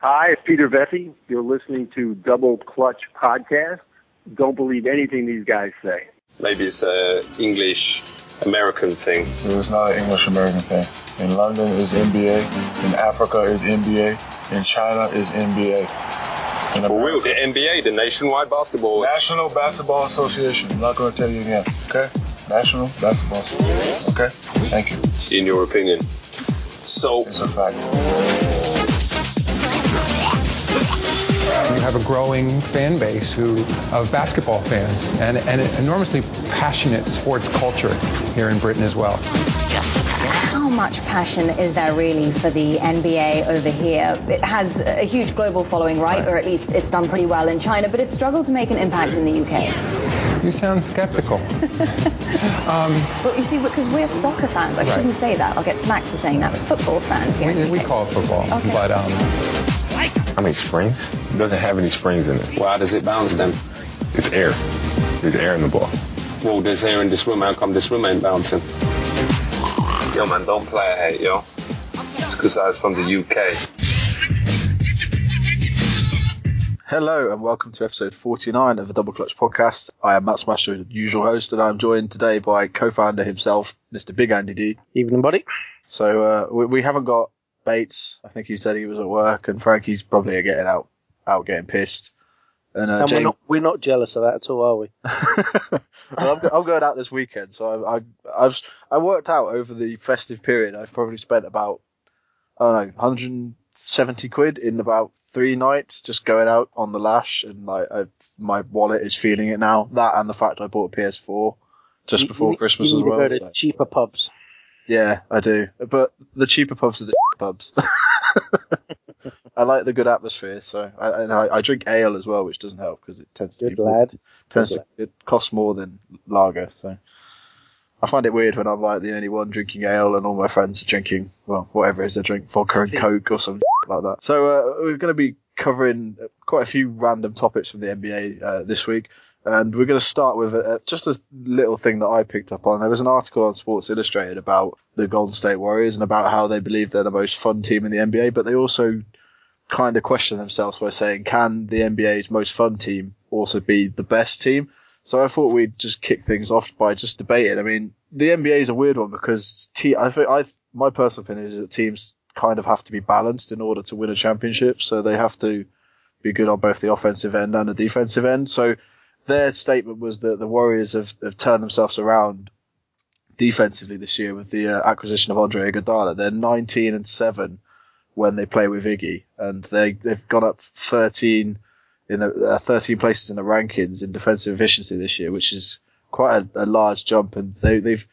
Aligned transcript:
Hi, 0.00 0.28
it's 0.30 0.42
Peter 0.44 0.68
Vecsey. 0.68 1.12
You're 1.28 1.42
listening 1.42 1.88
to 1.96 2.14
Double 2.14 2.56
Clutch 2.56 3.00
Podcast. 3.20 3.80
Don't 4.32 4.54
believe 4.54 4.86
anything 4.86 5.26
these 5.26 5.44
guys 5.44 5.72
say. 5.82 6.06
Maybe 6.38 6.66
it's 6.66 6.84
a 6.84 7.24
English 7.40 8.04
American 8.46 8.92
thing. 8.92 9.26
It's 9.26 9.70
not 9.70 9.90
an 9.90 10.04
English 10.04 10.28
American 10.28 10.60
thing. 10.60 10.86
In 11.18 11.36
London 11.36 11.66
is 11.66 11.94
NBA. 11.94 12.38
In 12.86 12.94
Africa 12.94 13.42
is 13.42 13.64
NBA. 13.64 14.56
In 14.56 14.62
China 14.62 15.08
is 15.08 15.30
NBA. 15.30 15.80
In 16.76 16.86
For 16.86 17.04
real, 17.04 17.20
the 17.20 17.30
NBA, 17.30 17.82
the 17.82 17.90
Nationwide 17.90 18.48
Basketball 18.48 19.02
National 19.02 19.48
Basketball 19.50 20.04
Association. 20.04 20.70
I'm 20.70 20.80
not 20.80 20.94
going 20.94 21.10
to 21.10 21.18
tell 21.18 21.28
you 21.28 21.40
again. 21.40 21.64
Okay? 21.88 22.08
National 22.48 22.86
Basketball 23.00 23.40
Association. 23.40 24.14
Okay? 24.14 24.28
Thank 24.70 24.92
you. 24.92 25.36
In 25.36 25.44
your 25.44 25.64
opinion. 25.64 26.00
So 26.02 27.26
it's 27.26 27.40
a 27.40 27.48
fact. 27.48 28.87
You 31.74 31.80
have 31.82 31.96
a 31.96 32.04
growing 32.04 32.60
fan 32.60 32.98
base 32.98 33.32
who 33.32 33.58
of 33.92 34.10
basketball 34.10 34.60
fans 34.62 35.04
and, 35.20 35.36
and 35.36 35.60
an 35.60 35.84
enormously 35.84 36.22
passionate 36.50 37.06
sports 37.08 37.46
culture 37.48 37.94
here 38.34 38.48
in 38.48 38.58
Britain 38.58 38.82
as 38.82 38.96
well. 38.96 39.16
How 39.18 40.68
much 40.68 41.02
passion 41.02 41.50
is 41.58 41.74
there 41.74 41.94
really 41.94 42.32
for 42.32 42.50
the 42.50 42.76
NBA 42.76 43.46
over 43.48 43.70
here? 43.70 44.18
It 44.28 44.40
has 44.40 44.80
a 44.80 45.04
huge 45.04 45.34
global 45.34 45.62
following, 45.62 46.00
right? 46.00 46.20
right. 46.20 46.28
Or 46.28 46.36
at 46.38 46.46
least 46.46 46.72
it's 46.72 46.90
done 46.90 47.08
pretty 47.08 47.26
well 47.26 47.48
in 47.48 47.58
China, 47.58 47.88
but 47.88 48.00
it's 48.00 48.14
struggled 48.14 48.46
to 48.46 48.52
make 48.52 48.70
an 48.70 48.78
impact 48.78 49.16
in 49.16 49.24
the 49.24 49.42
UK. 49.42 50.17
You 50.42 50.52
sound 50.52 50.82
skeptical. 50.82 51.36
um, 52.68 52.92
well, 53.24 53.34
you 53.36 53.42
see, 53.42 53.58
because 53.58 53.88
we're 53.88 54.08
soccer 54.08 54.46
fans, 54.46 54.78
I 54.78 54.84
right. 54.84 54.94
shouldn't 54.94 55.14
say 55.14 55.36
that. 55.36 55.56
I'll 55.56 55.64
get 55.64 55.76
smacked 55.76 56.06
for 56.06 56.16
saying 56.16 56.40
that. 56.40 56.52
But 56.52 56.60
football 56.60 57.00
fans 57.00 57.36
here. 57.36 57.54
We, 57.54 57.70
we 57.70 57.78
call 57.80 58.06
it 58.06 58.12
football, 58.12 58.44
okay. 58.44 58.70
but 58.72 58.90
um, 58.90 59.10
how 60.38 60.42
many 60.42 60.54
springs? 60.54 61.12
It 61.34 61.38
doesn't 61.38 61.58
have 61.58 61.78
any 61.78 61.88
springs 61.88 62.28
in 62.28 62.36
it. 62.36 62.60
Why 62.60 62.78
does 62.78 62.92
it 62.92 63.04
bounce 63.04 63.34
then? 63.34 63.52
It's 64.14 64.32
air. 64.32 64.50
There's 65.20 65.34
air 65.34 65.56
in 65.56 65.62
the 65.62 65.68
ball. 65.68 65.90
Well, 66.44 66.60
there's 66.60 66.84
air 66.84 67.02
in 67.02 67.08
this 67.08 67.26
room. 67.26 67.40
How 67.40 67.54
come 67.54 67.72
this 67.72 67.90
room 67.90 68.04
ain't 68.04 68.22
bouncing? 68.22 68.60
Yo, 70.14 70.26
man, 70.26 70.46
don't 70.46 70.64
play 70.64 70.92
a 70.92 70.96
hate, 70.96 71.20
yo. 71.20 71.42
It's 72.18 72.36
because 72.36 72.56
I 72.56 72.68
was 72.68 72.78
from 72.78 72.94
the 72.94 73.02
UK. 73.02 73.87
Hello 76.88 77.30
and 77.30 77.42
welcome 77.42 77.70
to 77.72 77.84
episode 77.84 78.14
49 78.14 78.78
of 78.78 78.88
the 78.88 78.94
Double 78.94 79.12
Clutch 79.12 79.36
podcast. 79.36 79.90
I 80.02 80.16
am 80.16 80.24
Matt 80.24 80.38
Smasher, 80.38 80.74
the 80.74 80.86
usual 80.88 81.22
host, 81.22 81.52
and 81.52 81.60
I'm 81.60 81.76
joined 81.76 82.10
today 82.10 82.38
by 82.38 82.66
co-founder 82.66 83.24
himself, 83.24 83.76
Mr. 83.92 84.16
Big 84.16 84.30
Andy 84.30 84.54
D. 84.54 84.78
Evening, 84.94 85.20
buddy. 85.20 85.44
So 85.90 86.22
uh, 86.22 86.46
we, 86.50 86.64
we, 86.64 86.82
haven't 86.82 87.04
got 87.04 87.30
Bates. 87.66 88.20
I 88.24 88.28
think 88.28 88.46
he 88.46 88.56
said 88.56 88.76
he 88.76 88.86
was 88.86 88.98
at 88.98 89.06
work, 89.06 89.48
and 89.48 89.60
Frankie's 89.60 90.02
probably 90.02 90.40
getting 90.40 90.66
out, 90.66 90.88
out 91.26 91.44
getting 91.44 91.66
pissed. 91.66 92.12
And, 92.74 92.90
uh, 92.90 93.00
and 93.02 93.10
we're, 93.10 93.20
not, 93.20 93.36
we're 93.48 93.60
not 93.60 93.80
jealous 93.82 94.16
of 94.16 94.22
that 94.22 94.36
at 94.36 94.48
all, 94.48 94.62
are 94.62 94.76
we? 94.76 94.88
I'm, 96.16 96.40
I'm, 96.50 96.64
going 96.64 96.82
out 96.82 96.96
this 96.96 97.12
weekend, 97.12 97.52
so 97.52 97.84
I, 97.84 97.96
I, 97.96 98.00
I've 98.34 98.62
I 98.90 98.96
worked 98.96 99.28
out 99.28 99.48
over 99.48 99.74
the 99.74 99.96
festive 99.96 100.42
period. 100.42 100.74
I've 100.74 100.94
probably 100.94 101.18
spent 101.18 101.44
about 101.44 101.82
I 102.58 102.64
don't 102.64 102.96
know 102.96 103.54
170 103.84 104.28
quid 104.28 104.58
in 104.58 104.80
about 104.80 105.12
three 105.32 105.56
nights 105.56 106.00
just 106.00 106.24
going 106.24 106.48
out 106.48 106.70
on 106.76 106.92
the 106.92 106.98
lash, 106.98 107.44
and 107.44 107.66
like 107.66 107.88
I, 107.90 108.04
my 108.38 108.62
wallet 108.62 109.02
is 109.02 109.14
feeling 109.14 109.48
it 109.48 109.58
now. 109.58 109.88
That 109.92 110.14
and 110.16 110.28
the 110.28 110.34
fact 110.34 110.60
I 110.60 110.66
bought 110.66 110.92
a 110.92 110.96
PS4 110.96 111.54
just 112.06 112.22
you, 112.22 112.28
before 112.28 112.52
you, 112.52 112.56
Christmas 112.56 112.90
you 112.90 112.98
as 112.98 113.04
well. 113.04 113.18
go 113.18 113.28
to 113.28 113.38
so. 113.38 113.50
cheaper 113.54 113.84
pubs. 113.84 114.30
Yeah, 114.86 115.20
I 115.30 115.40
do. 115.40 115.68
But 115.78 116.14
the 116.34 116.46
cheaper 116.46 116.74
pubs 116.74 117.02
are 117.02 117.06
the 117.06 117.14
pubs. 117.38 117.72
I 119.56 119.64
like 119.64 119.84
the 119.84 119.92
good 119.92 120.06
atmosphere, 120.06 120.60
so 120.60 120.90
I, 120.98 121.22
and 121.22 121.32
I, 121.32 121.56
I 121.56 121.60
drink 121.62 121.84
ale 121.86 122.16
as 122.16 122.26
well, 122.26 122.44
which 122.44 122.58
doesn't 122.58 122.78
help 122.78 123.00
because 123.00 123.20
it 123.20 123.28
tends 123.34 123.56
to 123.56 123.68
good 123.68 123.76
be 123.76 123.82
lad. 123.82 124.18
Tends 124.50 124.70
good 124.70 124.84
to, 124.96 125.02
it 125.02 125.12
costs 125.24 125.52
more 125.52 125.74
than 125.74 125.98
lager, 126.26 126.68
so 126.70 126.96
I 128.00 128.06
find 128.06 128.26
it 128.26 128.32
weird 128.32 128.56
when 128.56 128.66
I'm 128.66 128.80
like 128.80 129.02
the 129.02 129.14
only 129.14 129.28
one 129.28 129.50
drinking 129.50 129.84
ale 129.84 130.16
and 130.16 130.24
all 130.24 130.36
my 130.36 130.48
friends 130.48 130.82
are 130.82 130.86
drinking 130.86 131.30
well 131.46 131.68
whatever 131.72 132.02
it 132.02 132.06
is 132.06 132.14
they 132.14 132.22
drink 132.22 132.50
vodka 132.50 132.82
and 132.82 132.96
coke 132.96 133.30
or 133.30 133.40
something 133.40 133.62
like 133.88 134.02
that. 134.02 134.18
So 134.22 134.46
uh, 134.46 134.74
we're 134.78 134.96
going 134.96 135.10
to 135.10 135.14
be 135.14 135.36
covering 135.56 136.16
quite 136.46 136.62
a 136.62 136.66
few 136.66 136.88
random 136.88 137.34
topics 137.34 137.70
from 137.70 137.80
the 137.80 137.88
NBA 137.88 138.42
uh, 138.42 138.62
this 138.62 138.86
week. 138.86 139.08
And 139.44 139.74
we're 139.74 139.86
going 139.86 139.98
to 139.98 140.04
start 140.04 140.36
with 140.36 140.54
a, 140.54 140.80
just 140.84 141.06
a 141.06 141.18
little 141.32 141.76
thing 141.76 142.00
that 142.00 142.08
I 142.08 142.22
picked 142.22 142.52
up 142.52 142.66
on. 142.66 142.80
There 142.80 142.88
was 142.88 143.00
an 143.00 143.06
article 143.06 143.44
on 143.44 143.54
Sports 143.54 143.88
Illustrated 143.88 144.36
about 144.36 144.78
the 144.94 145.08
Golden 145.08 145.32
State 145.32 145.56
Warriors 145.56 145.96
and 145.96 146.02
about 146.02 146.30
how 146.30 146.48
they 146.48 146.60
believe 146.60 146.90
they're 146.90 147.02
the 147.02 147.10
most 147.10 147.38
fun 147.38 147.62
team 147.62 147.84
in 147.84 147.92
the 147.92 147.98
NBA, 147.98 148.34
but 148.34 148.44
they 148.44 148.54
also 148.54 149.02
kind 149.68 149.96
of 149.96 150.02
question 150.02 150.38
themselves 150.38 150.78
by 150.78 150.90
saying, 150.90 151.24
can 151.24 151.66
the 151.66 151.80
NBA's 151.80 152.30
most 152.30 152.52
fun 152.52 152.76
team 152.76 153.14
also 153.30 153.60
be 153.60 153.88
the 153.88 154.02
best 154.02 154.42
team? 154.42 154.70
So 155.08 155.24
I 155.24 155.28
thought 155.28 155.54
we'd 155.54 155.78
just 155.78 156.02
kick 156.02 156.22
things 156.22 156.50
off 156.50 156.76
by 156.76 156.92
just 156.92 157.16
debating. 157.16 157.58
I 157.58 157.62
mean, 157.62 157.94
the 158.12 158.28
NBA 158.28 158.60
is 158.60 158.68
a 158.68 158.74
weird 158.74 158.98
one 158.98 159.10
because 159.10 159.72
te- 159.74 159.96
I 159.96 160.10
think 160.10 160.28
I 160.28 160.44
my 160.74 160.90
personal 160.90 161.24
opinion 161.24 161.46
is 161.46 161.56
that 161.56 161.70
teams 161.70 162.14
kind 162.34 162.58
of 162.58 162.66
have 162.66 162.84
to 162.84 162.92
be 162.92 163.00
balanced 163.00 163.50
in 163.50 163.62
order 163.62 163.82
to 163.84 163.96
win 163.96 164.10
a 164.10 164.14
championship. 164.14 164.82
So 164.82 165.00
they 165.00 165.16
have 165.16 165.38
to 165.38 165.64
be 166.20 166.34
good 166.34 166.50
on 166.50 166.60
both 166.60 166.80
the 166.80 166.92
offensive 166.92 167.34
end 167.34 167.54
and 167.54 167.70
the 167.70 167.72
defensive 167.72 168.26
end. 168.26 168.50
So 168.50 168.74
their 169.24 169.50
statement 169.52 169.98
was 169.98 170.20
that 170.20 170.38
the 170.38 170.46
Warriors 170.46 170.92
have, 170.92 171.14
have 171.22 171.38
turned 171.38 171.62
themselves 171.62 171.98
around 171.98 172.50
defensively 173.38 173.96
this 173.96 174.18
year 174.18 174.34
with 174.34 174.50
the 174.50 174.68
uh, 174.68 174.90
acquisition 174.90 175.32
of 175.32 175.38
Andre 175.38 175.72
Iguodala. 175.72 176.18
They're 176.18 176.30
19 176.30 176.92
and 176.92 177.06
7 177.06 177.60
when 178.12 178.36
they 178.36 178.44
play 178.44 178.68
with 178.68 178.84
Iggy, 178.84 179.24
and 179.38 179.64
they 179.64 179.92
they've 179.92 180.28
gone 180.28 180.44
up 180.44 180.60
13 180.60 181.60
in 182.08 182.20
the 182.20 182.52
uh, 182.52 182.58
13 182.58 182.98
places 182.98 183.30
in 183.30 183.36
the 183.36 183.42
rankings 183.42 184.02
in 184.02 184.12
defensive 184.12 184.54
efficiency 184.54 184.96
this 184.96 185.18
year, 185.18 185.30
which 185.30 185.52
is 185.52 185.78
quite 186.10 186.46
a, 186.54 186.64
a 186.64 186.66
large 186.66 187.04
jump. 187.04 187.36
And 187.36 187.54
they, 187.56 187.80
they've 187.80 188.06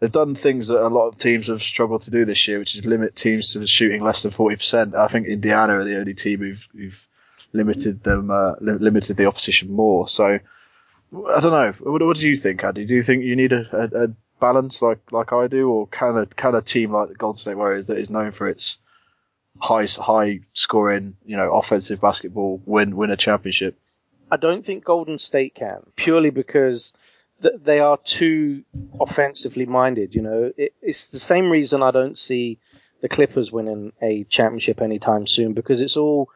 they've 0.00 0.12
done 0.12 0.34
things 0.34 0.68
that 0.68 0.84
a 0.84 0.88
lot 0.88 1.08
of 1.08 1.18
teams 1.18 1.48
have 1.48 1.62
struggled 1.62 2.02
to 2.02 2.10
do 2.10 2.24
this 2.24 2.48
year, 2.48 2.58
which 2.58 2.74
is 2.74 2.84
limit 2.84 3.16
teams 3.16 3.52
to 3.52 3.66
shooting 3.66 4.02
less 4.02 4.22
than 4.22 4.32
40%. 4.32 4.94
I 4.94 5.08
think 5.08 5.26
Indiana 5.26 5.74
are 5.74 5.84
the 5.84 5.98
only 5.98 6.14
team 6.14 6.40
who've, 6.40 6.68
who've 6.72 7.08
limited 7.52 8.02
them, 8.02 8.30
uh, 8.30 8.54
li- 8.60 8.78
limited 8.78 9.16
the 9.16 9.26
opposition 9.26 9.72
more. 9.72 10.08
So 10.08 10.24
I 11.12 11.40
don't 11.40 11.52
know. 11.52 11.72
What, 11.78 12.02
what, 12.02 12.16
do 12.18 12.28
you 12.28 12.36
think, 12.36 12.62
Andy? 12.62 12.84
Do 12.84 12.94
you 12.94 13.02
think 13.02 13.24
you 13.24 13.36
need 13.36 13.52
a, 13.52 13.64
a, 13.72 14.04
a, 14.04 14.08
balance 14.40 14.80
like 14.82 15.00
like 15.10 15.32
I 15.32 15.48
do, 15.48 15.68
or 15.68 15.88
can 15.88 16.16
a 16.16 16.26
can 16.26 16.54
a 16.54 16.62
team 16.62 16.92
like 16.92 17.08
the 17.08 17.16
Golden 17.16 17.38
State 17.38 17.56
Warriors 17.56 17.86
that 17.86 17.98
is 17.98 18.08
known 18.08 18.30
for 18.30 18.46
its 18.46 18.78
high 19.60 19.86
high 19.86 20.40
scoring, 20.52 21.16
you 21.24 21.36
know, 21.36 21.52
offensive 21.52 22.00
basketball 22.00 22.62
win 22.64 22.96
win 22.96 23.10
a 23.10 23.16
championship? 23.16 23.78
I 24.30 24.36
don't 24.36 24.64
think 24.64 24.84
Golden 24.84 25.18
State 25.18 25.54
can 25.54 25.80
purely 25.96 26.30
because 26.30 26.92
th- 27.42 27.54
they 27.62 27.80
are 27.80 27.96
too 27.96 28.64
offensively 29.00 29.66
minded. 29.66 30.14
You 30.14 30.22
know, 30.22 30.52
it, 30.56 30.74
it's 30.82 31.06
the 31.06 31.18
same 31.18 31.50
reason 31.50 31.82
I 31.82 31.90
don't 31.90 32.18
see 32.18 32.58
the 33.00 33.08
Clippers 33.08 33.52
winning 33.52 33.92
a 34.02 34.24
championship 34.24 34.80
anytime 34.80 35.26
soon 35.26 35.54
because 35.54 35.80
it's 35.80 35.96
all 35.96 36.30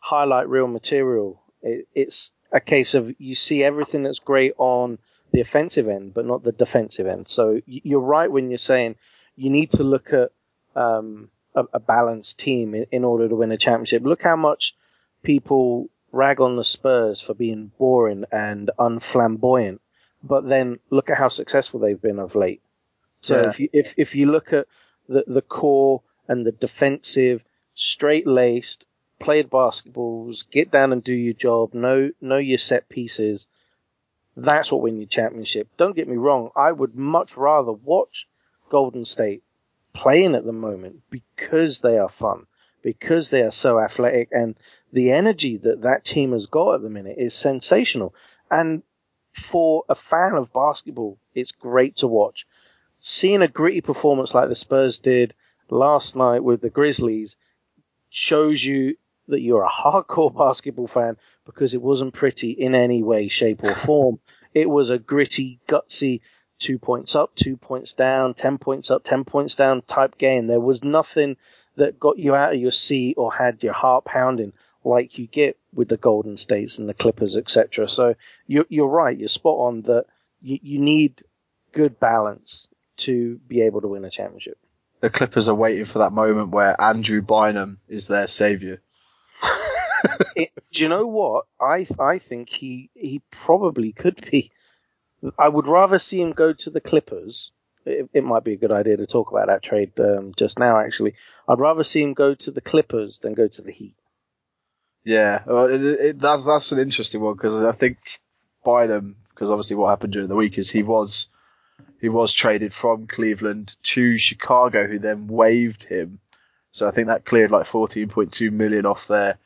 highlight 0.00 0.48
reel 0.48 0.68
material. 0.68 1.42
It, 1.62 1.88
it's 1.94 2.32
a 2.52 2.60
case 2.60 2.94
of 2.94 3.12
you 3.18 3.34
see 3.34 3.64
everything 3.64 4.04
that's 4.04 4.20
great 4.20 4.54
on 4.58 4.98
the 5.32 5.40
offensive 5.40 5.88
end, 5.88 6.14
but 6.14 6.24
not 6.24 6.42
the 6.42 6.52
defensive 6.52 7.06
end. 7.06 7.28
So 7.28 7.60
you're 7.66 8.00
right 8.00 8.30
when 8.30 8.50
you're 8.50 8.58
saying 8.58 8.96
you 9.36 9.50
need 9.50 9.72
to 9.72 9.82
look 9.82 10.12
at 10.12 10.30
um, 10.76 11.30
a, 11.54 11.64
a, 11.72 11.80
balanced 11.80 12.38
team 12.38 12.74
in, 12.74 12.86
in, 12.90 13.04
order 13.04 13.28
to 13.28 13.34
win 13.34 13.52
a 13.52 13.56
championship. 13.56 14.02
Look 14.04 14.22
how 14.22 14.36
much 14.36 14.74
people 15.22 15.88
rag 16.12 16.40
on 16.40 16.56
the 16.56 16.64
Spurs 16.64 17.20
for 17.20 17.34
being 17.34 17.72
boring 17.78 18.24
and 18.32 18.70
unflamboyant, 18.78 19.80
but 20.22 20.48
then 20.48 20.78
look 20.90 21.10
at 21.10 21.18
how 21.18 21.28
successful 21.28 21.80
they've 21.80 22.00
been 22.00 22.18
of 22.18 22.34
late. 22.34 22.62
So 23.20 23.36
yeah. 23.36 23.50
if, 23.50 23.60
you, 23.60 23.68
if 23.72 23.94
if 23.96 24.14
you 24.14 24.26
look 24.30 24.52
at 24.52 24.66
the 25.08 25.24
the 25.26 25.42
core 25.42 26.02
and 26.28 26.46
the 26.46 26.52
defensive, 26.52 27.42
straight 27.74 28.26
laced, 28.26 28.84
played 29.18 29.50
basketballs, 29.50 30.44
get 30.50 30.70
down 30.70 30.92
and 30.92 31.02
do 31.02 31.12
your 31.12 31.34
job, 31.34 31.74
know 31.74 32.10
know 32.20 32.38
your 32.38 32.58
set 32.58 32.88
pieces. 32.88 33.46
That's 34.36 34.72
what 34.72 34.82
win 34.82 34.98
your 34.98 35.06
championship. 35.06 35.68
Don't 35.76 35.94
get 35.94 36.08
me 36.08 36.16
wrong, 36.16 36.50
I 36.56 36.72
would 36.72 36.96
much 36.96 37.36
rather 37.36 37.72
watch 37.72 38.26
Golden 38.68 39.04
State 39.04 39.43
playing 39.94 40.34
at 40.34 40.44
the 40.44 40.52
moment 40.52 41.02
because 41.08 41.80
they 41.80 41.98
are 41.98 42.08
fun, 42.08 42.46
because 42.82 43.30
they 43.30 43.42
are 43.42 43.52
so 43.52 43.78
athletic, 43.78 44.28
and 44.32 44.56
the 44.92 45.12
energy 45.12 45.56
that 45.58 45.82
that 45.82 46.04
team 46.04 46.32
has 46.32 46.46
got 46.46 46.74
at 46.74 46.82
the 46.82 46.90
minute 46.90 47.16
is 47.18 47.34
sensational. 47.34 48.14
And 48.50 48.82
for 49.32 49.84
a 49.88 49.94
fan 49.94 50.34
of 50.34 50.52
basketball, 50.52 51.18
it's 51.34 51.52
great 51.52 51.96
to 51.96 52.06
watch. 52.06 52.46
Seeing 53.00 53.42
a 53.42 53.48
gritty 53.48 53.80
performance 53.80 54.34
like 54.34 54.48
the 54.48 54.54
Spurs 54.54 54.98
did 54.98 55.34
last 55.70 56.14
night 56.14 56.44
with 56.44 56.60
the 56.60 56.70
Grizzlies 56.70 57.36
shows 58.10 58.62
you 58.62 58.96
that 59.28 59.40
you're 59.40 59.64
a 59.64 59.70
hardcore 59.84 60.34
basketball 60.34 60.86
fan 60.86 61.16
because 61.44 61.74
it 61.74 61.82
wasn't 61.82 62.14
pretty 62.14 62.50
in 62.50 62.74
any 62.74 63.02
way, 63.02 63.28
shape, 63.28 63.62
or 63.62 63.74
form. 63.74 64.18
it 64.54 64.68
was 64.68 64.90
a 64.90 64.98
gritty, 64.98 65.60
gutsy, 65.68 66.20
two 66.64 66.78
points 66.78 67.14
up, 67.14 67.34
two 67.34 67.58
points 67.58 67.92
down, 67.92 68.32
ten 68.32 68.56
points 68.56 68.90
up, 68.90 69.04
ten 69.04 69.24
points 69.24 69.54
down 69.54 69.82
type 69.82 70.16
game. 70.16 70.46
There 70.46 70.60
was 70.60 70.82
nothing 70.82 71.36
that 71.76 72.00
got 72.00 72.18
you 72.18 72.34
out 72.34 72.54
of 72.54 72.60
your 72.60 72.72
seat 72.72 73.16
or 73.18 73.32
had 73.32 73.62
your 73.62 73.74
heart 73.74 74.06
pounding 74.06 74.54
like 74.82 75.18
you 75.18 75.26
get 75.26 75.58
with 75.74 75.88
the 75.88 75.98
Golden 75.98 76.38
States 76.38 76.78
and 76.78 76.88
the 76.88 76.94
Clippers, 76.94 77.36
etc. 77.36 77.86
So 77.88 78.14
you're, 78.46 78.64
you're 78.70 78.88
right. 78.88 79.18
You're 79.18 79.28
spot 79.28 79.58
on 79.58 79.82
that 79.82 80.06
you, 80.40 80.58
you 80.62 80.78
need 80.78 81.22
good 81.72 82.00
balance 82.00 82.66
to 82.98 83.36
be 83.46 83.60
able 83.62 83.82
to 83.82 83.88
win 83.88 84.04
a 84.06 84.10
championship. 84.10 84.56
The 85.00 85.10
Clippers 85.10 85.48
are 85.48 85.54
waiting 85.54 85.84
for 85.84 85.98
that 85.98 86.12
moment 86.12 86.48
where 86.48 86.80
Andrew 86.80 87.20
Bynum 87.20 87.78
is 87.88 88.06
their 88.06 88.26
savior. 88.26 88.80
it, 90.36 90.50
do 90.72 90.80
you 90.80 90.88
know 90.88 91.06
what? 91.06 91.44
I 91.60 91.86
I 91.98 92.18
think 92.18 92.48
he 92.48 92.88
he 92.94 93.20
probably 93.30 93.92
could 93.92 94.30
be. 94.30 94.50
I 95.38 95.48
would 95.48 95.66
rather 95.66 95.98
see 95.98 96.20
him 96.20 96.32
go 96.32 96.52
to 96.52 96.70
the 96.70 96.80
Clippers. 96.80 97.50
It, 97.86 98.08
it 98.12 98.24
might 98.24 98.44
be 98.44 98.54
a 98.54 98.58
good 98.58 98.72
idea 98.72 98.96
to 98.96 99.06
talk 99.06 99.30
about 99.30 99.48
that 99.48 99.62
trade 99.62 99.92
um, 99.98 100.32
just 100.36 100.58
now. 100.58 100.78
Actually, 100.78 101.14
I'd 101.48 101.58
rather 101.58 101.84
see 101.84 102.02
him 102.02 102.14
go 102.14 102.34
to 102.34 102.50
the 102.50 102.60
Clippers 102.60 103.18
than 103.18 103.34
go 103.34 103.48
to 103.48 103.62
the 103.62 103.72
Heat. 103.72 103.96
Yeah, 105.04 105.42
well, 105.46 105.66
it, 105.66 105.82
it, 105.82 106.18
that's 106.18 106.44
that's 106.44 106.72
an 106.72 106.78
interesting 106.78 107.20
one 107.20 107.34
because 107.34 107.62
I 107.62 107.72
think 107.72 107.98
Bynum, 108.64 109.16
because 109.30 109.50
obviously 109.50 109.76
what 109.76 109.90
happened 109.90 110.14
during 110.14 110.28
the 110.28 110.36
week 110.36 110.56
is 110.56 110.70
he 110.70 110.82
was 110.82 111.28
he 112.00 112.08
was 112.08 112.32
traded 112.32 112.72
from 112.72 113.06
Cleveland 113.06 113.76
to 113.82 114.16
Chicago, 114.18 114.86
who 114.86 114.98
then 114.98 115.26
waived 115.26 115.84
him. 115.84 116.20
So 116.72 116.88
I 116.88 116.90
think 116.90 117.08
that 117.08 117.24
cleared 117.24 117.50
like 117.50 117.66
14.2 117.66 118.50
million 118.50 118.86
off 118.86 119.06
their 119.06 119.38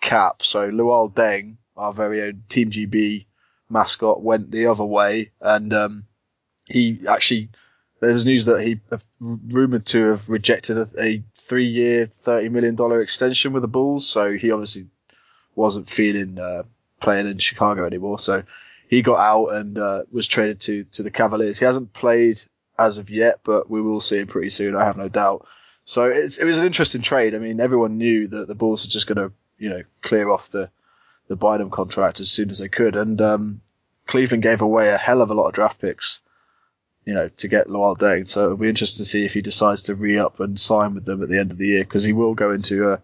cap. 0.00 0.42
So 0.42 0.70
Luol 0.70 1.12
Deng, 1.12 1.56
our 1.76 1.92
very 1.92 2.22
own 2.22 2.42
Team 2.48 2.70
GB 2.70 3.26
mascot, 3.72 4.22
went 4.22 4.50
the 4.50 4.66
other 4.66 4.84
way, 4.84 5.32
and 5.40 5.72
um, 5.72 6.04
he 6.68 7.00
actually 7.08 7.50
there 8.00 8.12
was 8.12 8.24
news 8.24 8.46
that 8.46 8.60
he 8.62 8.80
rumored 9.20 9.86
to 9.86 10.10
have 10.10 10.28
rejected 10.28 10.76
a, 10.76 10.88
a 10.98 11.22
three-year, 11.36 12.06
thirty 12.06 12.48
million 12.48 12.74
dollar 12.74 13.00
extension 13.00 13.52
with 13.52 13.62
the 13.62 13.68
Bulls. 13.68 14.08
So 14.08 14.32
he 14.32 14.50
obviously 14.50 14.86
wasn't 15.54 15.88
feeling 15.88 16.38
uh, 16.38 16.64
playing 17.00 17.28
in 17.28 17.38
Chicago 17.38 17.86
anymore. 17.86 18.18
So 18.18 18.42
he 18.88 19.02
got 19.02 19.20
out 19.20 19.54
and 19.54 19.78
uh, 19.78 20.02
was 20.10 20.26
traded 20.26 20.60
to 20.62 20.84
to 20.84 21.02
the 21.02 21.10
Cavaliers. 21.10 21.58
He 21.58 21.64
hasn't 21.64 21.92
played 21.92 22.42
as 22.78 22.98
of 22.98 23.08
yet, 23.10 23.40
but 23.44 23.70
we 23.70 23.80
will 23.80 24.00
see 24.00 24.18
him 24.18 24.26
pretty 24.26 24.50
soon. 24.50 24.74
I 24.74 24.84
have 24.84 24.96
no 24.96 25.08
doubt. 25.08 25.46
So 25.84 26.10
it 26.10 26.44
was 26.44 26.58
an 26.58 26.66
interesting 26.66 27.02
trade. 27.02 27.34
I 27.34 27.38
mean, 27.38 27.60
everyone 27.60 27.98
knew 27.98 28.26
that 28.28 28.48
the 28.48 28.54
Bulls 28.54 28.84
were 28.84 28.90
just 28.90 29.06
going 29.06 29.18
to 29.28 29.32
you 29.58 29.70
know 29.70 29.82
clear 30.02 30.28
off 30.28 30.50
the 30.50 30.70
the 31.32 31.36
Bynum 31.36 31.70
contract 31.70 32.20
as 32.20 32.30
soon 32.30 32.50
as 32.50 32.58
they 32.58 32.68
could, 32.68 32.94
and 32.94 33.20
um, 33.22 33.62
Cleveland 34.06 34.42
gave 34.42 34.60
away 34.60 34.90
a 34.90 34.98
hell 34.98 35.22
of 35.22 35.30
a 35.30 35.34
lot 35.34 35.46
of 35.46 35.54
draft 35.54 35.80
picks. 35.80 36.20
You 37.06 37.14
know, 37.14 37.28
to 37.28 37.48
get 37.48 37.66
Luol 37.66 37.98
Deng. 37.98 38.28
So 38.28 38.44
it'll 38.44 38.56
be 38.58 38.68
interesting 38.68 39.02
to 39.02 39.10
see 39.10 39.24
if 39.24 39.34
he 39.34 39.40
decides 39.40 39.84
to 39.84 39.96
re 39.96 40.18
up 40.18 40.38
and 40.38 40.60
sign 40.60 40.94
with 40.94 41.04
them 41.04 41.20
at 41.20 41.28
the 41.28 41.38
end 41.38 41.50
of 41.50 41.58
the 41.58 41.66
year 41.66 41.82
because 41.82 42.04
he 42.04 42.12
will 42.12 42.34
go 42.34 42.52
into 42.52 42.92
a 42.92 43.00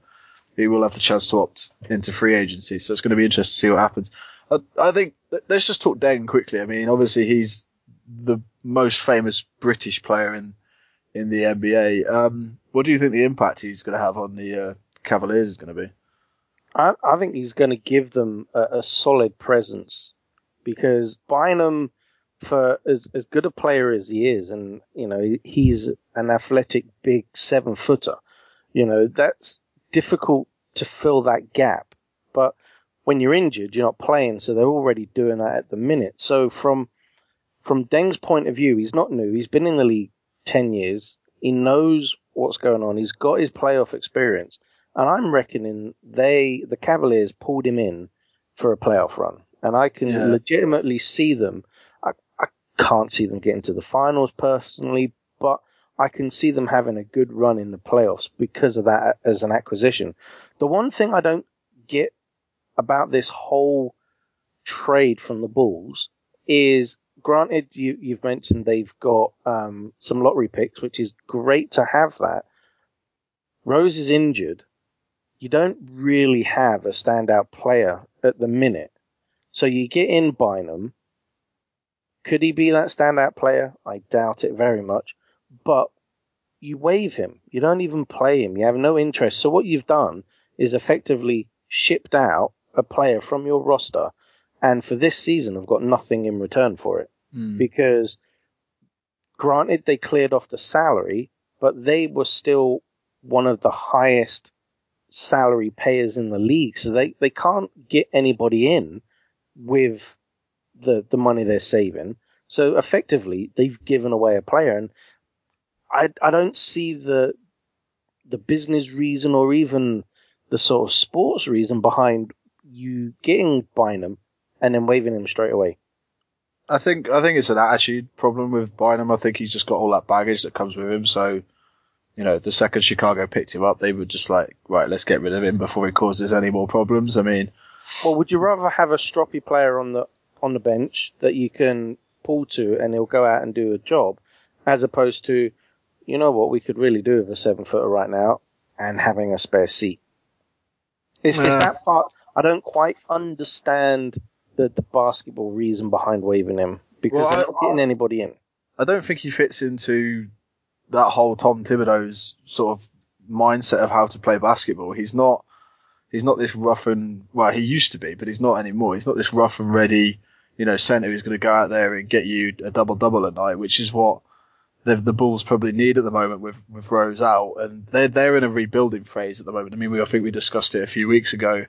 he 0.57 0.69
will 0.69 0.83
have 0.83 0.93
the 0.93 1.01
chance 1.01 1.31
to 1.31 1.41
opt 1.41 1.71
into 1.89 2.13
free 2.13 2.37
agency. 2.37 2.79
So 2.79 2.93
it's 2.93 3.01
going 3.01 3.11
to 3.11 3.17
be 3.17 3.25
interesting 3.25 3.51
to 3.51 3.61
see 3.61 3.71
what 3.71 3.81
happens. 3.81 4.13
I, 4.51 4.59
I 4.79 4.93
think 4.93 5.15
let's 5.49 5.67
just 5.67 5.83
talk 5.83 5.99
Deng 5.99 6.29
quickly. 6.29 6.61
I 6.61 6.67
mean, 6.67 6.89
obviously 6.89 7.27
he's 7.27 7.65
the 8.07 8.39
most 8.63 9.01
famous 9.01 9.45
British 9.59 10.03
player 10.03 10.35
in 10.35 10.55
in 11.15 11.31
the 11.31 11.43
NBA. 11.43 12.09
Um, 12.09 12.59
what 12.71 12.87
do 12.87 12.93
you 12.93 12.99
think 13.01 13.13
the 13.13 13.25
impact 13.25 13.61
he's 13.61 13.83
going 13.83 13.99
to 13.99 14.05
have 14.05 14.17
on 14.17 14.37
the 14.37 14.69
uh, 14.69 14.75
Cavaliers 15.03 15.49
is 15.49 15.57
going 15.57 15.75
to 15.75 15.83
be? 15.87 15.93
I, 16.75 16.93
I 17.03 17.17
think 17.19 17.35
he's 17.35 17.53
going 17.53 17.71
to 17.71 17.77
give 17.77 18.11
them 18.11 18.47
a, 18.55 18.79
a, 18.79 18.83
solid 18.83 19.39
presence 19.39 20.13
because 20.65 21.19
Bynum, 21.29 21.91
for 22.41 22.81
as, 22.87 23.07
as 23.15 23.25
good 23.25 23.47
a 23.47 23.51
player 23.51 23.93
as 23.93 24.09
he 24.09 24.29
is, 24.29 24.51
and 24.51 24.81
you 24.95 25.07
know 25.09 25.37
he's 25.45 25.91
an 26.15 26.31
athletic, 26.31 26.85
big 27.03 27.27
seven 27.35 27.75
footer. 27.75 28.17
You 28.73 28.87
know 28.87 29.07
that's 29.09 29.61
difficult 29.93 30.49
to 30.75 30.85
fill 30.85 31.23
that 31.23 31.53
gap. 31.53 31.95
But 32.33 32.55
when 33.05 33.21
you're 33.21 33.35
injured, 33.35 33.75
you're 33.75 33.87
not 33.87 33.99
playing, 33.99 34.41
so 34.41 34.55
they're 34.55 34.65
already 34.65 35.07
doing 35.15 35.39
that 35.39 35.57
at 35.57 35.71
the 35.71 35.77
minute. 35.77 36.17
So 36.19 36.51
from 36.51 36.89
from 37.63 37.85
Deng's 37.85 38.19
point 38.19 38.49
of 38.49 38.57
view, 38.57 38.77
he's 38.77 38.95
not 38.95 39.11
new. 39.11 39.33
He's 39.33 39.49
been 39.49 39.67
in 39.67 39.77
the 39.77 39.85
league 39.85 40.11
ten 40.45 40.73
years. 40.73 41.17
He 41.41 41.53
knows 41.53 42.17
what's 42.33 42.57
going 42.57 42.83
on. 42.83 42.97
He's 42.97 43.13
got 43.13 43.41
his 43.41 43.51
playoff 43.51 43.95
experience, 43.95 44.59
and 44.99 45.09
I'm 45.09 45.33
reckoning 45.33 45.95
they 46.03 46.65
the 46.69 46.77
Cavaliers 46.77 47.33
pulled 47.33 47.65
him 47.65 47.79
in 47.79 48.11
for 48.57 48.73
a 48.73 48.77
playoff 48.77 49.17
run, 49.17 49.43
and 49.63 49.77
I 49.77 49.89
can 49.89 50.09
yeah. 50.09 50.25
legitimately 50.27 50.99
see 50.99 51.35
them. 51.35 51.65
I, 52.03 52.11
I 52.39 52.47
can't 52.79 53.13
see 53.13 53.27
them 53.27 53.39
getting 53.39 53.63
to 53.63 53.73
the 53.73 53.81
finals 53.81 54.33
personally, 54.37 55.15
but 55.39 55.61
I 55.99 56.09
can 56.09 56.33
see 56.33 56.51
them 56.51 56.67
having 56.67 56.97
a 56.97 57.05
good 57.05 57.33
run 57.33 57.59
in 57.59 57.71
the 57.71 57.79
playoffs 57.79 58.29
because 58.39 58.77
of 58.77 58.87
that 58.87 59.19
as 59.25 59.45
an 59.45 59.53
acquisition. 59.53 60.17
The 60.59 60.67
one 60.67 60.91
thing 60.91 61.15
I 61.15 61.21
don't 61.21 61.47
get 61.87 62.13
about 62.77 63.13
this 63.13 63.29
whole 63.29 63.95
trade 64.65 65.21
from 65.21 65.41
the 65.41 65.49
Bulls 65.49 66.09
is 66.47 66.97
granted 67.23 67.69
you, 67.73 67.99
have 68.11 68.25
mentioned 68.25 68.65
they've 68.65 68.95
got 68.99 69.33
um, 69.47 69.93
some 70.01 70.23
lottery 70.23 70.49
picks, 70.49 70.83
which 70.83 70.99
is 70.99 71.13
great 71.29 71.73
to 71.73 71.85
have 71.85 72.19
that. 72.19 72.47
Rose 73.65 73.97
is 73.97 74.09
injured. 74.09 74.65
You 75.39 75.49
don't 75.49 75.79
really 75.91 76.43
have 76.43 76.85
a 76.87 76.91
standout 76.91 77.51
player 77.51 78.03
at 78.23 78.39
the 78.39 78.49
minute. 78.49 78.93
So 79.53 79.67
you 79.67 79.89
get 79.89 80.09
in 80.09 80.33
Bynum. 80.33 80.93
Could 82.25 82.43
he 82.43 82.53
be 82.53 82.71
that 82.73 82.89
standout 82.89 83.37
player? 83.37 83.75
I 83.87 84.03
doubt 84.11 84.45
it 84.45 84.53
very 84.53 84.83
much 84.83 85.15
but 85.65 85.91
you 86.61 86.77
waive 86.77 87.15
him. 87.15 87.41
You 87.51 87.61
don't 87.61 87.81
even 87.81 88.05
play 88.05 88.43
him. 88.43 88.57
You 88.57 88.67
have 88.67 88.77
no 88.77 88.99
interest. 88.99 89.39
So 89.41 89.51
what 89.51 89.65
you've 89.65 89.87
done 89.87 90.25
is 90.57 90.75
effectively 90.75 91.49
shipped 91.69 92.15
out 92.15 92.53
a 92.75 92.83
player 92.83 93.21
from 93.21 93.47
your 93.47 93.63
roster, 93.63 94.11
and 94.61 94.85
for 94.85 94.97
this 94.97 95.17
season, 95.17 95.55
have 95.55 95.67
got 95.67 95.83
nothing 95.83 96.27
in 96.27 96.41
return 96.41 96.77
for 96.77 97.01
it 97.01 97.11
mm. 97.35 97.57
because, 97.57 98.17
granted, 99.37 99.85
they 99.87 99.97
cleared 99.97 100.33
off 100.33 100.49
the 100.49 100.59
salary, 100.59 101.31
but 101.61 101.85
they 101.85 102.07
were 102.07 102.25
still 102.25 102.83
one 103.23 103.47
of 103.47 103.61
the 103.61 103.71
highest 103.71 104.53
salary 105.11 105.71
payers 105.71 106.17
in 106.17 106.31
the 106.31 106.39
league, 106.39 106.79
so 106.79 106.91
they 106.91 107.15
they 107.19 107.31
can't 107.31 107.71
get 107.89 108.09
anybody 108.13 108.73
in 108.73 109.03
with 109.57 110.03
the 110.81 111.05
the 111.11 111.17
money 111.17 111.45
they're 111.45 111.61
saving. 111.61 112.17
So 112.49 112.77
effectively, 112.77 113.51
they've 113.57 113.85
given 113.85 114.13
away 114.13 114.37
a 114.37 114.43
player, 114.43 114.77
and 114.77 114.91
I 115.91 116.09
I 116.23 116.31
don't 116.31 116.57
see 116.57 116.95
the 116.95 117.35
the 118.29 118.39
business 118.39 118.91
reason 118.91 119.35
or 119.35 119.55
even 119.55 120.05
the 120.51 120.59
sort 120.59 120.89
of 120.89 120.95
sports 120.95 121.47
reason 121.47 121.81
behind 121.81 122.33
you 122.65 123.15
getting 123.23 123.67
Bynum 123.75 124.19
and 124.61 124.75
then 124.75 124.87
waiving 124.87 125.15
him 125.15 125.27
straight 125.27 125.53
away. 125.53 125.79
I 126.69 126.79
think 126.79 127.09
I 127.09 127.23
think 127.23 127.39
it's 127.39 127.51
an 127.51 127.59
attitude 127.59 128.15
problem 128.17 128.51
with 128.51 128.77
Bynum. 128.77 129.11
I 129.11 129.17
think 129.17 129.39
he's 129.39 129.53
just 129.53 129.67
got 129.67 129.77
all 129.77 129.91
that 129.93 130.07
baggage 130.07 130.43
that 130.43 130.55
comes 130.55 130.77
with 130.77 130.91
him. 130.91 131.07
So, 131.07 131.43
you 132.19 132.25
know, 132.25 132.41
the 132.41 132.51
second 132.51 132.83
Chicago 132.83 133.29
picked 133.29 133.55
him 133.55 133.63
up, 133.63 133.79
they 133.79 133.93
were 133.93 134.05
just 134.05 134.29
like, 134.29 134.57
right, 134.69 134.89
let's 134.89 135.05
get 135.05 135.21
rid 135.21 135.33
of 135.33 135.45
him 135.45 135.57
before 135.57 135.87
he 135.87 135.93
causes 135.93 136.33
any 136.33 136.51
more 136.51 136.67
problems. 136.67 137.17
I 137.17 137.23
mean, 137.23 137.53
well, 138.05 138.19
would 138.19 138.33
you 138.33 138.39
rather 138.39 138.69
have 138.69 138.91
a 138.91 138.97
stroppy 138.97 139.43
player 139.43 139.79
on 139.79 139.93
the 139.93 140.09
on 140.43 140.53
the 140.53 140.59
bench 140.59 141.15
that 141.21 141.37
you 141.37 141.49
can 141.49 141.97
pull 142.25 142.45
to 142.47 142.77
and 142.81 142.93
he'll 142.93 143.07
go 143.07 143.25
out 143.25 143.45
and 143.45 143.55
do 143.55 143.73
a 143.73 143.79
job, 143.79 144.19
as 144.67 144.83
opposed 144.83 145.27
to 145.27 145.53
you 146.07 146.19
know 146.19 146.33
what, 146.33 146.51
we 146.51 146.59
could 146.59 146.77
really 146.77 147.03
do 147.03 147.19
with 147.19 147.31
a 147.31 147.37
seven 147.37 147.65
footer 147.65 147.89
right 147.89 148.11
now 148.11 148.41
and 148.77 149.01
having 149.01 149.33
a 149.33 149.39
spare 149.39 149.69
seat. 149.69 150.01
It's, 151.23 151.39
it's 151.39 151.49
that 151.49 151.85
part, 151.85 152.13
I 152.35 152.43
don't 152.43 152.65
quite 152.65 152.97
understand 153.09 154.21
the, 154.57 154.69
the 154.71 154.83
basketball 154.83 155.53
reason 155.53 155.89
behind 155.89 156.25
waiving 156.25 156.59
him 156.59 156.81
because 157.01 157.21
well, 157.21 157.31
they're 157.31 157.47
not 157.47 157.61
getting 157.63 157.79
anybody 157.79 158.23
in. 158.23 158.35
I 158.77 158.85
don't 158.85 159.05
think 159.05 159.21
he 159.21 159.31
fits 159.31 159.63
into 159.63 160.29
that 160.91 161.11
whole 161.11 161.37
Tom 161.37 161.65
Thibodeau's 161.65 162.35
sort 162.45 162.79
of 162.79 162.89
mindset 163.31 163.79
of 163.79 163.91
how 163.91 164.07
to 164.07 164.19
play 164.19 164.39
basketball. 164.39 164.93
He's 164.93 165.15
not, 165.15 165.45
he's 166.11 166.25
not 166.25 166.39
this 166.39 166.55
rough 166.55 166.87
and, 166.87 167.27
well, 167.33 167.51
he 167.51 167.61
used 167.61 167.93
to 167.93 167.99
be, 167.99 168.15
but 168.15 168.29
he's 168.29 168.41
not 168.41 168.55
anymore. 168.55 168.95
He's 168.95 169.07
not 169.07 169.17
this 169.17 169.33
rough 169.33 169.61
and 169.61 169.73
ready, 169.73 170.21
you 170.57 170.65
know, 170.65 170.77
center 170.77 171.11
who's 171.11 171.23
going 171.23 171.39
to 171.39 171.45
go 171.45 171.53
out 171.53 171.71
there 171.71 171.95
and 171.95 172.09
get 172.09 172.27
you 172.27 172.55
a 172.65 172.71
double 172.71 172.95
double 172.95 173.27
at 173.27 173.35
night, 173.35 173.57
which 173.57 173.81
is 173.81 173.93
what 173.93 174.23
the, 174.85 174.97
the 174.97 175.13
Bulls 175.13 175.43
probably 175.43 175.73
need 175.73 175.99
at 175.99 176.05
the 176.05 176.11
moment 176.11 176.41
with, 176.41 176.61
with 176.71 176.91
Rose 176.91 177.21
out, 177.21 177.57
and 177.59 177.87
they're 177.87 178.09
they're 178.09 178.37
in 178.37 178.45
a 178.45 178.49
rebuilding 178.49 179.05
phase 179.05 179.41
at 179.41 179.47
the 179.47 179.53
moment. 179.53 179.75
I 179.75 179.77
mean, 179.77 179.91
we 179.91 180.01
I 180.01 180.05
think 180.05 180.25
we 180.25 180.31
discussed 180.31 180.75
it 180.75 180.83
a 180.83 180.87
few 180.87 181.09
weeks 181.09 181.33
ago 181.35 181.67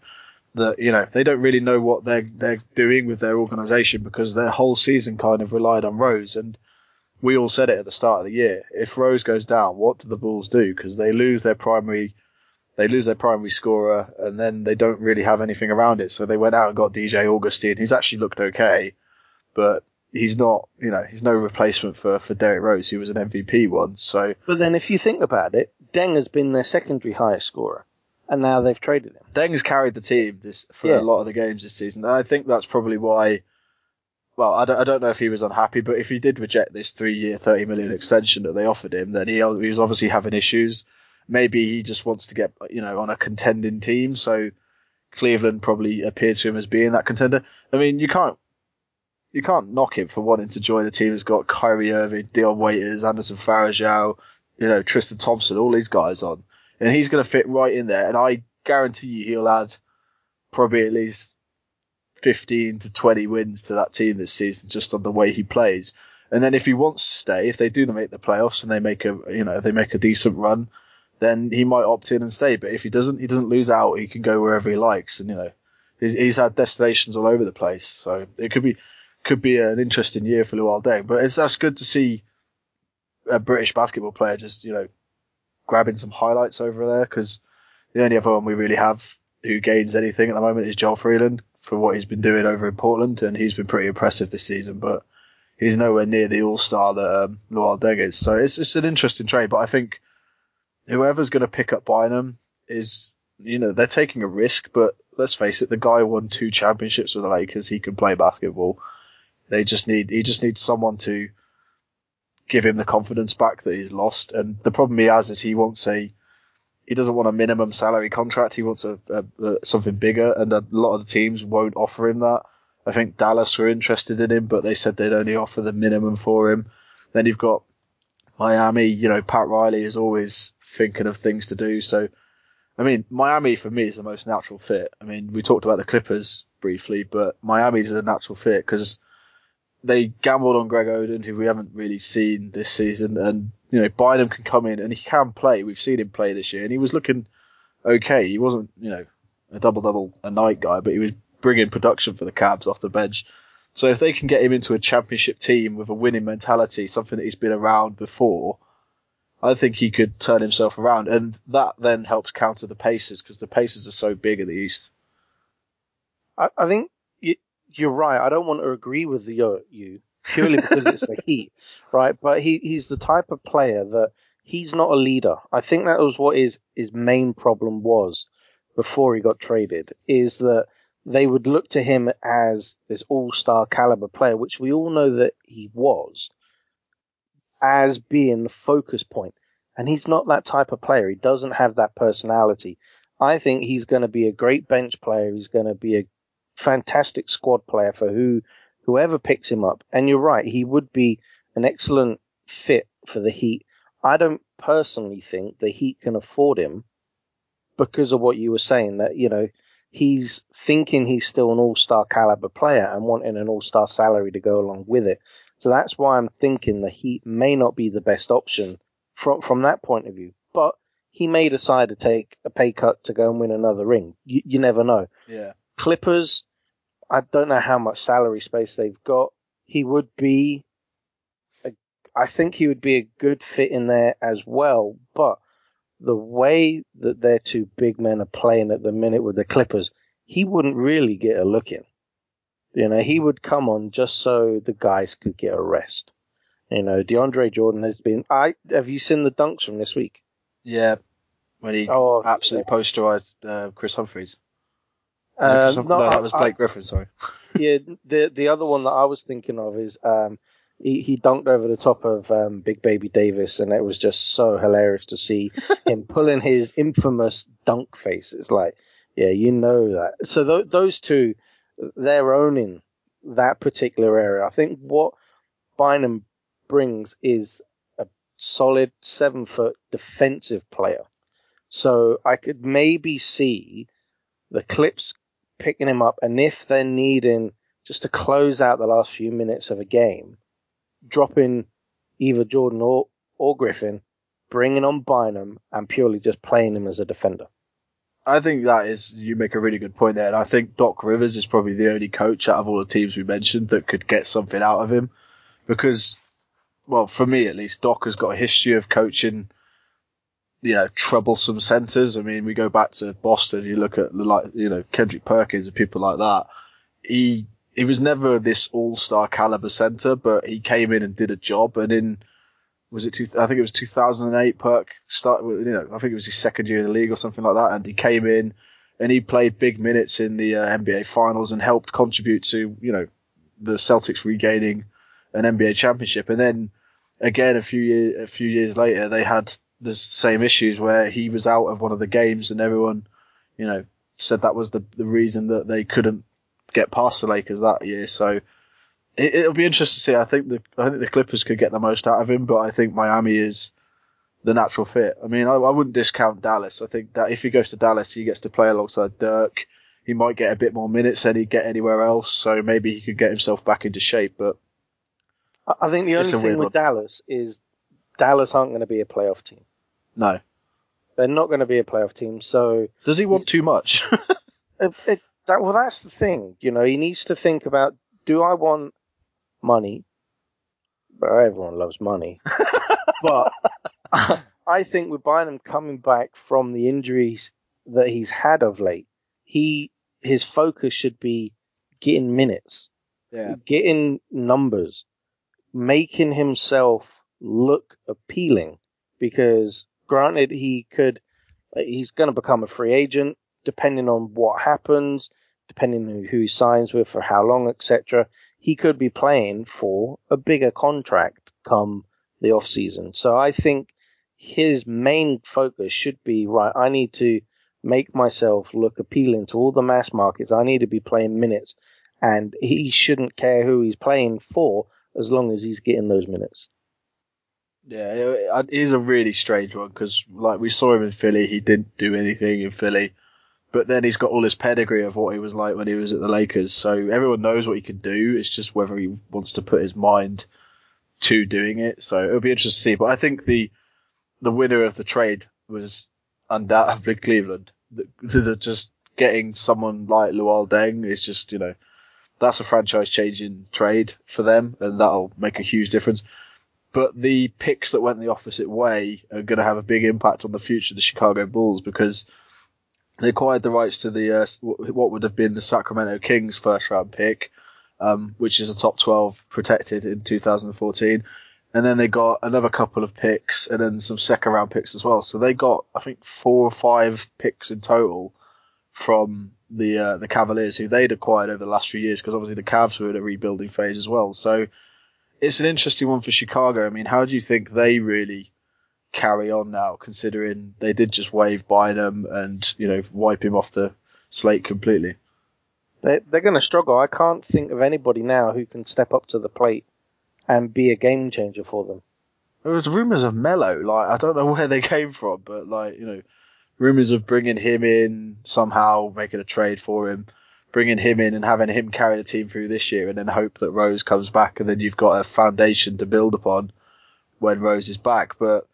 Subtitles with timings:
[0.55, 4.33] that you know they don't really know what they're they're doing with their organisation because
[4.33, 6.57] their whole season kind of relied on Rose, and
[7.21, 8.63] we all said it at the start of the year.
[8.71, 10.73] If Rose goes down, what do the Bulls do?
[10.75, 12.15] Because they lose their primary
[12.75, 16.13] they lose their primary scorer, and then they don't really have anything around it.
[16.13, 18.93] So they went out and got DJ Augustin, who's actually looked okay,
[19.53, 19.83] but
[20.13, 23.69] he's not, you know, he's no replacement for, for Derrick Rose, who was an MVP
[23.69, 24.01] once.
[24.01, 27.85] So, but then if you think about it, Deng has been their secondary highest scorer,
[28.29, 29.23] and now they've traded him.
[29.33, 30.99] Deng's carried the team this for Yeah.
[30.99, 32.05] a lot of the games this season.
[32.05, 33.41] And I think that's probably why.
[34.39, 36.71] Well, I don't, I don't know if he was unhappy, but if he did reject
[36.71, 40.31] this three-year, thirty million extension that they offered him, then he, he was obviously having
[40.31, 40.85] issues.
[41.27, 44.51] Maybe he just wants to get you know on a contending team, so
[45.11, 47.43] Cleveland probably appeared to him as being that contender.
[47.73, 48.37] I mean, you can't
[49.33, 52.59] you can't knock him for wanting to join a team that's got Kyrie Irving, Dion
[52.59, 54.19] Waiters, Anderson Varejao,
[54.57, 56.45] you know, Tristan Thompson, all these guys on.
[56.79, 58.07] And he's going to fit right in there.
[58.07, 59.75] And I guarantee you he'll add
[60.49, 61.35] probably at least
[62.19, 65.93] 15 to 20 wins to that team this season just on the way he plays.
[66.31, 68.79] And then if he wants to stay, if they do make the playoffs and they
[68.79, 70.69] make a, you know, they make a decent run,
[71.19, 72.55] then he might opt in and stay.
[72.55, 73.95] But if he doesn't, he doesn't lose out.
[73.95, 75.19] He can go wherever he likes.
[75.19, 75.51] And, you know,
[75.99, 77.87] he's, had destinations all over the place.
[77.87, 78.77] So it could be,
[79.25, 81.07] could be an interesting year for Luol Deng.
[81.07, 82.23] But it's, that's good to see
[83.29, 84.87] a British basketball player just, you know,
[85.67, 87.41] grabbing some highlights over there because
[87.93, 90.95] the only other one we really have who gains anything at the moment is Joel
[90.95, 94.43] Freeland for what he's been doing over in Portland, and he's been pretty impressive this
[94.43, 94.79] season.
[94.79, 95.03] But
[95.55, 98.17] he's nowhere near the all star that um, Deng is.
[98.17, 99.51] So it's just an interesting trade.
[99.51, 100.01] But I think
[100.87, 104.71] whoever's going to pick up Bynum is, you know, they're taking a risk.
[104.73, 107.67] But let's face it, the guy won two championships with the Lakers.
[107.67, 108.79] He can play basketball.
[109.49, 111.29] They just need he just needs someone to
[112.47, 114.31] give him the confidence back that he's lost.
[114.31, 116.11] And the problem he has is he wants a
[116.89, 118.55] he doesn't want a minimum salary contract.
[118.55, 122.09] He wants a, a, a something bigger, and a lot of the teams won't offer
[122.09, 122.41] him that.
[122.83, 126.15] I think Dallas were interested in him, but they said they'd only offer the minimum
[126.15, 126.65] for him.
[127.13, 127.61] Then you've got
[128.39, 128.87] Miami.
[128.87, 131.79] You know, Pat Riley is always thinking of things to do.
[131.79, 132.09] So,
[132.75, 134.91] I mean, Miami for me is the most natural fit.
[134.99, 138.99] I mean, we talked about the Clippers briefly, but Miami is a natural fit because
[139.83, 143.89] they gambled on Greg Oden, who we haven't really seen this season, and you know
[143.89, 145.63] Bynum can come in and he can play.
[145.63, 147.25] We've seen him play this year, and he was looking
[147.85, 148.27] okay.
[148.27, 149.05] He wasn't, you know,
[149.51, 151.11] a double double a night guy, but he was
[151.41, 153.25] bringing production for the Cavs off the bench.
[153.73, 157.17] So if they can get him into a championship team with a winning mentality, something
[157.17, 158.57] that he's been around before,
[159.41, 163.37] I think he could turn himself around, and that then helps counter the Pacers because
[163.37, 164.89] the Pacers are so big in the East.
[166.37, 167.35] I, I think you,
[167.67, 168.19] you're right.
[168.19, 171.51] I don't want to agree with the, you purely because it's the Heat,
[171.91, 172.15] right?
[172.19, 174.11] But he, he's the type of player that
[174.43, 175.35] he's not a leader.
[175.51, 178.25] I think that was what his his main problem was
[178.75, 179.93] before he got traded.
[180.07, 180.67] Is that
[181.05, 185.15] they would look to him as this all star caliber player, which we all know
[185.17, 186.29] that he was,
[187.61, 189.33] as being the focus point.
[189.77, 191.07] And he's not that type of player.
[191.09, 192.77] He doesn't have that personality.
[193.19, 195.33] I think he's going to be a great bench player.
[195.33, 196.07] He's going to be a
[196.57, 198.41] fantastic squad player for who
[198.89, 199.83] whoever picks him up.
[199.91, 201.19] And you're right, he would be
[201.55, 203.65] an excellent fit for the Heat.
[204.03, 206.85] I don't personally think the Heat can afford him
[207.77, 209.47] because of what you were saying that, you know,
[209.91, 214.59] he's thinking he's still an all-star caliber player and wanting an all-star salary to go
[214.59, 215.19] along with it.
[215.59, 218.77] So that's why I'm thinking the Heat may not be the best option
[219.13, 220.33] from from that point of view.
[220.51, 220.73] But
[221.11, 224.15] he may decide to take a pay cut to go and win another ring.
[224.25, 225.07] You, you never know.
[225.27, 225.53] Yeah.
[225.77, 226.43] Clippers,
[227.09, 229.33] I don't know how much salary space they've got.
[229.65, 230.65] He would be,
[231.65, 231.71] a,
[232.15, 234.95] I think he would be a good fit in there as well.
[235.13, 235.39] But
[235.99, 239.91] the way that their two big men are playing at the minute with the Clippers,
[240.25, 241.83] he wouldn't really get a look in.
[242.73, 246.11] You know, he would come on just so the guys could get a rest.
[246.69, 248.23] You know, DeAndre Jordan has been.
[248.29, 250.21] I have you seen the dunks from this week?
[250.63, 250.97] Yeah,
[251.59, 254.37] when he Oh, absolutely posterized uh, Kris Humphries.
[255.39, 256.83] Uh, no, no, I- that was I- Blake Griffin.
[256.83, 257.07] Sorry.
[257.55, 260.37] yeah, the the other one that I was thinking of is um,
[260.77, 264.33] he, he dunked over the top of um, Big Baby Davis, and it was just
[264.33, 265.51] so hilarious to see
[265.85, 268.33] him pulling his infamous dunk face.
[268.37, 268.75] It's like,
[269.15, 270.13] yeah, you know that.
[270.25, 271.35] So th- those two,
[271.95, 272.81] they're owning
[273.23, 274.45] that particular area.
[274.45, 275.13] I think what
[275.77, 276.25] Bynum
[276.67, 277.61] brings is
[277.97, 281.03] a solid seven foot defensive player.
[281.69, 283.87] So I could maybe see
[284.51, 285.13] the Clips
[285.59, 287.51] picking him up, and if they're needing
[287.85, 290.37] just to close out the last few minutes of a game,
[291.07, 291.65] dropping
[292.17, 294.01] either Jordan or, or Griffin,
[294.49, 297.45] bringing on Bynum, and purely just playing him as a defender.
[298.25, 301.03] I think that is you make a really good point there, and I think Doc
[301.03, 304.07] Rivers is probably the only coach out of all the teams we mentioned that could
[304.07, 305.09] get something out of him,
[305.67, 306.19] because,
[306.85, 309.49] well, for me at least, Doc has got a history of coaching,
[310.61, 312.17] you know, troublesome centers.
[312.17, 315.67] I mean, we go back to Boston, you look at like you know Kendrick Perkins
[315.67, 316.47] and people like that.
[317.01, 321.31] He he was never this all star caliber center, but he came in and did
[321.31, 322.17] a job, and in
[322.91, 325.47] was it two, I think it was 2008 Perk started.
[325.65, 327.55] you know I think it was his second year in the league or something like
[327.55, 328.53] that and he came in
[328.99, 332.91] and he played big minutes in the uh, NBA finals and helped contribute to you
[332.91, 333.07] know
[333.61, 334.85] the Celtics regaining
[335.33, 336.71] an NBA championship and then
[337.21, 341.29] again a few years a few years later they had the same issues where he
[341.29, 343.05] was out of one of the games and everyone
[343.57, 343.85] you know
[344.17, 346.23] said that was the the reason that they couldn't
[346.73, 348.41] get past the Lakers that year so
[349.19, 350.15] it, will be interesting to see.
[350.15, 352.57] I think the I think the Clippers could get the most out of him, but
[352.57, 353.71] I think Miami is
[354.43, 355.17] the natural fit.
[355.23, 356.81] I mean, I, I wouldn't discount Dallas.
[356.81, 359.65] I think that if he goes to Dallas, he gets to play alongside Dirk.
[360.05, 363.01] He might get a bit more minutes than he'd get anywhere else, so maybe he
[363.01, 364.35] could get himself back into shape.
[364.37, 364.57] But
[365.67, 366.71] I think the only thing with one.
[366.71, 367.59] Dallas is
[368.17, 369.61] Dallas aren't going to be a playoff team.
[370.19, 370.39] No,
[371.15, 372.41] they're not going to be a playoff team.
[372.41, 374.03] So does he want too much?
[374.79, 376.57] it, it, that, well, that's the thing.
[376.59, 377.95] You know, he needs to think about:
[378.25, 378.93] Do I want
[379.61, 380.03] money.
[381.17, 382.39] But everyone loves money.
[383.23, 383.51] but
[384.67, 387.51] I think with Bynum coming back from the injuries
[387.87, 389.07] that he's had of late,
[389.43, 391.53] he his focus should be
[392.01, 392.89] getting minutes,
[393.31, 393.55] yeah.
[393.65, 395.05] getting numbers,
[395.73, 397.05] making himself
[397.41, 398.79] look appealing.
[399.19, 401.21] Because granted, he could,
[401.75, 405.29] uh, he's going to become a free agent depending on what happens,
[405.67, 408.25] depending on who he signs with for how long, etc
[408.59, 412.03] he could be playing for a bigger contract come
[412.41, 413.13] the off season.
[413.13, 413.89] So I think
[414.35, 416.73] his main focus should be right.
[416.75, 417.41] I need to
[417.83, 420.51] make myself look appealing to all the mass markets.
[420.51, 421.75] I need to be playing minutes,
[422.21, 424.87] and he shouldn't care who he's playing for
[425.17, 426.67] as long as he's getting those minutes.
[427.87, 431.47] Yeah, he's a really strange one because, like, we saw him in Philly.
[431.47, 433.13] He didn't do anything in Philly.
[433.71, 436.11] But then he's got all his pedigree of what he was like when he was
[436.11, 436.73] at the Lakers.
[436.73, 438.35] So everyone knows what he can do.
[438.35, 440.45] It's just whether he wants to put his mind
[441.21, 442.01] to doing it.
[442.01, 442.95] So it'll be interesting to see.
[442.95, 443.71] But I think the
[444.41, 446.07] the winner of the trade was
[446.49, 447.71] undoubtedly Cleveland.
[447.91, 451.75] The, the, just getting someone like Luol Deng is just you know
[452.39, 456.23] that's a franchise changing trade for them, and that'll make a huge difference.
[456.91, 460.45] But the picks that went the opposite way are going to have a big impact
[460.45, 462.25] on the future of the Chicago Bulls because
[463.19, 466.89] they acquired the rights to the uh, what would have been the Sacramento Kings first
[466.89, 467.51] round pick,
[467.99, 471.23] um, which is a top 12 protected in 2014.
[471.71, 475.03] And then they got another couple of picks and then some second round picks as
[475.05, 475.21] well.
[475.21, 478.33] So they got, I think, four or five picks in total
[478.91, 482.55] from the uh, the Cavaliers, who they'd acquired over the last few years, because obviously
[482.55, 484.33] the Cavs were in a rebuilding phase as well.
[484.33, 484.65] So
[485.41, 486.85] it's an interesting one for Chicago.
[486.85, 488.51] I mean, how do you think they really
[489.11, 493.71] carry on now, considering they did just waive Bynum and you know wipe him off
[493.71, 493.93] the
[494.29, 495.15] slate completely.
[496.01, 496.97] They, they're going to struggle.
[496.97, 499.85] I can't think of anybody now who can step up to the plate
[500.47, 502.01] and be a game changer for them.
[502.63, 505.97] There was rumours of Melo, like I don't know where they came from, but like
[505.97, 506.21] you know,
[506.77, 510.27] rumours of bringing him in somehow, making a trade for him,
[510.71, 513.59] bringing him in and having him carry the team through this year, and then hope
[513.59, 516.71] that Rose comes back, and then you've got a foundation to build upon
[517.39, 518.37] when Rose is back.
[518.39, 518.67] But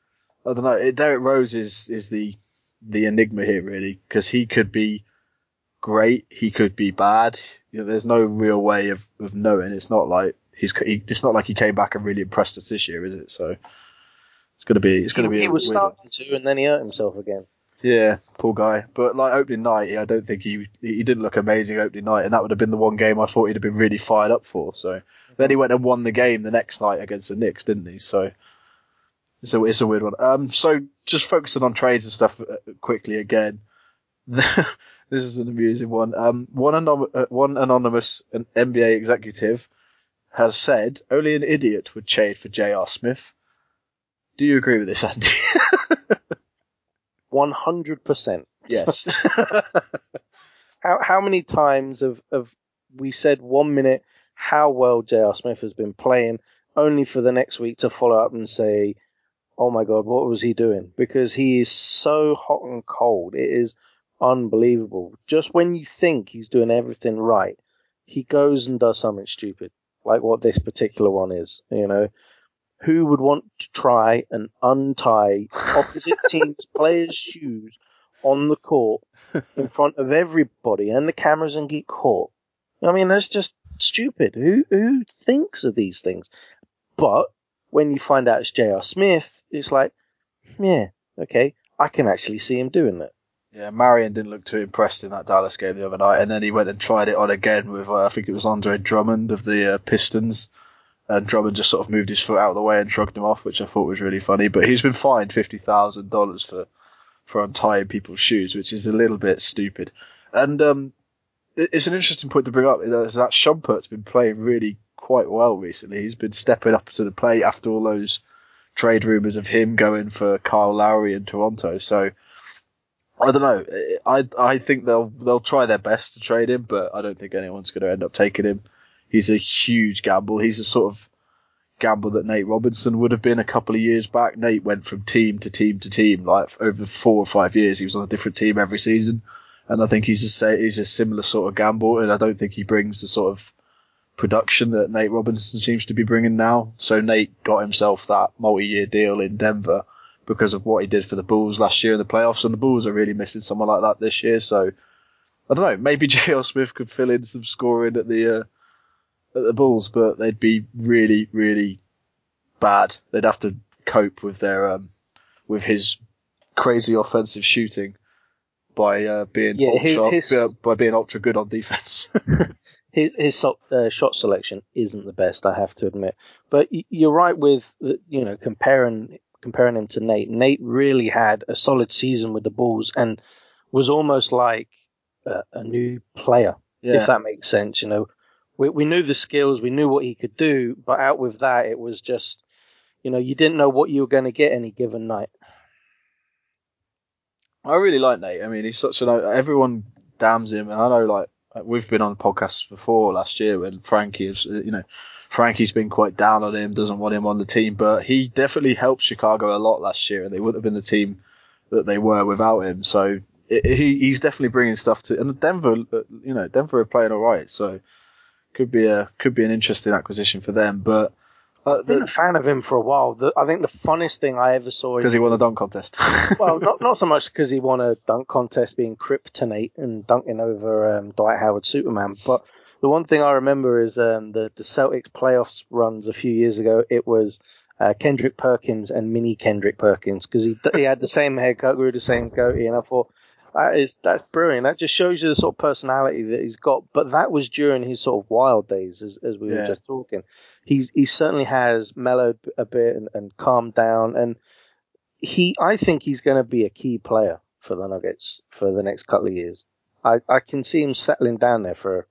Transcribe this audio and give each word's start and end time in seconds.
I 0.45 0.53
don't 0.53 0.63
know. 0.63 0.91
Derrick 0.91 1.21
Rose 1.21 1.53
is 1.53 1.89
is 1.89 2.09
the 2.09 2.35
the 2.81 3.05
enigma 3.05 3.45
here 3.45 3.63
really 3.63 3.99
because 4.07 4.27
he 4.27 4.45
could 4.45 4.71
be 4.71 5.03
great, 5.85 6.25
he 6.29 6.49
could 6.49 6.75
be 6.75 6.91
bad. 6.91 7.39
You 7.71 7.79
know, 7.79 7.85
there's 7.85 8.07
no 8.07 8.19
real 8.21 8.59
way 8.59 8.89
of, 8.89 9.07
of 9.19 9.35
knowing. 9.35 9.71
It's 9.71 9.91
not 9.91 10.07
like 10.07 10.35
he's 10.55 10.75
he, 10.77 11.03
it's 11.07 11.23
not 11.23 11.33
like 11.33 11.45
he 11.45 11.53
came 11.53 11.75
back 11.75 11.93
and 11.93 12.03
really 12.03 12.23
impressed 12.23 12.57
us 12.57 12.69
this 12.69 12.87
year, 12.87 13.05
is 13.05 13.13
it? 13.13 13.29
So 13.29 13.55
it's 14.55 14.63
gonna 14.65 14.79
be 14.79 15.03
it's 15.03 15.13
gonna 15.13 15.29
he, 15.29 15.35
be. 15.35 15.41
He 15.41 15.47
was 15.47 15.67
starting 15.69 16.09
to, 16.11 16.35
and 16.35 16.45
then 16.45 16.57
he 16.57 16.65
hurt 16.65 16.79
himself 16.79 17.17
again. 17.17 17.45
Yeah, 17.81 18.17
poor 18.37 18.53
guy. 18.53 18.85
But 18.93 19.15
like 19.15 19.33
opening 19.33 19.61
night, 19.61 19.97
I 19.97 20.05
don't 20.05 20.25
think 20.25 20.43
he 20.43 20.67
he 20.81 21.03
didn't 21.03 21.23
look 21.23 21.37
amazing 21.37 21.77
opening 21.77 22.05
night, 22.05 22.25
and 22.25 22.33
that 22.33 22.41
would 22.41 22.51
have 22.51 22.57
been 22.57 22.71
the 22.71 22.77
one 22.77 22.95
game 22.95 23.19
I 23.19 23.25
thought 23.25 23.45
he'd 23.45 23.55
have 23.55 23.61
been 23.61 23.75
really 23.75 23.97
fired 23.97 24.31
up 24.31 24.45
for. 24.45 24.73
So 24.73 25.01
then 25.37 25.49
he 25.49 25.55
went 25.55 25.71
and 25.71 25.83
won 25.83 26.03
the 26.03 26.11
game 26.11 26.41
the 26.41 26.51
next 26.51 26.81
night 26.81 27.01
against 27.01 27.29
the 27.29 27.35
Knicks, 27.35 27.63
didn't 27.63 27.85
he? 27.85 27.99
So 27.99 28.31
so 29.43 29.65
it's 29.65 29.81
a 29.81 29.87
weird 29.87 30.03
one. 30.03 30.13
Um, 30.19 30.49
so 30.49 30.81
just 31.05 31.29
focusing 31.29 31.63
on 31.63 31.73
trades 31.73 32.05
and 32.05 32.11
stuff 32.11 32.39
uh, 32.41 32.71
quickly 32.81 33.17
again. 33.17 33.59
this 34.27 34.65
is 35.11 35.37
an 35.37 35.47
amusing 35.47 35.89
one. 35.89 36.15
Um, 36.15 36.47
one, 36.51 36.73
anom- 36.73 37.11
uh, 37.13 37.25
one 37.29 37.57
anonymous 37.57 38.23
an 38.33 38.45
NBA 38.55 38.95
executive 38.95 39.67
has 40.31 40.55
said 40.55 41.01
only 41.11 41.35
an 41.35 41.43
idiot 41.43 41.93
would 41.95 42.07
trade 42.07 42.37
for 42.37 42.49
J.R. 42.49 42.87
Smith. 42.87 43.33
Do 44.37 44.45
you 44.45 44.57
agree 44.57 44.79
with 44.79 44.87
this, 44.87 45.03
Andy? 45.03 45.27
One 47.35 47.51
hundred 47.51 48.03
percent. 48.03 48.47
Yes. 48.69 49.05
how 50.79 50.99
how 51.01 51.19
many 51.19 51.43
times 51.43 51.99
have 51.99 52.21
have 52.31 52.49
we 52.95 53.11
said 53.11 53.41
one 53.41 53.73
minute 53.75 54.03
how 54.35 54.69
well 54.69 55.01
J.R. 55.01 55.35
Smith 55.35 55.59
has 55.59 55.73
been 55.73 55.93
playing, 55.93 56.39
only 56.77 57.03
for 57.03 57.19
the 57.19 57.33
next 57.33 57.59
week 57.59 57.79
to 57.79 57.89
follow 57.89 58.17
up 58.17 58.33
and 58.33 58.49
say 58.49 58.95
oh 59.57 59.69
my 59.69 59.83
god, 59.83 60.05
what 60.05 60.27
was 60.27 60.41
he 60.41 60.53
doing? 60.53 60.91
Because 60.97 61.33
he 61.33 61.59
is 61.59 61.69
so 61.69 62.35
hot 62.35 62.63
and 62.63 62.85
cold. 62.85 63.35
It 63.35 63.49
is 63.49 63.73
unbelievable. 64.21 65.17
Just 65.27 65.53
when 65.53 65.75
you 65.75 65.85
think 65.85 66.29
he's 66.29 66.49
doing 66.49 66.71
everything 66.71 67.17
right, 67.17 67.57
he 68.05 68.23
goes 68.23 68.67
and 68.67 68.79
does 68.79 68.99
something 68.99 69.27
stupid, 69.27 69.71
like 70.05 70.21
what 70.21 70.41
this 70.41 70.59
particular 70.59 71.09
one 71.09 71.31
is. 71.33 71.61
You 71.69 71.87
know, 71.87 72.07
who 72.85 73.07
would 73.07 73.19
want 73.19 73.45
to 73.59 73.67
try 73.73 74.23
and 74.29 74.49
untie 74.61 75.47
opposite 75.51 76.19
team's 76.29 76.65
players' 76.75 77.15
shoes 77.15 77.77
on 78.23 78.47
the 78.47 78.55
court 78.55 79.01
in 79.57 79.67
front 79.67 79.97
of 79.97 80.11
everybody 80.11 80.91
and 80.91 81.07
the 81.07 81.13
cameras 81.13 81.55
and 81.55 81.69
get 81.69 81.87
caught? 81.87 82.31
I 82.83 82.91
mean, 82.91 83.07
that's 83.07 83.27
just 83.27 83.53
stupid. 83.79 84.35
Who 84.35 84.63
who 84.69 85.03
thinks 85.25 85.63
of 85.63 85.75
these 85.75 86.01
things? 86.01 86.29
But 86.95 87.25
when 87.71 87.91
you 87.91 87.99
find 87.99 88.27
out 88.27 88.41
it's 88.41 88.51
J.R. 88.51 88.83
Smith, 88.83 89.43
it's 89.49 89.71
like, 89.71 89.91
yeah, 90.59 90.89
okay, 91.19 91.55
I 91.79 91.87
can 91.87 92.07
actually 92.07 92.39
see 92.39 92.59
him 92.59 92.69
doing 92.69 92.99
that. 92.99 93.11
Yeah, 93.51 93.69
Marion 93.69 94.13
didn't 94.13 94.31
look 94.31 94.45
too 94.45 94.59
impressed 94.59 95.03
in 95.03 95.11
that 95.11 95.27
Dallas 95.27 95.57
game 95.57 95.75
the 95.75 95.85
other 95.85 95.97
night, 95.97 96.21
and 96.21 96.29
then 96.29 96.43
he 96.43 96.51
went 96.51 96.69
and 96.69 96.79
tried 96.79 97.07
it 97.07 97.15
on 97.15 97.31
again 97.31 97.71
with, 97.71 97.87
uh, 97.87 98.05
I 98.05 98.09
think 98.09 98.27
it 98.27 98.33
was 98.33 98.45
Andre 98.45 98.77
Drummond 98.77 99.31
of 99.31 99.43
the 99.43 99.75
uh, 99.75 99.77
Pistons, 99.77 100.49
and 101.07 101.27
Drummond 101.27 101.55
just 101.55 101.69
sort 101.69 101.85
of 101.85 101.91
moved 101.91 102.09
his 102.09 102.19
foot 102.19 102.39
out 102.39 102.49
of 102.49 102.55
the 102.55 102.61
way 102.61 102.79
and 102.79 102.91
shrugged 102.91 103.17
him 103.17 103.23
off, 103.23 103.45
which 103.45 103.61
I 103.61 103.65
thought 103.65 103.87
was 103.87 104.01
really 104.01 104.19
funny. 104.19 104.47
But 104.47 104.67
he's 104.67 104.81
been 104.81 104.93
fined 104.93 105.31
fifty 105.33 105.57
thousand 105.57 106.09
dollars 106.09 106.43
for 106.43 106.67
for 107.25 107.43
untying 107.43 107.87
people's 107.87 108.19
shoes, 108.19 108.55
which 108.55 108.73
is 108.73 108.87
a 108.87 108.93
little 108.93 109.17
bit 109.17 109.41
stupid. 109.41 109.91
And 110.33 110.61
um, 110.61 110.93
it's 111.55 111.87
an 111.87 111.93
interesting 111.93 112.29
point 112.29 112.45
to 112.45 112.51
bring 112.51 112.67
up. 112.67 112.79
Is 112.81 113.15
that 113.15 113.31
Shumpert's 113.31 113.87
been 113.87 114.03
playing 114.03 114.37
really 114.37 114.77
quite 114.95 115.29
well 115.29 115.57
recently. 115.57 116.01
He's 116.01 116.15
been 116.15 116.31
stepping 116.31 116.73
up 116.73 116.89
to 116.91 117.03
the 117.03 117.11
plate 117.11 117.43
after 117.43 117.69
all 117.69 117.83
those 117.83 118.21
trade 118.73 119.05
rumours 119.05 119.35
of 119.35 119.47
him 119.47 119.75
going 119.75 120.09
for 120.09 120.37
Kyle 120.39 120.73
Lowry 120.73 121.13
in 121.13 121.25
Toronto. 121.25 121.77
So 121.77 122.11
I 123.21 123.31
don't 123.31 123.41
know. 123.41 123.65
I 124.05 124.27
I 124.37 124.57
think 124.57 124.85
they'll 124.85 125.07
they'll 125.07 125.39
try 125.39 125.65
their 125.65 125.77
best 125.77 126.15
to 126.15 126.19
trade 126.19 126.49
him, 126.49 126.63
but 126.63 126.93
I 126.93 127.01
don't 127.01 127.17
think 127.17 127.33
anyone's 127.33 127.71
going 127.71 127.83
to 127.83 127.91
end 127.91 128.03
up 128.03 128.13
taking 128.13 128.45
him. 128.45 128.63
He's 129.09 129.29
a 129.29 129.37
huge 129.37 130.01
gamble. 130.01 130.39
He's 130.39 130.59
a 130.59 130.63
sort 130.63 130.93
of 130.93 131.09
gamble 131.79 132.11
that 132.11 132.25
Nate 132.25 132.47
Robinson 132.47 132.99
would 132.99 133.11
have 133.11 133.21
been 133.21 133.39
a 133.39 133.43
couple 133.43 133.75
of 133.75 133.81
years 133.81 134.07
back. 134.07 134.37
Nate 134.37 134.63
went 134.63 134.85
from 134.85 135.01
team 135.03 135.39
to 135.39 135.49
team 135.49 135.79
to 135.79 135.89
team, 135.89 136.23
like 136.23 136.61
over 136.61 136.85
four 136.85 137.17
or 137.17 137.25
five 137.25 137.55
years. 137.55 137.79
He 137.79 137.85
was 137.85 137.95
on 137.95 138.03
a 138.03 138.07
different 138.07 138.37
team 138.37 138.57
every 138.57 138.79
season, 138.79 139.21
and 139.67 139.81
I 139.81 139.87
think 139.87 140.05
he's 140.05 140.41
a 140.41 140.57
he's 140.57 140.79
a 140.79 140.85
similar 140.85 141.23
sort 141.23 141.49
of 141.49 141.55
gamble. 141.55 141.99
And 141.99 142.11
I 142.11 142.17
don't 142.17 142.37
think 142.37 142.53
he 142.53 142.63
brings 142.63 143.01
the 143.01 143.07
sort 143.07 143.31
of 143.31 143.53
production 144.17 144.71
that 144.71 144.89
Nate 144.89 145.11
Robinson 145.11 145.59
seems 145.59 145.87
to 145.87 145.93
be 145.93 146.03
bringing 146.03 146.37
now. 146.37 146.73
So 146.77 147.01
Nate 147.01 147.43
got 147.43 147.59
himself 147.59 148.07
that 148.07 148.31
multi-year 148.39 148.85
deal 148.85 149.19
in 149.19 149.37
Denver 149.37 149.83
because 150.25 150.53
of 150.53 150.65
what 150.65 150.81
he 150.81 150.87
did 150.87 151.05
for 151.05 151.15
the 151.15 151.23
Bulls 151.23 151.59
last 151.59 151.83
year 151.83 151.93
in 151.93 151.99
the 151.99 152.05
playoffs, 152.05 152.45
and 152.45 152.53
the 152.53 152.57
Bulls 152.57 152.87
are 152.87 152.93
really 152.93 153.13
missing 153.13 153.41
someone 153.41 153.67
like 153.67 153.81
that 153.81 153.99
this 153.99 154.23
year. 154.23 154.39
So 154.39 154.71
I 155.49 155.53
don't 155.53 155.65
know. 155.65 155.77
Maybe 155.77 156.07
J.R. 156.15 156.43
Smith 156.43 156.73
could 156.73 156.89
fill 156.89 157.11
in 157.11 157.23
some 157.23 157.43
scoring 157.43 157.97
at 157.97 158.07
the 158.07 158.39
uh, 158.39 158.43
at 159.35 159.43
the 159.43 159.53
Bulls, 159.53 159.89
but 159.89 160.17
they'd 160.17 160.39
be 160.39 160.65
really, 160.75 161.27
really 161.31 161.79
bad. 162.59 162.95
They'd 163.11 163.25
have 163.25 163.39
to 163.41 163.55
cope 163.85 164.23
with 164.23 164.39
their 164.39 164.69
um, 164.71 164.89
with 165.47 165.63
his 165.63 165.97
crazy 166.55 166.95
offensive 166.95 167.45
shooting 167.45 167.95
by 168.75 169.05
uh, 169.05 169.25
being 169.25 169.57
Yeah, 169.59 169.69
ultra, 169.99 170.21
his- 170.21 170.53
by 170.61 170.75
being 170.75 170.93
ultra 170.93 171.19
good 171.19 171.37
on 171.37 171.47
defense. 171.49 172.09
his 172.91 173.11
his 173.17 173.35
so- 173.37 173.59
uh, 173.71 173.89
shot 173.89 174.15
selection 174.15 174.61
isn't 174.73 175.05
the 175.05 175.13
best, 175.13 175.45
I 175.45 175.53
have 175.55 175.75
to 175.75 175.87
admit. 175.87 176.15
But 176.49 176.69
you're 176.89 177.11
right 177.11 177.37
with 177.37 177.63
you 177.79 178.23
know 178.25 178.37
comparing 178.37 179.19
comparing 179.41 179.75
him 179.75 179.87
to 179.89 179.99
Nate. 179.99 180.29
Nate 180.29 180.59
really 180.61 181.07
had 181.09 181.43
a 181.47 181.55
solid 181.55 181.91
season 181.91 182.33
with 182.33 182.43
the 182.43 182.49
Bulls 182.49 182.91
and 182.95 183.21
was 183.71 183.89
almost 183.89 184.31
like 184.31 184.69
a, 185.25 185.43
a 185.53 185.63
new 185.63 186.01
player, 186.15 186.55
yeah, 186.81 187.01
if 187.01 187.07
that 187.07 187.21
makes 187.21 187.47
sense. 187.49 187.81
You 187.81 187.89
know, 187.89 188.07
we 188.57 188.69
we 188.69 188.85
knew 188.85 189.03
the 189.03 189.13
skills, 189.13 189.61
we 189.61 189.69
knew 189.69 189.87
what 189.87 190.03
he 190.03 190.15
could 190.15 190.37
do, 190.37 190.75
but 190.85 190.99
out 190.99 191.19
with 191.19 191.39
that, 191.39 191.65
it 191.65 191.79
was 191.79 192.01
just 192.01 192.41
you 193.03 193.11
know 193.11 193.17
you 193.17 193.35
didn't 193.35 193.57
know 193.57 193.69
what 193.69 193.89
you 193.89 194.01
were 194.01 194.07
going 194.07 194.23
to 194.23 194.31
get 194.31 194.51
any 194.51 194.71
given 194.71 195.07
night. 195.07 195.29
I 197.63 197.75
really 197.75 197.99
like 197.99 198.19
Nate. 198.19 198.43
I 198.43 198.47
mean, 198.47 198.63
he's 198.63 198.77
such 198.77 199.01
an 199.01 199.09
everyone 199.09 199.83
damns 200.19 200.53
him, 200.53 200.69
and 200.69 200.79
I 200.79 200.89
know 200.89 201.05
like 201.05 201.29
we've 201.63 201.89
been 201.89 202.01
on 202.01 202.15
podcasts 202.15 202.69
before 202.69 203.13
last 203.13 203.39
year 203.39 203.59
when 203.59 203.79
Frankie 203.79 204.27
is, 204.27 204.45
you 204.45 204.71
know, 204.71 204.83
Frankie's 205.29 205.71
been 205.71 205.89
quite 205.89 206.15
down 206.15 206.43
on 206.43 206.55
him, 206.55 206.73
doesn't 206.73 206.99
want 206.99 207.15
him 207.15 207.25
on 207.25 207.37
the 207.37 207.45
team, 207.45 207.73
but 207.73 208.03
he 208.03 208.27
definitely 208.27 208.73
helped 208.73 209.01
Chicago 209.01 209.55
a 209.55 209.57
lot 209.57 209.81
last 209.81 210.09
year, 210.09 210.23
and 210.23 210.31
they 210.31 210.39
wouldn't 210.39 210.57
have 210.57 210.63
been 210.63 210.79
the 210.79 210.81
team 210.81 211.21
that 211.71 211.85
they 211.85 211.97
were 211.97 212.23
without 212.23 212.61
him. 212.61 212.83
So 212.83 213.19
it, 213.49 213.65
he 213.65 213.99
he's 213.99 214.19
definitely 214.19 214.49
bringing 214.49 214.75
stuff 214.75 215.01
to, 215.03 215.19
and 215.19 215.39
Denver, 215.39 215.75
uh, 215.91 216.01
you 216.23 216.33
know, 216.33 216.47
Denver 216.47 216.79
are 216.79 216.85
playing 216.85 217.11
all 217.11 217.19
right, 217.19 217.49
so 217.49 217.79
could 218.55 218.71
be 218.71 218.87
a 218.87 219.09
could 219.19 219.35
be 219.35 219.43
an 219.43 219.51
interesting 219.51 219.93
acquisition 219.93 220.41
for 220.41 220.51
them, 220.51 220.79
but. 220.79 221.13
Uh, 221.67 221.79
I've 221.79 221.87
been 221.87 222.03
a 222.03 222.07
fan 222.07 222.35
of 222.35 222.47
him 222.47 222.61
for 222.61 222.75
a 222.75 222.81
while. 222.81 223.15
The, 223.15 223.33
I 223.35 223.47
think 223.47 223.63
the 223.63 223.67
funniest 223.67 224.21
thing 224.21 224.37
I 224.37 224.53
ever 224.53 224.69
saw 224.69 224.97
because 224.97 225.13
he 225.13 225.17
won 225.17 225.33
a 225.33 225.37
dunk 225.39 225.57
contest. 225.57 225.97
well, 226.39 226.59
not 226.59 226.79
not 226.79 226.99
so 226.99 227.07
much 227.07 227.25
because 227.25 227.49
he 227.49 227.59
won 227.59 227.81
a 227.81 227.95
dunk 228.07 228.27
contest 228.27 228.77
being 228.77 228.95
kryptonite 228.95 229.71
and 229.75 230.05
dunking 230.05 230.39
over 230.39 230.95
um, 230.95 231.09
Dwight 231.09 231.39
Howard 231.39 231.65
Superman, 231.65 232.13
but 232.23 232.45
the 232.81 232.89
one 232.89 233.05
thing 233.05 233.23
I 233.23 233.31
remember 233.31 233.81
is 233.81 233.97
um, 233.97 234.31
the 234.31 234.51
the 234.55 234.63
Celtics 234.63 235.09
playoffs 235.09 235.63
runs 235.71 236.07
a 236.07 236.13
few 236.13 236.31
years 236.31 236.59
ago. 236.59 236.83
It 236.87 237.07
was 237.07 237.39
uh, 237.79 237.95
Kendrick 237.99 238.37
Perkins 238.37 238.91
and 238.91 239.11
mini 239.11 239.35
Kendrick 239.35 239.79
Perkins 239.79 240.27
because 240.27 240.43
he 240.43 240.55
he 240.75 240.83
had 240.83 240.99
the 240.99 241.09
same 241.09 241.35
haircut, 241.35 241.77
grew 241.77 241.91
the 241.91 241.99
same 241.99 242.29
goatee, 242.29 242.67
and 242.67 242.75
I 242.75 242.81
thought 242.81 243.11
that 243.55 243.77
is 243.77 243.97
that's 244.03 244.21
brilliant. 244.31 244.65
That 244.65 244.77
just 244.77 244.93
shows 244.93 245.21
you 245.21 245.29
the 245.29 245.35
sort 245.35 245.53
of 245.55 245.57
personality 245.57 246.23
that 246.23 246.41
he's 246.41 246.57
got. 246.57 246.83
But 246.93 247.11
that 247.11 247.31
was 247.31 247.49
during 247.49 247.81
his 247.83 248.01
sort 248.01 248.23
of 248.23 248.29
wild 248.29 248.67
days, 248.67 249.01
as 249.01 249.17
as 249.23 249.37
we 249.37 249.49
Yeah. 249.49 249.61
were 249.61 249.67
just 249.67 249.85
talking. 249.85 250.23
He's 250.65 250.89
he 250.93 251.05
certainly 251.05 251.45
has 251.45 251.95
mellowed 251.95 252.39
a 252.57 252.65
bit 252.65 252.95
and, 252.95 253.09
and 253.13 253.35
calmed 253.37 253.73
down, 253.75 254.15
and 254.15 254.35
he 255.17 255.55
I 255.59 255.77
think 255.77 256.03
he's 256.03 256.21
going 256.21 256.37
to 256.37 256.43
be 256.43 256.65
a 256.65 256.69
key 256.69 256.97
player 256.97 257.39
for 257.59 257.75
the 257.75 257.87
Nuggets 257.87 258.41
for 258.49 258.71
the 258.71 258.83
next 258.83 259.03
couple 259.07 259.27
of 259.27 259.33
years. 259.33 259.65
I 260.03 260.19
I 260.29 260.39
can 260.39 260.63
see 260.63 260.83
him 260.83 260.93
settling 260.93 261.37
down 261.37 261.63
there 261.63 261.75
for 261.75 262.07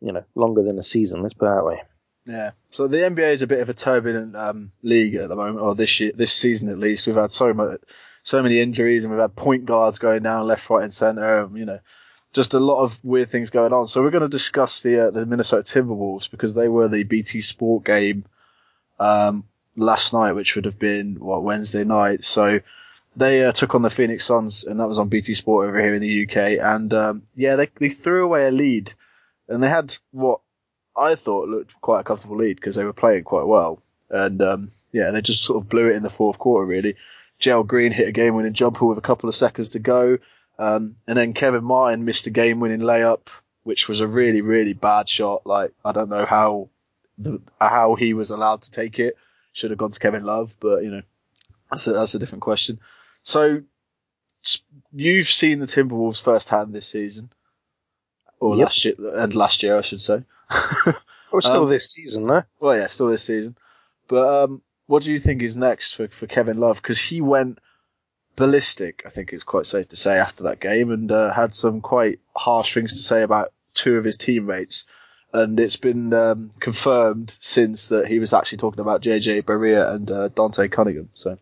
you 0.00 0.12
know 0.12 0.24
longer 0.34 0.62
than 0.62 0.78
a 0.78 0.82
season. 0.82 1.22
Let's 1.22 1.34
put 1.34 1.46
it 1.50 1.54
that 1.54 1.64
way. 1.64 1.82
Yeah. 2.26 2.50
So 2.70 2.88
the 2.88 2.98
NBA 2.98 3.34
is 3.34 3.42
a 3.42 3.46
bit 3.46 3.60
of 3.60 3.68
a 3.68 3.74
turbulent 3.74 4.34
um, 4.34 4.72
league 4.82 5.14
at 5.14 5.28
the 5.28 5.36
moment, 5.36 5.60
or 5.60 5.74
this 5.76 6.00
year, 6.00 6.10
this 6.12 6.32
season 6.32 6.68
at 6.70 6.78
least. 6.78 7.06
We've 7.06 7.14
had 7.14 7.30
so 7.30 7.54
much, 7.54 7.80
so 8.26 8.42
many 8.42 8.58
injuries, 8.60 9.04
and 9.04 9.12
we've 9.12 9.20
had 9.20 9.36
point 9.36 9.66
guards 9.66 10.00
going 10.00 10.24
down 10.24 10.48
left, 10.48 10.68
right, 10.68 10.82
and 10.82 10.92
center. 10.92 11.42
and, 11.42 11.56
You 11.56 11.64
know, 11.64 11.78
just 12.32 12.54
a 12.54 12.60
lot 12.60 12.82
of 12.82 12.98
weird 13.04 13.30
things 13.30 13.50
going 13.50 13.72
on. 13.72 13.86
So 13.86 14.02
we're 14.02 14.10
going 14.10 14.22
to 14.22 14.28
discuss 14.28 14.82
the 14.82 15.06
uh, 15.06 15.10
the 15.12 15.24
Minnesota 15.24 15.62
Timberwolves 15.62 16.28
because 16.28 16.52
they 16.52 16.66
were 16.66 16.88
the 16.88 17.04
BT 17.04 17.40
Sport 17.40 17.84
game 17.84 18.24
um, 18.98 19.44
last 19.76 20.12
night, 20.12 20.32
which 20.32 20.56
would 20.56 20.64
have 20.64 20.78
been 20.78 21.20
what 21.20 21.44
Wednesday 21.44 21.84
night. 21.84 22.24
So 22.24 22.58
they 23.14 23.44
uh, 23.44 23.52
took 23.52 23.76
on 23.76 23.82
the 23.82 23.90
Phoenix 23.90 24.24
Suns, 24.24 24.64
and 24.64 24.80
that 24.80 24.88
was 24.88 24.98
on 24.98 25.08
BT 25.08 25.34
Sport 25.34 25.68
over 25.68 25.80
here 25.80 25.94
in 25.94 26.02
the 26.02 26.26
UK. 26.26 26.58
And 26.60 26.92
um, 26.94 27.22
yeah, 27.36 27.54
they 27.54 27.68
they 27.76 27.90
threw 27.90 28.24
away 28.24 28.48
a 28.48 28.50
lead, 28.50 28.92
and 29.48 29.62
they 29.62 29.68
had 29.68 29.96
what 30.10 30.40
I 30.96 31.14
thought 31.14 31.48
looked 31.48 31.80
quite 31.80 32.00
a 32.00 32.04
comfortable 32.04 32.38
lead 32.38 32.56
because 32.56 32.74
they 32.74 32.84
were 32.84 32.92
playing 32.92 33.22
quite 33.22 33.46
well. 33.46 33.80
And 34.10 34.42
um, 34.42 34.68
yeah, 34.90 35.12
they 35.12 35.20
just 35.20 35.44
sort 35.44 35.62
of 35.62 35.68
blew 35.68 35.90
it 35.90 35.96
in 35.96 36.02
the 36.02 36.10
fourth 36.10 36.38
quarter, 36.38 36.66
really. 36.66 36.96
Gerald 37.38 37.68
Green 37.68 37.92
hit 37.92 38.08
a 38.08 38.12
game 38.12 38.34
winning 38.34 38.52
jumper 38.54 38.86
with 38.86 38.98
a 38.98 39.02
couple 39.02 39.28
of 39.28 39.34
seconds 39.34 39.72
to 39.72 39.78
go. 39.78 40.18
Um, 40.58 40.96
and 41.06 41.18
then 41.18 41.34
Kevin 41.34 41.64
Martin 41.64 42.04
missed 42.04 42.26
a 42.26 42.30
game 42.30 42.60
winning 42.60 42.80
layup, 42.80 43.28
which 43.64 43.88
was 43.88 44.00
a 44.00 44.06
really, 44.06 44.40
really 44.40 44.72
bad 44.72 45.08
shot. 45.08 45.46
Like, 45.46 45.72
I 45.84 45.92
don't 45.92 46.08
know 46.08 46.24
how, 46.24 46.70
the, 47.18 47.40
how 47.60 47.94
he 47.94 48.14
was 48.14 48.30
allowed 48.30 48.62
to 48.62 48.70
take 48.70 48.98
it. 48.98 49.16
Should 49.52 49.70
have 49.70 49.78
gone 49.78 49.90
to 49.92 50.00
Kevin 50.00 50.24
Love, 50.24 50.56
but 50.60 50.82
you 50.82 50.90
know, 50.90 51.02
that's 51.70 51.86
a, 51.86 51.92
that's 51.92 52.14
a 52.14 52.18
different 52.18 52.42
question. 52.42 52.78
So, 53.22 53.62
you've 54.92 55.26
seen 55.28 55.58
the 55.58 55.66
Timberwolves 55.66 56.22
firsthand 56.22 56.72
this 56.74 56.86
season. 56.88 57.30
Or 58.38 58.54
Yep. 58.56 58.64
last 58.66 58.84
year, 58.84 58.94
and 59.14 59.34
last 59.34 59.62
year, 59.62 59.76
I 59.78 59.80
should 59.80 60.00
say. 60.00 60.22
We're 61.32 61.40
still 61.40 61.64
Um, 61.64 61.68
this 61.70 61.82
season, 61.94 62.26
though. 62.26 62.44
Well, 62.60 62.76
yeah, 62.76 62.86
still 62.86 63.08
this 63.08 63.24
season. 63.24 63.56
But 64.08 64.44
um, 64.44 64.62
what 64.86 65.02
do 65.02 65.12
you 65.12 65.18
think 65.20 65.42
is 65.42 65.56
next 65.56 65.94
for, 65.94 66.08
for 66.08 66.26
Kevin 66.26 66.58
Love? 66.58 66.80
Because 66.82 66.98
he 67.00 67.20
went 67.20 67.58
ballistic, 68.36 69.02
I 69.06 69.08
think 69.10 69.32
it's 69.32 69.44
quite 69.44 69.66
safe 69.66 69.88
to 69.88 69.96
say, 69.96 70.18
after 70.18 70.44
that 70.44 70.60
game, 70.60 70.90
and 70.90 71.10
uh, 71.10 71.32
had 71.32 71.54
some 71.54 71.80
quite 71.80 72.20
harsh 72.34 72.74
things 72.74 72.92
to 72.96 73.02
say 73.02 73.22
about 73.22 73.52
two 73.74 73.96
of 73.96 74.04
his 74.04 74.16
teammates. 74.16 74.86
And 75.32 75.58
it's 75.60 75.76
been 75.76 76.12
um, 76.14 76.50
confirmed 76.60 77.34
since 77.40 77.88
that 77.88 78.06
he 78.06 78.18
was 78.20 78.32
actually 78.32 78.58
talking 78.58 78.80
about 78.80 79.02
JJ 79.02 79.42
Barea 79.42 79.90
and 79.92 80.10
uh, 80.10 80.28
Dante 80.28 80.68
Cunningham. 80.68 81.10
So, 81.14 81.36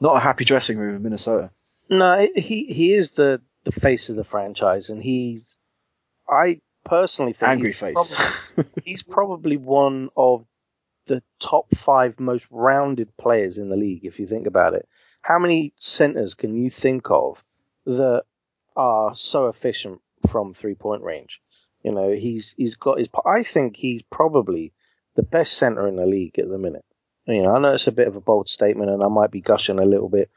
not 0.00 0.16
a 0.16 0.20
happy 0.20 0.44
dressing 0.44 0.78
room 0.78 0.96
in 0.96 1.02
Minnesota. 1.02 1.50
No, 1.88 2.26
he 2.34 2.64
he 2.64 2.92
is 2.92 3.12
the 3.12 3.40
the 3.64 3.72
face 3.72 4.08
of 4.10 4.16
the 4.16 4.24
franchise, 4.24 4.90
and 4.90 5.02
he's 5.02 5.54
I 6.28 6.60
personally 6.84 7.32
think 7.32 7.48
Angry 7.50 7.68
he's 7.70 7.78
face. 7.78 7.94
probably- 8.56 8.70
he's 8.84 9.02
probably 9.04 9.56
one 9.56 10.10
of 10.16 10.44
the 11.08 11.22
top 11.40 11.66
five 11.74 12.20
most 12.20 12.46
rounded 12.50 13.16
players 13.16 13.58
in 13.58 13.68
the 13.68 13.76
league, 13.76 14.04
if 14.04 14.20
you 14.20 14.26
think 14.26 14.46
about 14.46 14.74
it. 14.74 14.88
How 15.22 15.38
many 15.38 15.74
centers 15.76 16.34
can 16.34 16.54
you 16.54 16.70
think 16.70 17.10
of 17.10 17.42
that 17.84 18.24
are 18.76 19.14
so 19.14 19.48
efficient 19.48 20.00
from 20.30 20.54
three 20.54 20.74
point 20.74 21.02
range? 21.02 21.40
You 21.82 21.92
know, 21.92 22.12
he's 22.12 22.54
he's 22.56 22.76
got 22.76 22.98
his. 22.98 23.08
I 23.26 23.42
think 23.42 23.76
he's 23.76 24.02
probably 24.02 24.72
the 25.16 25.22
best 25.22 25.54
center 25.54 25.88
in 25.88 25.96
the 25.96 26.06
league 26.06 26.38
at 26.38 26.48
the 26.48 26.58
minute. 26.58 26.84
You 27.26 27.42
know, 27.42 27.54
I 27.54 27.58
know 27.58 27.74
it's 27.74 27.86
a 27.86 27.92
bit 27.92 28.08
of 28.08 28.16
a 28.16 28.20
bold 28.20 28.48
statement, 28.48 28.90
and 28.90 29.02
I 29.02 29.08
might 29.08 29.30
be 29.30 29.40
gushing 29.40 29.78
a 29.78 29.84
little 29.84 30.08
bit 30.08 30.30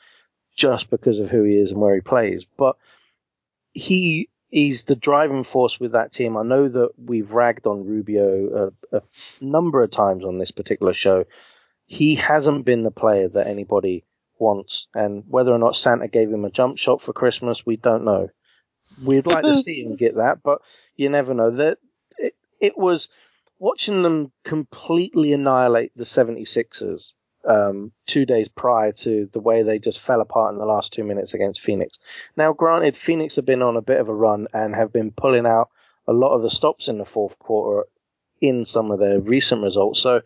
just 0.58 0.90
because 0.90 1.20
of 1.20 1.30
who 1.30 1.44
he 1.44 1.56
is 1.56 1.72
and 1.72 1.80
where 1.80 1.96
he 1.96 2.02
plays, 2.02 2.46
but 2.58 2.76
he 3.74 4.30
is 4.52 4.84
the 4.84 4.96
driving 4.96 5.44
force 5.44 5.80
with 5.80 5.94
that 5.94 6.12
team. 6.12 6.36
I 6.36 6.44
know 6.44 6.68
that 6.68 6.92
we've 6.98 7.32
ragged 7.32 7.66
on 7.66 7.86
Rubio 7.86 8.72
a, 8.92 8.98
a 8.98 9.02
number 9.40 9.82
of 9.82 9.92
times 9.92 10.26
on 10.26 10.38
this 10.38 10.52
particular 10.52 10.94
show. 10.94 11.26
He 11.86 12.16
hasn't 12.16 12.66
been 12.66 12.84
the 12.84 12.92
player 12.92 13.30
that 13.30 13.48
anybody 13.48 14.06
wants, 14.40 14.88
and 14.94 15.24
whether 15.28 15.52
or 15.52 15.58
not 15.58 15.76
Santa 15.76 16.08
gave 16.08 16.32
him 16.32 16.46
a 16.46 16.52
jump 16.52 16.78
shot 16.78 17.02
for 17.02 17.14
Christmas, 17.14 17.66
we 17.66 17.78
don't 17.78 18.04
know. 18.04 18.30
We'd 19.04 19.28
like 19.28 19.44
to 19.44 19.64
see 19.66 19.84
him 19.84 19.96
get 19.96 20.16
that, 20.16 20.44
but 20.44 20.62
you 20.96 21.10
never 21.10 21.34
know. 21.34 21.52
That 21.52 21.78
it, 22.18 22.34
it 22.60 22.78
was 22.78 23.08
watching 23.60 24.04
them 24.04 24.32
completely 24.44 25.32
annihilate 25.34 25.96
the 25.96 26.04
76ers 26.04 27.12
um, 27.46 27.92
two 28.08 28.26
days 28.26 28.48
prior 28.48 28.92
to 28.92 29.30
the 29.34 29.40
way 29.40 29.64
they 29.64 29.80
just 29.80 30.00
fell 30.00 30.22
apart 30.22 30.54
in 30.54 30.60
the 30.60 30.66
last 30.66 30.94
two 30.94 31.04
minutes 31.04 31.34
against 31.34 31.62
Phoenix. 31.62 31.98
Now, 32.38 32.54
granted, 32.54 32.98
Phoenix 32.98 33.36
have 33.36 33.46
been 33.46 33.62
on 33.62 33.78
a 33.78 33.82
bit 33.82 34.00
of 34.00 34.10
a 34.10 34.14
run 34.14 34.48
and 34.54 34.76
have 34.76 34.94
been 34.94 35.12
pulling 35.12 35.46
out 35.46 35.70
a 36.08 36.14
lot 36.14 36.36
of 36.36 36.42
the 36.42 36.50
stops 36.50 36.88
in 36.88 36.98
the 36.98 37.06
fourth 37.06 37.38
quarter 37.40 37.88
in 38.40 38.66
some 38.66 38.92
of 38.92 39.00
their 39.00 39.20
recent 39.20 39.64
results. 39.64 40.02
So 40.02 40.22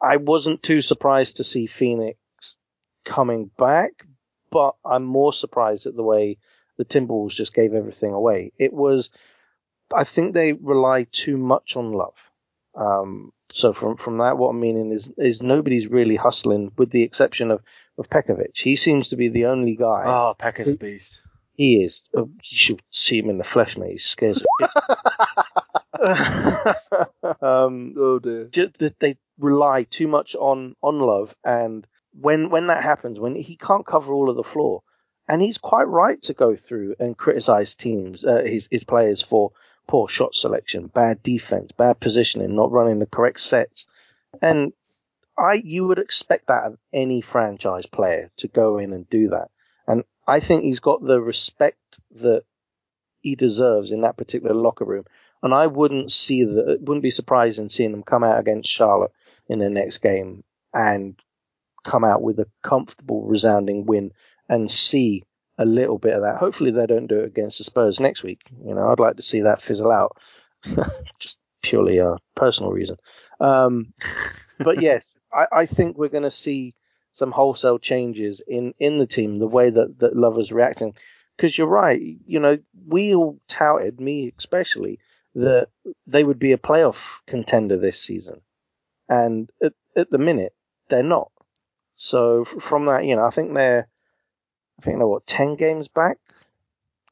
I 0.00 0.16
wasn't 0.16 0.62
too 0.62 0.82
surprised 0.82 1.36
to 1.36 1.44
see 1.44 1.66
Phoenix 1.66 2.18
coming 3.04 3.50
back, 3.58 4.04
but 4.50 4.76
I'm 4.84 5.04
more 5.04 5.32
surprised 5.32 5.86
at 5.86 5.96
the 5.96 6.02
way 6.02 6.38
the 6.76 6.84
Timberwolves 6.84 7.34
just 7.34 7.54
gave 7.54 7.74
everything 7.74 8.12
away. 8.12 8.52
It 8.58 8.72
was, 8.72 9.10
I 9.94 10.04
think 10.04 10.34
they 10.34 10.52
rely 10.52 11.06
too 11.10 11.36
much 11.36 11.76
on 11.76 11.92
love. 11.92 12.16
Um, 12.74 13.32
so 13.54 13.72
from 13.72 13.96
from 13.96 14.18
that, 14.18 14.36
what 14.36 14.48
I'm 14.48 14.58
meaning 14.58 14.90
is 14.90 15.08
is 15.16 15.40
nobody's 15.40 15.86
really 15.86 16.16
hustling, 16.16 16.72
with 16.76 16.90
the 16.90 17.02
exception 17.02 17.52
of 17.52 17.62
of 17.96 18.10
Pekovic. 18.10 18.56
He 18.56 18.74
seems 18.74 19.10
to 19.10 19.16
be 19.16 19.28
the 19.28 19.46
only 19.46 19.76
guy. 19.76 20.02
Oh, 20.06 20.34
Peck 20.36 20.58
is 20.58 20.70
a 20.70 20.76
beast. 20.76 21.20
He 21.52 21.76
is. 21.76 22.02
Oh, 22.16 22.28
you 22.42 22.58
should 22.58 22.82
see 22.90 23.16
him 23.16 23.30
in 23.30 23.38
the 23.38 23.44
flesh, 23.44 23.76
mate. 23.76 23.92
He 23.92 23.98
scares 23.98 24.42
um, 27.40 27.94
oh 27.96 28.18
dear. 28.20 28.50
They 28.98 29.16
rely 29.38 29.84
too 29.84 30.08
much 30.08 30.34
on 30.34 30.74
on 30.82 30.98
love, 30.98 31.36
and 31.44 31.86
when 32.12 32.50
when 32.50 32.66
that 32.66 32.82
happens, 32.82 33.20
when 33.20 33.36
he 33.36 33.56
can't 33.56 33.86
cover 33.86 34.12
all 34.12 34.28
of 34.28 34.36
the 34.36 34.42
floor, 34.42 34.82
and 35.28 35.40
he's 35.40 35.58
quite 35.58 35.86
right 35.86 36.20
to 36.22 36.34
go 36.34 36.56
through 36.56 36.96
and 36.98 37.16
criticize 37.16 37.76
teams, 37.76 38.24
uh, 38.24 38.42
his 38.44 38.66
his 38.68 38.82
players 38.82 39.22
for 39.22 39.52
poor 39.86 40.08
shot 40.08 40.34
selection, 40.34 40.86
bad 40.86 41.22
defense, 41.22 41.72
bad 41.72 42.00
positioning, 42.00 42.54
not 42.54 42.72
running 42.72 42.98
the 42.98 43.06
correct 43.06 43.40
sets. 43.40 43.86
And 44.40 44.72
I, 45.38 45.54
you 45.54 45.86
would 45.86 45.98
expect 45.98 46.46
that 46.46 46.64
of 46.64 46.78
any 46.92 47.20
franchise 47.20 47.86
player 47.86 48.30
to 48.38 48.48
go 48.48 48.78
in 48.78 48.92
and 48.92 49.08
do 49.10 49.28
that. 49.28 49.50
And 49.86 50.04
I 50.26 50.40
think 50.40 50.62
he's 50.62 50.80
got 50.80 51.02
the 51.02 51.20
respect 51.20 51.98
that 52.16 52.44
he 53.20 53.34
deserves 53.34 53.90
in 53.90 54.02
that 54.02 54.16
particular 54.16 54.54
locker 54.54 54.84
room. 54.84 55.04
And 55.42 55.52
I 55.52 55.66
wouldn't 55.66 56.10
see 56.10 56.44
that, 56.44 56.78
wouldn't 56.80 57.02
be 57.02 57.10
surprised 57.10 57.58
in 57.58 57.68
seeing 57.68 57.92
him 57.92 58.02
come 58.02 58.24
out 58.24 58.38
against 58.38 58.70
Charlotte 58.70 59.12
in 59.48 59.58
the 59.58 59.68
next 59.68 59.98
game 59.98 60.44
and 60.72 61.16
come 61.84 62.04
out 62.04 62.22
with 62.22 62.38
a 62.38 62.46
comfortable, 62.62 63.22
resounding 63.26 63.84
win 63.84 64.12
and 64.48 64.70
see 64.70 65.24
a 65.58 65.64
little 65.64 65.98
bit 65.98 66.14
of 66.14 66.22
that. 66.22 66.38
Hopefully 66.38 66.70
they 66.70 66.86
don't 66.86 67.06
do 67.06 67.20
it 67.20 67.26
against 67.26 67.58
the 67.58 67.64
Spurs 67.64 68.00
next 68.00 68.22
week. 68.22 68.40
You 68.64 68.74
know, 68.74 68.88
I'd 68.88 69.00
like 69.00 69.16
to 69.16 69.22
see 69.22 69.42
that 69.42 69.62
fizzle 69.62 69.90
out. 69.90 70.16
Just 71.20 71.38
purely 71.62 71.98
a 71.98 72.16
personal 72.34 72.72
reason. 72.72 72.96
Um, 73.40 73.94
but 74.58 74.80
yes, 74.82 75.02
I, 75.32 75.46
I, 75.52 75.66
think 75.66 75.96
we're 75.96 76.08
going 76.08 76.24
to 76.24 76.30
see 76.30 76.74
some 77.12 77.32
wholesale 77.32 77.78
changes 77.78 78.40
in, 78.46 78.74
in 78.78 78.98
the 78.98 79.06
team, 79.06 79.38
the 79.38 79.46
way 79.46 79.70
that, 79.70 79.98
that 80.00 80.16
Love 80.16 80.38
is 80.38 80.52
reacting. 80.52 80.94
Because 81.36 81.56
you're 81.56 81.66
right, 81.66 82.00
you 82.26 82.38
know, 82.38 82.58
we 82.86 83.14
all 83.14 83.40
touted, 83.48 84.00
me 84.00 84.32
especially, 84.38 85.00
that 85.34 85.68
they 86.06 86.22
would 86.22 86.38
be 86.38 86.52
a 86.52 86.58
playoff 86.58 86.96
contender 87.26 87.76
this 87.76 88.00
season. 88.00 88.40
And 89.08 89.50
at, 89.62 89.72
at 89.96 90.10
the 90.10 90.18
minute, 90.18 90.54
they're 90.88 91.02
not. 91.02 91.32
So 91.96 92.44
from 92.44 92.86
that, 92.86 93.04
you 93.04 93.16
know, 93.16 93.24
I 93.24 93.30
think 93.30 93.52
they're 93.52 93.88
I 94.78 94.82
think 94.82 94.98
they're 94.98 95.06
what 95.06 95.26
ten 95.26 95.56
games 95.56 95.88
back, 95.88 96.18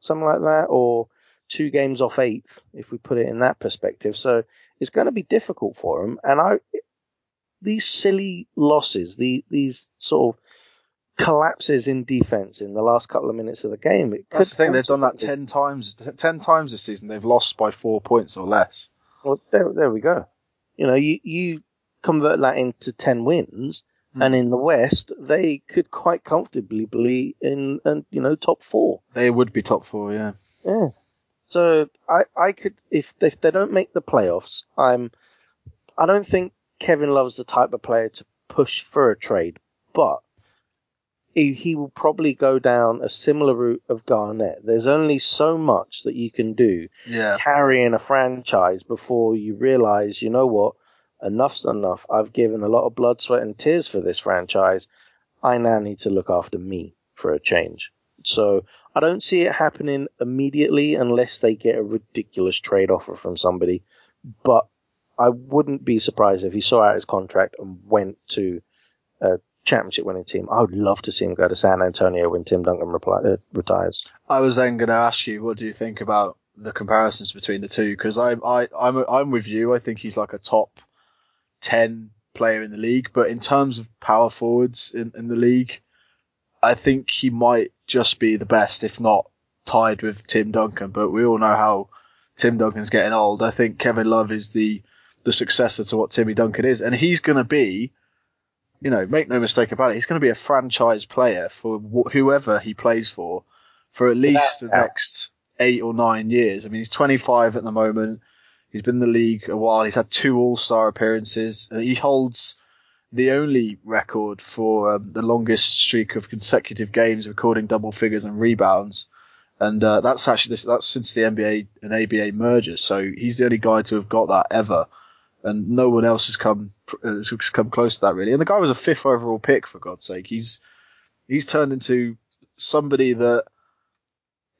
something 0.00 0.26
like 0.26 0.40
that, 0.40 0.66
or 0.68 1.08
two 1.48 1.70
games 1.70 2.00
off 2.00 2.18
eighth 2.18 2.60
if 2.72 2.90
we 2.90 2.98
put 2.98 3.18
it 3.18 3.28
in 3.28 3.40
that 3.40 3.58
perspective. 3.58 4.16
So 4.16 4.42
it's 4.80 4.90
going 4.90 5.06
to 5.06 5.12
be 5.12 5.22
difficult 5.22 5.76
for 5.76 6.02
them. 6.02 6.18
And 6.24 6.40
I 6.40 6.58
these 7.62 7.86
silly 7.86 8.48
losses, 8.56 9.16
the, 9.16 9.44
these 9.48 9.86
sort 9.98 10.36
of 10.36 10.42
collapses 11.24 11.86
in 11.86 12.04
defense 12.04 12.60
in 12.60 12.74
the 12.74 12.82
last 12.82 13.08
couple 13.08 13.30
of 13.30 13.36
minutes 13.36 13.64
of 13.64 13.70
the 13.70 13.76
game. 13.76 14.14
That's 14.30 14.50
the 14.50 14.56
thing; 14.56 14.72
they've 14.72 14.84
done 14.84 15.00
that 15.00 15.18
ten 15.18 15.46
times. 15.46 15.96
Ten 16.16 16.40
times 16.40 16.72
this 16.72 16.82
season, 16.82 17.08
they've 17.08 17.24
lost 17.24 17.56
by 17.56 17.70
four 17.70 18.00
points 18.00 18.36
or 18.36 18.46
less. 18.46 18.88
Well, 19.24 19.40
there, 19.50 19.72
there 19.72 19.90
we 19.90 20.00
go. 20.00 20.26
You 20.76 20.86
know, 20.86 20.94
you 20.94 21.20
you 21.22 21.62
convert 22.02 22.40
that 22.40 22.56
into 22.56 22.92
ten 22.92 23.24
wins, 23.24 23.82
Mm. 24.16 24.26
And 24.26 24.34
in 24.34 24.50
the 24.50 24.56
West, 24.56 25.12
they 25.18 25.62
could 25.68 25.90
quite 25.90 26.24
comfortably 26.24 26.86
be 26.86 27.34
in, 27.40 27.80
in, 27.84 28.04
you 28.10 28.20
know, 28.20 28.34
top 28.34 28.62
four. 28.62 29.00
They 29.14 29.30
would 29.30 29.52
be 29.52 29.62
top 29.62 29.84
four, 29.84 30.12
yeah. 30.12 30.32
Yeah. 30.64 30.88
So 31.48 31.88
I, 32.08 32.24
I 32.36 32.52
could, 32.52 32.74
if, 32.90 33.14
if 33.20 33.40
they 33.40 33.50
don't 33.50 33.72
make 33.72 33.92
the 33.92 34.02
playoffs, 34.02 34.62
I'm, 34.76 35.10
I 35.96 36.06
don't 36.06 36.26
think 36.26 36.52
Kevin 36.78 37.10
Love's 37.10 37.36
the 37.36 37.44
type 37.44 37.72
of 37.72 37.82
player 37.82 38.08
to 38.08 38.24
push 38.48 38.82
for 38.84 39.10
a 39.10 39.18
trade, 39.18 39.58
but 39.92 40.20
he, 41.34 41.52
he 41.54 41.74
will 41.74 41.90
probably 41.90 42.34
go 42.34 42.58
down 42.58 43.02
a 43.02 43.08
similar 43.08 43.54
route 43.54 43.82
of 43.88 44.04
Garnett. 44.06 44.64
There's 44.64 44.86
only 44.86 45.18
so 45.18 45.56
much 45.56 46.02
that 46.04 46.14
you 46.14 46.30
can 46.30 46.52
do 46.52 46.88
yeah. 47.06 47.38
carrying 47.42 47.94
a 47.94 47.98
franchise 47.98 48.82
before 48.82 49.36
you 49.36 49.54
realize, 49.54 50.20
you 50.20 50.30
know 50.30 50.46
what, 50.46 50.74
enough's 51.22 51.64
enough. 51.64 52.06
I've 52.10 52.32
given 52.32 52.62
a 52.62 52.68
lot 52.68 52.86
of 52.86 52.94
blood, 52.94 53.20
sweat, 53.20 53.42
and 53.42 53.58
tears 53.58 53.88
for 53.88 54.00
this 54.00 54.18
franchise. 54.18 54.86
I 55.42 55.58
now 55.58 55.78
need 55.78 56.00
to 56.00 56.10
look 56.10 56.30
after 56.30 56.58
me 56.58 56.94
for 57.14 57.32
a 57.32 57.40
change. 57.40 57.90
So 58.24 58.64
I 58.94 59.00
don't 59.00 59.22
see 59.22 59.42
it 59.42 59.52
happening 59.52 60.08
immediately 60.20 60.94
unless 60.94 61.38
they 61.38 61.54
get 61.54 61.76
a 61.76 61.82
ridiculous 61.82 62.58
trade 62.58 62.90
offer 62.90 63.14
from 63.14 63.36
somebody. 63.36 63.82
But 64.44 64.66
I 65.18 65.28
wouldn't 65.28 65.84
be 65.84 65.98
surprised 65.98 66.44
if 66.44 66.52
he 66.52 66.60
saw 66.60 66.82
out 66.82 66.94
his 66.94 67.04
contract 67.04 67.56
and 67.58 67.78
went 67.86 68.18
to 68.30 68.62
a 69.20 69.38
championship 69.64 70.04
winning 70.04 70.24
team. 70.24 70.48
I 70.50 70.60
would 70.60 70.74
love 70.74 71.02
to 71.02 71.12
see 71.12 71.24
him 71.24 71.34
go 71.34 71.48
to 71.48 71.56
San 71.56 71.82
Antonio 71.82 72.28
when 72.28 72.44
Tim 72.44 72.62
Duncan 72.62 72.88
reply, 72.88 73.20
uh, 73.24 73.36
retires. 73.52 74.04
I 74.28 74.40
was 74.40 74.56
then 74.56 74.76
going 74.78 74.88
to 74.88 74.94
ask 74.94 75.26
you, 75.26 75.42
what 75.42 75.56
do 75.56 75.66
you 75.66 75.72
think 75.72 76.00
about 76.00 76.38
the 76.56 76.72
comparisons 76.72 77.32
between 77.32 77.60
the 77.60 77.68
two? 77.68 77.90
Because 77.90 78.18
I, 78.18 78.32
I, 78.32 78.68
I'm, 78.78 78.96
I'm 79.08 79.30
with 79.30 79.46
you. 79.46 79.74
I 79.74 79.78
think 79.78 79.98
he's 79.98 80.16
like 80.16 80.32
a 80.32 80.38
top 80.38 80.70
10 81.62 82.10
player 82.34 82.62
in 82.62 82.70
the 82.70 82.76
league, 82.76 83.10
but 83.12 83.28
in 83.28 83.40
terms 83.40 83.78
of 83.78 83.88
power 84.00 84.30
forwards 84.30 84.92
in, 84.94 85.12
in 85.16 85.28
the 85.28 85.36
league, 85.36 85.80
I 86.62 86.74
think 86.74 87.10
he 87.10 87.30
might 87.30 87.72
just 87.86 88.18
be 88.18 88.36
the 88.36 88.46
best, 88.46 88.84
if 88.84 89.00
not 89.00 89.28
tied 89.64 90.02
with 90.02 90.26
Tim 90.26 90.50
Duncan. 90.50 90.90
But 90.90 91.10
we 91.10 91.24
all 91.24 91.38
know 91.38 91.46
how 91.46 91.88
Tim 92.36 92.58
Duncan's 92.58 92.90
getting 92.90 93.12
old. 93.12 93.42
I 93.42 93.50
think 93.50 93.78
Kevin 93.78 94.06
Love 94.06 94.32
is 94.32 94.52
the 94.52 94.82
the 95.24 95.32
successor 95.32 95.84
to 95.84 95.96
what 95.96 96.10
Timmy 96.10 96.34
Duncan 96.34 96.64
is, 96.64 96.80
and 96.80 96.94
he's 96.94 97.20
going 97.20 97.36
to 97.36 97.44
be, 97.44 97.92
you 98.80 98.90
know, 98.90 99.06
make 99.06 99.28
no 99.28 99.38
mistake 99.38 99.70
about 99.70 99.92
it, 99.92 99.94
he's 99.94 100.06
going 100.06 100.20
to 100.20 100.24
be 100.24 100.30
a 100.30 100.34
franchise 100.34 101.04
player 101.04 101.48
for 101.48 101.78
wh- 101.78 102.10
whoever 102.12 102.58
he 102.58 102.74
plays 102.74 103.08
for 103.08 103.44
for 103.92 104.08
at 104.08 104.16
least 104.16 104.60
the 104.60 104.68
next 104.68 105.30
eight 105.60 105.82
or 105.82 105.94
nine 105.94 106.30
years. 106.30 106.66
I 106.66 106.70
mean, 106.70 106.80
he's 106.80 106.88
25 106.88 107.56
at 107.56 107.62
the 107.62 107.70
moment. 107.70 108.20
He's 108.72 108.82
been 108.82 108.96
in 108.96 109.00
the 109.00 109.06
league 109.06 109.48
a 109.50 109.56
while. 109.56 109.84
He's 109.84 109.94
had 109.94 110.10
two 110.10 110.38
All 110.38 110.56
Star 110.56 110.88
appearances. 110.88 111.68
Uh, 111.70 111.78
he 111.78 111.94
holds 111.94 112.56
the 113.12 113.32
only 113.32 113.78
record 113.84 114.40
for 114.40 114.94
um, 114.94 115.10
the 115.10 115.20
longest 115.20 115.78
streak 115.78 116.16
of 116.16 116.30
consecutive 116.30 116.90
games 116.90 117.28
recording 117.28 117.66
double 117.66 117.92
figures 117.92 118.24
and 118.24 118.40
rebounds. 118.40 119.08
And 119.60 119.84
uh, 119.84 120.00
that's 120.00 120.26
actually 120.26 120.56
that's 120.56 120.86
since 120.86 121.12
the 121.12 121.20
NBA 121.22 121.66
and 121.82 121.92
ABA 121.92 122.32
merger. 122.32 122.78
So 122.78 123.02
he's 123.02 123.36
the 123.36 123.44
only 123.44 123.58
guy 123.58 123.82
to 123.82 123.96
have 123.96 124.08
got 124.08 124.28
that 124.28 124.46
ever, 124.50 124.86
and 125.44 125.68
no 125.70 125.90
one 125.90 126.04
else 126.04 126.26
has 126.26 126.36
come 126.36 126.72
has 127.04 127.30
come 127.52 127.70
close 127.70 127.96
to 127.96 128.00
that 128.00 128.14
really. 128.14 128.32
And 128.32 128.40
the 128.40 128.46
guy 128.46 128.58
was 128.58 128.70
a 128.70 128.74
fifth 128.74 129.06
overall 129.06 129.38
pick 129.38 129.66
for 129.66 129.78
God's 129.78 130.06
sake. 130.06 130.26
He's 130.26 130.60
he's 131.28 131.46
turned 131.46 131.72
into 131.72 132.16
somebody 132.56 133.12
that 133.12 133.44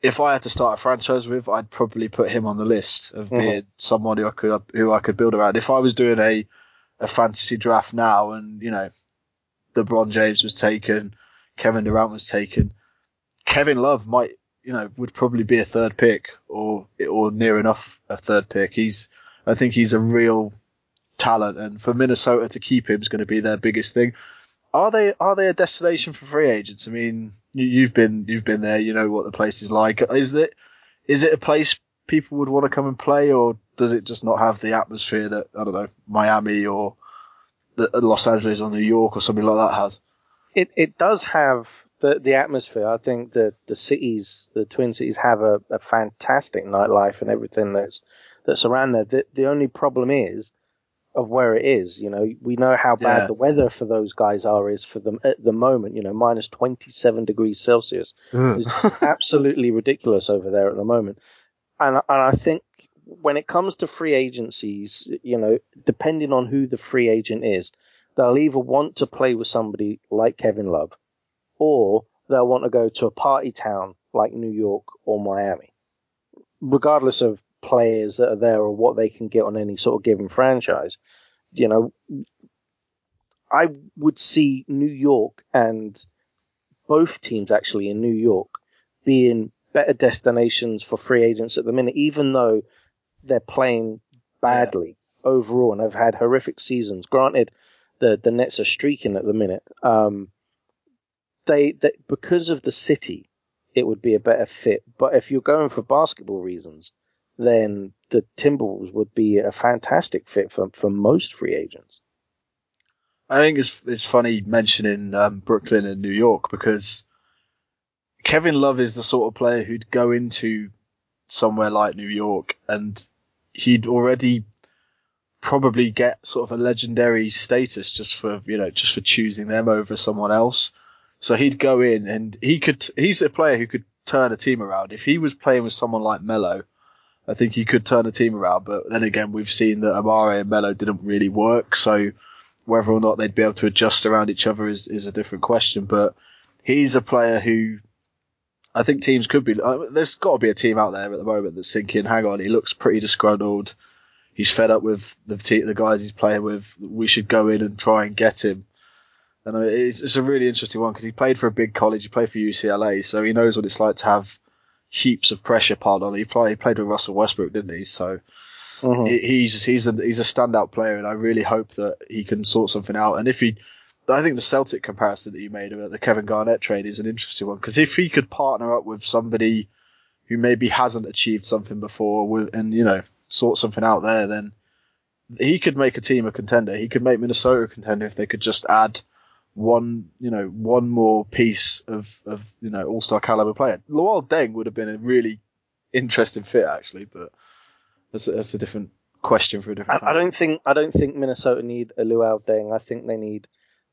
if 0.03 0.19
I 0.19 0.33
had 0.33 0.43
to 0.43 0.51
start 0.51 0.79
a 0.79 0.83
franchise 0.83 1.29
with, 1.29 1.49
I'd 1.49 1.71
probably 1.71 2.09
put 2.09 2.31
him 2.31 2.45
on 2.47 2.59
the 2.59 2.65
list 2.65 3.15
of 3.15 3.29
mm-hmm. 3.29 3.38
being 3.38 3.67
someone 3.77 4.19
who 4.19 4.27
I 4.27 4.33
could 4.33 4.62
who 4.73 4.93
I 4.93 5.01
could 5.01 5.17
build 5.17 5.35
around. 5.35 5.57
If 5.57 5.71
I 5.71 5.79
was 5.79 5.95
doing 5.95 6.19
a 6.19 6.47
a 6.99 7.09
fantasy 7.09 7.57
draft 7.57 7.95
now, 7.95 8.33
and 8.33 8.61
you 8.61 8.71
know, 8.71 8.91
LeBron 9.75 10.11
James 10.11 10.43
was 10.43 10.55
taken, 10.55 11.15
Kevin 11.57 11.85
Durant 11.85 12.11
was 12.11 12.27
taken, 12.27 12.73
Kevin 13.45 13.79
Love 13.79 14.07
might 14.07 14.33
you 14.65 14.73
know 14.73 14.91
would 14.97 15.15
probably 15.15 15.45
be 15.45 15.59
a 15.59 15.65
third 15.65 15.97
pick 15.97 16.31
or 16.49 16.87
or 17.09 17.31
near 17.31 17.59
enough 17.59 18.01
a 18.09 18.17
third 18.17 18.49
pick. 18.49 18.75
He's 18.75 19.09
I 19.47 19.55
think 19.55 19.73
he's 19.75 19.93
a 19.93 20.01
real 20.01 20.53
talent, 21.17 21.59
and 21.59 21.81
for 21.81 21.95
Minnesota 21.95 22.49
to 22.49 22.61
keep 22.61 22.91
him 22.91 23.01
is 23.01 23.09
going 23.09 23.21
to 23.21 23.27
be 23.27 23.41
their 23.41 23.57
biggest 23.57 23.95
thing. 23.95 24.15
Are 24.74 24.90
they 24.90 25.14
are 25.20 25.37
they 25.37 25.48
a 25.48 25.52
destination 25.52 26.12
for 26.12 26.24
free 26.24 26.50
agents? 26.50 26.88
I 26.88 26.90
mean, 26.90 27.32
you, 27.52 27.82
have 27.82 27.94
been 27.94 28.24
you've 28.28 28.44
been 28.44 28.62
there. 28.62 28.78
You 28.78 28.94
know 28.94 29.11
what 29.11 29.24
the 29.24 29.32
place 29.32 29.62
is 29.62 29.70
like. 29.70 30.02
Is 30.11 30.35
it 30.35 30.54
is 31.06 31.22
it 31.22 31.35
a 31.35 31.38
place 31.38 31.78
people 32.06 32.38
would 32.38 32.48
want 32.48 32.64
to 32.64 32.70
come 32.70 32.87
and 32.87 32.98
play, 32.98 33.32
or 33.32 33.58
does 33.76 33.92
it 33.92 34.04
just 34.04 34.24
not 34.24 34.38
have 34.38 34.61
the 34.61 34.74
atmosphere 34.74 35.28
that 35.28 35.48
I 35.58 35.64
don't 35.64 35.74
know 35.74 35.88
Miami 36.08 36.66
or 36.66 36.96
the, 37.76 37.94
uh, 37.94 38.00
Los 38.00 38.26
Angeles 38.26 38.61
or 38.61 38.70
New 38.70 38.78
York 38.78 39.16
or 39.16 39.20
something 39.20 39.44
like 39.44 39.56
that 39.56 39.76
has? 39.76 40.00
It 40.54 40.70
it 40.76 40.96
does 40.96 41.22
have 41.24 41.68
the 42.00 42.18
the 42.18 42.35
atmosphere. 42.35 42.87
I 42.87 42.96
think 42.96 43.35
that 43.35 43.54
the 43.66 43.76
cities, 43.76 44.48
the 44.54 44.64
Twin 44.64 44.94
Cities, 44.94 45.16
have 45.16 45.40
a, 45.40 45.61
a 45.70 45.78
fantastic 45.78 46.64
nightlife 46.64 47.20
and 47.20 47.30
everything 47.30 47.74
that's 47.74 48.00
that's 48.46 48.64
around 48.64 48.92
there. 48.92 49.04
The, 49.04 49.24
the 49.35 49.46
only 49.46 49.68
problem 49.68 50.11
is 50.11 50.50
of 51.14 51.29
where 51.29 51.55
it 51.55 51.64
is. 51.64 51.98
You 51.98 52.11
know, 52.11 52.29
we 52.40 52.57
know 52.57 52.77
how 52.77 52.96
bad 52.96 53.22
Yeah. 53.22 53.27
the 53.27 53.35
weather 53.35 53.70
for 53.70 53.85
those 53.85 54.12
guys 54.12 54.44
are 54.44 54.70
is 54.70 54.85
for 54.85 54.98
them 54.98 55.20
at 55.25 55.42
the 55.42 55.53
moment. 55.53 55.94
You 55.94 56.03
know, 56.03 56.14
minus 56.14 56.48
27 56.48 57.25
degrees 57.25 57.61
Celsius 57.61 58.14
mm. 58.33 58.61
is 58.61 58.92
absolutely 59.03 59.70
ridiculous 59.81 60.31
over 60.31 60.51
there 60.51 60.70
at 60.70 60.77
the 60.77 60.85
moment. 60.85 61.18
And 61.79 61.96
and 61.96 62.22
I 62.22 62.33
think 62.33 62.62
when 63.05 63.37
it 63.37 63.46
comes 63.46 63.77
to 63.77 63.87
free 63.87 64.14
agencies, 64.14 65.07
you 65.22 65.37
know, 65.37 65.59
depending 65.85 66.33
on 66.33 66.46
who 66.46 66.66
the 66.66 66.79
free 66.79 67.09
agent 67.09 67.44
is, 67.44 67.72
they'll 68.16 68.38
either 68.38 68.59
want 68.59 68.96
to 68.96 69.07
play 69.07 69.35
with 69.35 69.48
somebody 69.48 70.01
like 70.11 70.37
Kevin 70.37 70.66
Love, 70.66 70.92
or 71.59 72.05
they'll 72.29 72.46
want 72.46 72.64
to 72.64 72.70
go 72.70 72.88
to 72.88 73.07
a 73.07 73.11
party 73.11 73.53
town 73.53 73.94
like 74.14 74.33
New 74.33 74.51
York 74.51 74.85
or 75.05 75.20
Miami, 75.20 75.72
regardless 76.61 77.20
of 77.20 77.41
players 77.62 78.18
that 78.18 78.29
are 78.29 78.37
there 78.37 78.61
or 78.61 78.75
what 78.75 78.96
they 78.96 79.09
can 79.09 79.29
get 79.29 79.44
on 79.44 79.57
any 79.57 79.77
sort 79.77 80.01
of 80.01 80.05
given 80.05 80.29
franchise. 80.29 80.98
You 81.53 81.68
know, 81.68 81.92
I 83.51 83.68
would 83.96 84.18
see 84.18 84.64
New 84.68 84.87
York 84.90 85.44
and 85.53 86.03
both 86.88 87.20
teams 87.20 87.51
actually 87.51 87.88
in 87.88 88.01
New 88.01 88.14
York 88.14 88.48
being 89.05 89.53
better 89.72 89.92
destinations 89.92 90.83
for 90.83 90.98
free 90.98 91.25
agents 91.25 91.57
at 91.57 91.64
the 91.64 91.72
minute, 91.72 91.94
even 91.96 92.33
though 92.33 92.62
they're 93.22 93.40
playing 93.40 94.01
badly 94.40 94.96
overall 95.25 95.72
and 95.72 95.81
have 95.81 95.94
had 95.94 96.14
horrific 96.14 96.61
seasons. 96.61 97.07
Granted, 97.07 97.51
the 98.01 98.20
the 98.22 98.31
Nets 98.31 98.59
are 98.59 98.64
streaking 98.64 99.16
at 99.16 99.25
the 99.25 99.33
minute. 99.33 99.62
Um, 99.83 100.29
they, 101.46 101.72
they 101.72 101.92
because 102.09 102.48
of 102.48 102.62
the 102.62 102.72
city, 102.72 103.31
it 103.75 103.87
would 103.87 104.03
be 104.03 104.14
a 104.14 104.20
better 104.20 104.46
fit. 104.46 104.83
But 104.98 105.14
if 105.14 105.31
you're 105.31 105.40
going 105.40 105.68
for 105.68 105.83
basketball 105.83 106.40
reasons, 106.40 106.92
then 107.38 107.92
the 108.11 108.25
Timberwolves 108.37 108.92
would 108.92 109.14
be 109.14 109.38
a 109.38 109.53
fantastic 109.53 110.29
fit 110.29 110.53
for 110.53 110.71
for 110.73 110.90
most 110.90 111.35
free 111.35 111.55
agents. 111.55 112.01
I 113.29 113.38
think 113.38 113.59
it's 113.59 113.81
it's 113.87 114.05
funny 114.05 114.42
mentioning 114.42 115.14
um, 115.14 115.38
Brooklyn 115.38 115.87
and 115.87 116.03
New 116.03 116.11
York 116.11 116.51
because 116.51 117.07
Kevin 118.23 118.55
Love 118.55 118.79
is 118.81 118.95
the 118.95 119.03
sort 119.03 119.29
of 119.29 119.35
player 119.35 119.64
who'd 119.64 119.90
go 119.90 120.12
into 120.12 120.71
somewhere 121.29 121.71
like 121.71 121.97
New 121.97 122.09
York 122.09 122.55
and 122.68 123.05
he'd 123.55 123.87
already 123.87 124.45
probably 125.40 125.90
get 125.90 126.25
sort 126.25 126.51
of 126.51 126.59
a 126.59 126.62
legendary 126.62 127.31
status 127.31 127.90
just 127.90 128.16
for 128.16 128.42
you 128.45 128.59
know 128.59 128.71
just 128.71 128.95
for 128.95 129.01
choosing 129.01 129.49
them 129.49 129.68
over 129.68 129.97
someone 129.97 130.33
else. 130.33 130.73
So 131.21 131.37
he'd 131.37 131.59
go 131.59 131.81
in 131.81 132.07
and 132.07 132.37
he 132.42 132.61
could 132.61 132.87
he's 132.97 133.23
a 133.23 133.31
player 133.31 133.57
who 133.57 133.66
could 133.66 133.85
turn 134.05 134.33
a 134.33 134.37
team 134.37 134.62
around. 134.62 134.92
If 134.92 135.05
he 135.05 135.18
was 135.18 135.35
playing 135.35 135.62
with 135.62 135.73
someone 135.73 136.03
like 136.03 136.21
Melo, 136.21 136.64
I 137.26 137.35
think 137.35 137.54
he 137.54 137.64
could 137.64 137.87
turn 137.87 138.06
a 138.06 138.12
team 138.12 138.35
around. 138.35 138.64
But 138.64 138.88
then 138.90 139.02
again, 139.02 139.32
we've 139.32 139.50
seen 139.50 139.80
that 139.80 139.96
Amare 139.96 140.40
and 140.40 140.50
Melo 140.50 140.74
didn't 140.74 141.04
really 141.04 141.28
work. 141.28 141.76
So 141.76 142.12
whether 142.64 142.90
or 142.90 143.00
not 143.00 143.18
they'd 143.18 143.35
be 143.35 143.42
able 143.42 143.54
to 143.54 143.66
adjust 143.66 144.06
around 144.06 144.30
each 144.30 144.46
other 144.46 144.66
is, 144.66 144.88
is 144.88 145.06
a 145.06 145.12
different 145.12 145.42
question. 145.42 145.85
But 145.85 146.14
he's 146.62 146.94
a 146.94 147.02
player 147.02 147.40
who 147.40 147.78
I 148.74 148.82
think 148.82 149.02
teams 149.02 149.26
could 149.26 149.44
be. 149.44 149.61
Uh, 149.61 149.87
there's 149.90 150.14
got 150.14 150.32
to 150.32 150.38
be 150.38 150.50
a 150.50 150.54
team 150.54 150.78
out 150.78 150.92
there 150.92 151.12
at 151.12 151.18
the 151.18 151.24
moment 151.24 151.56
that's 151.56 151.72
thinking, 151.72 152.04
"Hang 152.04 152.26
on, 152.26 152.40
he 152.40 152.48
looks 152.48 152.72
pretty 152.72 153.00
disgruntled. 153.00 153.74
He's 154.35 154.50
fed 154.50 154.70
up 154.70 154.82
with 154.82 155.14
the 155.26 155.37
the 155.37 155.74
guys 155.74 156.00
he's 156.00 156.12
playing 156.12 156.42
with. 156.42 156.74
We 156.80 157.06
should 157.06 157.28
go 157.28 157.48
in 157.48 157.61
and 157.61 157.78
try 157.78 158.06
and 158.06 158.16
get 158.16 158.44
him." 158.44 158.66
And 159.44 159.56
uh, 159.56 159.61
it's, 159.61 160.00
it's 160.00 160.16
a 160.16 160.22
really 160.22 160.48
interesting 160.48 160.80
one 160.80 160.92
because 160.92 161.04
he 161.04 161.12
played 161.12 161.38
for 161.38 161.48
a 161.48 161.52
big 161.52 161.74
college. 161.74 162.04
He 162.04 162.08
played 162.08 162.30
for 162.30 162.38
UCLA, 162.38 163.04
so 163.04 163.22
he 163.22 163.32
knows 163.32 163.56
what 163.56 163.66
it's 163.66 163.80
like 163.80 163.96
to 163.96 164.06
have 164.06 164.38
heaps 164.94 165.31
of 165.31 165.42
pressure 165.42 165.74
piled 165.74 166.02
on. 166.02 166.14
He 166.14 166.26
played 166.26 166.61
played 166.61 166.78
with 166.78 166.87
Russell 166.87 167.14
Westbrook, 167.14 167.50
didn't 167.50 167.74
he? 167.74 167.85
So 167.85 168.20
Mhm. 168.83 169.09
he, 169.09 169.18
he's 169.20 169.64
he's 169.64 169.87
a 169.87 169.92
he's 169.92 170.18
a 170.18 170.22
standout 170.22 170.70
player, 170.70 170.98
and 170.98 171.07
I 171.07 171.12
really 171.12 171.42
hope 171.42 171.70
that 171.76 171.96
he 172.11 172.24
can 172.24 172.44
sort 172.44 172.68
something 172.68 172.94
out. 172.94 173.14
And 173.14 173.26
if 173.26 173.40
he, 173.40 173.57
I 174.07 174.20
think 174.20 174.35
the 174.35 174.42
Celtic 174.42 174.83
comparison 174.83 175.33
that 175.33 175.40
you 175.40 175.48
made 175.48 175.72
about 175.72 175.92
the 175.92 175.98
Kevin 175.98 176.26
Garnett 176.26 176.61
trade 176.61 176.85
is 176.85 176.98
an 176.98 177.07
interesting 177.07 177.46
one 177.46 177.57
because 177.57 177.78
if 177.78 177.96
he 177.96 178.11
could 178.11 178.28
partner 178.28 178.76
up 178.76 178.85
with 178.85 179.02
somebody 179.02 179.70
who 180.26 180.37
maybe 180.37 180.68
hasn't 180.68 181.07
achieved 181.07 181.46
something 181.46 181.81
before, 181.81 182.28
with 182.28 182.55
and 182.55 182.74
you 182.74 182.85
know 182.85 183.02
sort 183.28 183.57
something 183.57 183.83
out 183.85 184.00
there, 184.00 184.26
then 184.26 184.52
he 185.38 185.59
could 185.59 185.78
make 185.78 185.96
a 185.96 186.02
team 186.02 186.26
a 186.26 186.33
contender. 186.33 186.76
He 186.76 186.88
could 186.88 187.02
make 187.02 187.18
Minnesota 187.18 187.62
a 187.62 187.68
contender 187.68 188.05
if 188.05 188.14
they 188.14 188.26
could 188.26 188.40
just 188.40 188.66
add 188.68 189.00
one, 189.55 190.11
you 190.19 190.31
know, 190.31 190.47
one 190.47 190.88
more 190.88 191.25
piece 191.25 191.81
of 191.87 192.21
of 192.27 192.45
you 192.61 192.71
know 192.71 192.85
all 192.85 193.01
star 193.01 193.21
caliber 193.21 193.55
player. 193.55 193.83
Luol 193.88 194.27
Deng 194.27 194.53
would 194.53 194.67
have 194.67 194.75
been 194.75 194.88
a 194.88 194.99
really 194.99 195.41
interesting 195.93 196.43
fit 196.43 196.65
actually, 196.65 197.05
but 197.05 197.31
that's 198.12 198.29
a, 198.29 198.33
that's 198.33 198.55
a 198.55 198.59
different 198.59 198.91
question 199.21 199.61
for 199.61 199.73
a 199.73 199.75
different. 199.75 200.03
I 200.03 200.07
time. 200.07 200.15
don't 200.15 200.37
think 200.37 200.61
I 200.65 200.73
don't 200.73 200.93
think 200.93 201.17
Minnesota 201.17 201.62
need 201.62 201.93
a 201.97 202.05
Luol 202.05 202.43
Deng. 202.43 202.75
I 202.75 202.79
think 202.79 203.07
they 203.07 203.17
need 203.17 203.47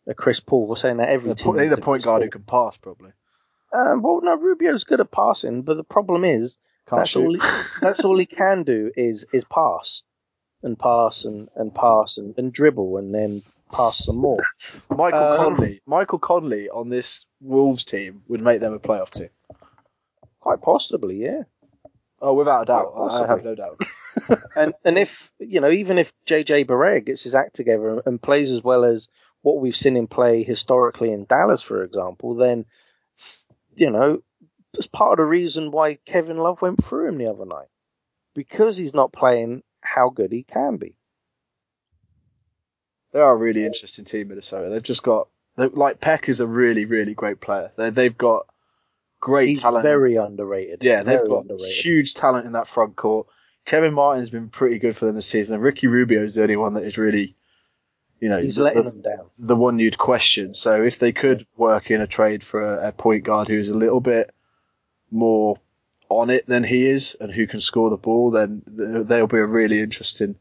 a 0.08 0.14
Chris 0.14 0.40
Paul. 0.40 0.68
We're 0.68 0.76
saying 0.76 0.98
that 0.98 1.10
every 1.10 1.34
They 1.34 1.44
team 1.44 1.58
need 1.58 1.72
a 1.72 1.78
point 1.78 2.04
guard 2.04 2.24
who 2.24 2.30
can 2.30 2.44
pass 2.44 2.78
probably. 2.78 3.12
Um, 3.72 4.02
well, 4.02 4.22
no, 4.24 4.36
Rubio's 4.36 4.84
good 4.84 5.00
at 5.00 5.12
passing, 5.12 5.62
but 5.62 5.78
the 5.78 5.84
problem 5.84 6.24
is 6.24 6.58
Can't 6.88 7.02
that's 7.02 7.12
shoot. 7.12 7.24
all. 7.26 7.34
He, 7.34 7.40
that's 7.82 8.00
all 8.00 8.18
he 8.18 8.26
can 8.26 8.64
do 8.64 8.92
is 8.96 9.26
is 9.32 9.44
pass 9.44 10.02
and 10.64 10.78
pass 10.78 11.26
and, 11.26 11.50
and 11.56 11.74
pass 11.74 12.18
and, 12.18 12.38
and 12.38 12.52
dribble 12.52 12.98
and 12.98 13.14
then 13.14 13.44
pass 13.72 14.04
some 14.06 14.18
more. 14.18 14.44
Michael 14.90 15.20
Um, 15.20 15.38
Conley, 15.38 15.82
Michael 15.86 16.20
Conley 16.20 16.70
on 16.70 16.90
this 16.90 17.26
Wolves 17.42 17.86
team 17.86 18.24
would 18.28 18.42
make 18.42 18.62
them 18.62 18.74
a 18.74 18.80
playoff 18.80 19.10
team. 19.12 19.30
Quite 20.40 20.62
possibly, 20.62 21.18
yeah. 21.24 21.44
Oh, 22.22 22.34
without 22.34 22.64
a 22.64 22.66
doubt, 22.66 22.94
I 22.98 23.28
have 23.28 23.44
no 23.44 23.56
doubt. 23.56 23.82
And 24.56 24.74
and 24.84 24.98
if 24.98 25.32
you 25.40 25.62
know, 25.62 25.70
even 25.72 25.98
if 25.98 26.12
JJ 26.28 26.66
Barea 26.66 27.04
gets 27.04 27.24
his 27.24 27.34
act 27.34 27.56
together 27.56 28.02
and 28.06 28.22
plays 28.22 28.52
as 28.52 28.62
well 28.64 28.84
as 28.84 29.08
what 29.44 29.60
we've 29.62 29.76
seen 29.76 29.96
him 29.96 30.08
play 30.08 30.44
historically 30.44 31.12
in 31.14 31.26
Dallas, 31.26 31.62
for 31.62 31.84
example, 31.84 32.36
then 32.36 32.66
you 33.76 33.90
know 33.90 34.22
that's 34.74 34.88
part 34.88 35.14
of 35.14 35.18
the 35.24 35.30
reason 35.30 35.72
why 35.72 35.96
Kevin 36.06 36.38
Love 36.38 36.62
went 36.62 36.84
through 36.84 37.08
him 37.08 37.18
the 37.18 37.30
other 37.30 37.46
night 37.46 37.68
because 38.36 38.76
he's 38.76 38.94
not 38.94 39.14
playing 39.14 39.64
how 39.82 40.10
good 40.10 40.32
he 40.32 40.44
can 40.44 40.78
be. 40.78 40.96
They 43.12 43.20
are 43.20 43.32
a 43.32 43.36
really 43.36 43.66
interesting 43.66 44.06
team, 44.06 44.28
Minnesota. 44.30 44.70
They've 44.70 44.84
just 44.84 45.04
got 45.04 45.28
like 45.58 46.00
Pek 46.00 46.30
is 46.30 46.40
a 46.40 46.48
really 46.48 46.86
really 46.86 47.14
great 47.14 47.42
player. 47.42 47.72
They 47.76 47.90
they've 47.90 48.18
got 48.18 48.46
great 49.20 49.50
He's 49.50 49.62
talent. 49.62 49.84
very 49.84 50.16
underrated. 50.16 50.80
Yeah, 50.82 51.04
they've 51.04 51.20
got 51.20 51.42
underrated. 51.42 51.76
huge 51.76 52.14
talent 52.14 52.46
in 52.46 52.54
that 52.54 52.68
front 52.68 52.96
court. 52.96 53.28
Kevin 53.66 53.94
Martin's 53.94 54.30
been 54.30 54.50
pretty 54.50 54.80
good 54.80 54.96
for 54.96 55.06
them 55.06 55.16
this 55.16 55.28
season. 55.28 55.56
And 55.56 55.64
Ricky 55.64 55.88
Rubio 55.88 56.22
is 56.22 56.36
the 56.36 56.44
only 56.44 56.56
one 56.56 56.74
that 56.76 56.84
is 56.86 56.98
really, 56.98 57.36
you 58.20 58.30
know, 58.30 58.42
He's 58.42 58.56
the, 58.56 58.64
letting 58.64 58.84
the, 58.86 58.90
them 58.92 59.02
down. 59.02 59.26
the 59.38 59.56
one 59.56 59.78
you'd 59.80 59.98
question. 59.98 60.54
So 60.54 60.84
if 60.84 60.98
they 60.98 61.12
could 61.12 61.46
work 61.58 61.92
in 61.92 62.02
a 62.02 62.08
trade 62.08 62.44
for 62.44 62.62
a, 62.62 62.88
a 62.88 62.92
point 62.94 63.26
guard 63.26 63.48
who's 63.48 63.70
a 63.70 63.76
little 63.78 64.00
bit 64.00 64.34
more 65.12 65.58
on 66.08 66.30
it 66.30 66.48
than 66.48 66.64
he 66.64 66.88
is 66.88 67.16
and 67.20 67.32
who 67.32 67.46
can 67.48 67.60
score 67.62 67.90
the 67.90 67.98
ball, 67.98 68.32
then 68.32 68.64
th- 68.76 69.06
they'll 69.08 69.28
be 69.28 69.38
a 69.38 69.46
really 69.46 69.82
interesting 69.82 70.36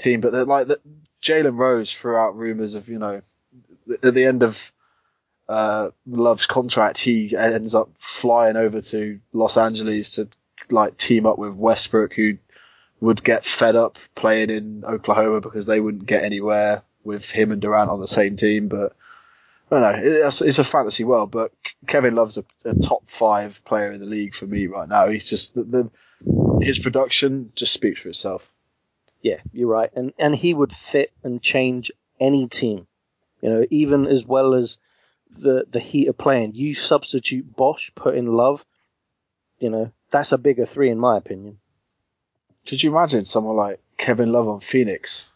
team. 0.00 0.20
But 0.20 0.48
like 0.48 0.68
the, 0.68 0.80
Jalen 1.22 1.56
Rose 1.56 1.92
threw 1.92 2.16
out 2.16 2.36
rumors 2.36 2.74
of, 2.74 2.88
you 2.88 2.98
know, 2.98 3.22
th- 3.86 4.00
at 4.02 4.14
the 4.14 4.24
end 4.24 4.42
of 4.42 4.72
uh, 5.48 5.90
Love's 6.06 6.46
contract, 6.46 6.98
he 6.98 7.36
ends 7.36 7.74
up 7.74 7.90
flying 7.98 8.56
over 8.56 8.80
to 8.80 9.20
Los 9.32 9.56
Angeles 9.56 10.14
to 10.16 10.28
like 10.70 10.96
team 10.96 11.26
up 11.26 11.38
with 11.38 11.54
Westbrook, 11.54 12.14
who 12.14 12.38
would 13.00 13.22
get 13.22 13.44
fed 13.44 13.76
up 13.76 13.98
playing 14.14 14.50
in 14.50 14.84
Oklahoma 14.84 15.40
because 15.40 15.66
they 15.66 15.80
wouldn't 15.80 16.06
get 16.06 16.22
anywhere 16.22 16.82
with 17.04 17.30
him 17.30 17.50
and 17.50 17.60
Durant 17.60 17.90
on 17.90 18.00
the 18.00 18.06
same 18.06 18.36
team. 18.36 18.68
But 18.68 18.94
I 19.70 19.80
don't 19.80 19.82
know, 19.82 20.26
it's, 20.26 20.42
it's 20.42 20.58
a 20.58 20.64
fantasy 20.64 21.04
world. 21.04 21.30
But 21.30 21.52
Kevin 21.86 22.14
Love's 22.14 22.38
a, 22.38 22.44
a 22.64 22.74
top 22.74 23.08
five 23.08 23.64
player 23.64 23.92
in 23.92 24.00
the 24.00 24.06
league 24.06 24.34
for 24.34 24.46
me 24.46 24.66
right 24.66 24.88
now. 24.88 25.08
He's 25.08 25.28
just 25.28 25.54
the, 25.54 25.64
the 25.64 25.90
his 26.62 26.78
production 26.78 27.52
just 27.54 27.72
speaks 27.72 28.00
for 28.00 28.08
itself. 28.08 28.52
Yeah, 29.22 29.40
you're 29.52 29.68
right. 29.68 29.90
And 29.94 30.12
and 30.18 30.34
he 30.34 30.54
would 30.54 30.72
fit 30.72 31.12
and 31.22 31.42
change 31.42 31.90
any 32.18 32.48
team. 32.48 32.86
You 33.40 33.50
know, 33.50 33.66
even 33.70 34.06
as 34.06 34.24
well 34.24 34.54
as 34.54 34.76
the 35.30 35.66
the 35.70 35.80
Heat 35.80 36.08
are 36.08 36.14
playing. 36.14 36.54
You 36.54 36.74
substitute 36.74 37.54
Bosh, 37.56 37.92
put 37.94 38.14
in 38.14 38.26
Love. 38.26 38.64
You 39.58 39.70
know, 39.70 39.92
that's 40.10 40.32
a 40.32 40.38
bigger 40.38 40.66
three 40.66 40.90
in 40.90 40.98
my 40.98 41.16
opinion. 41.16 41.58
Could 42.66 42.82
you 42.82 42.90
imagine 42.90 43.24
someone 43.24 43.56
like 43.56 43.80
Kevin 43.98 44.32
Love 44.32 44.48
on 44.48 44.60
Phoenix? 44.60 45.26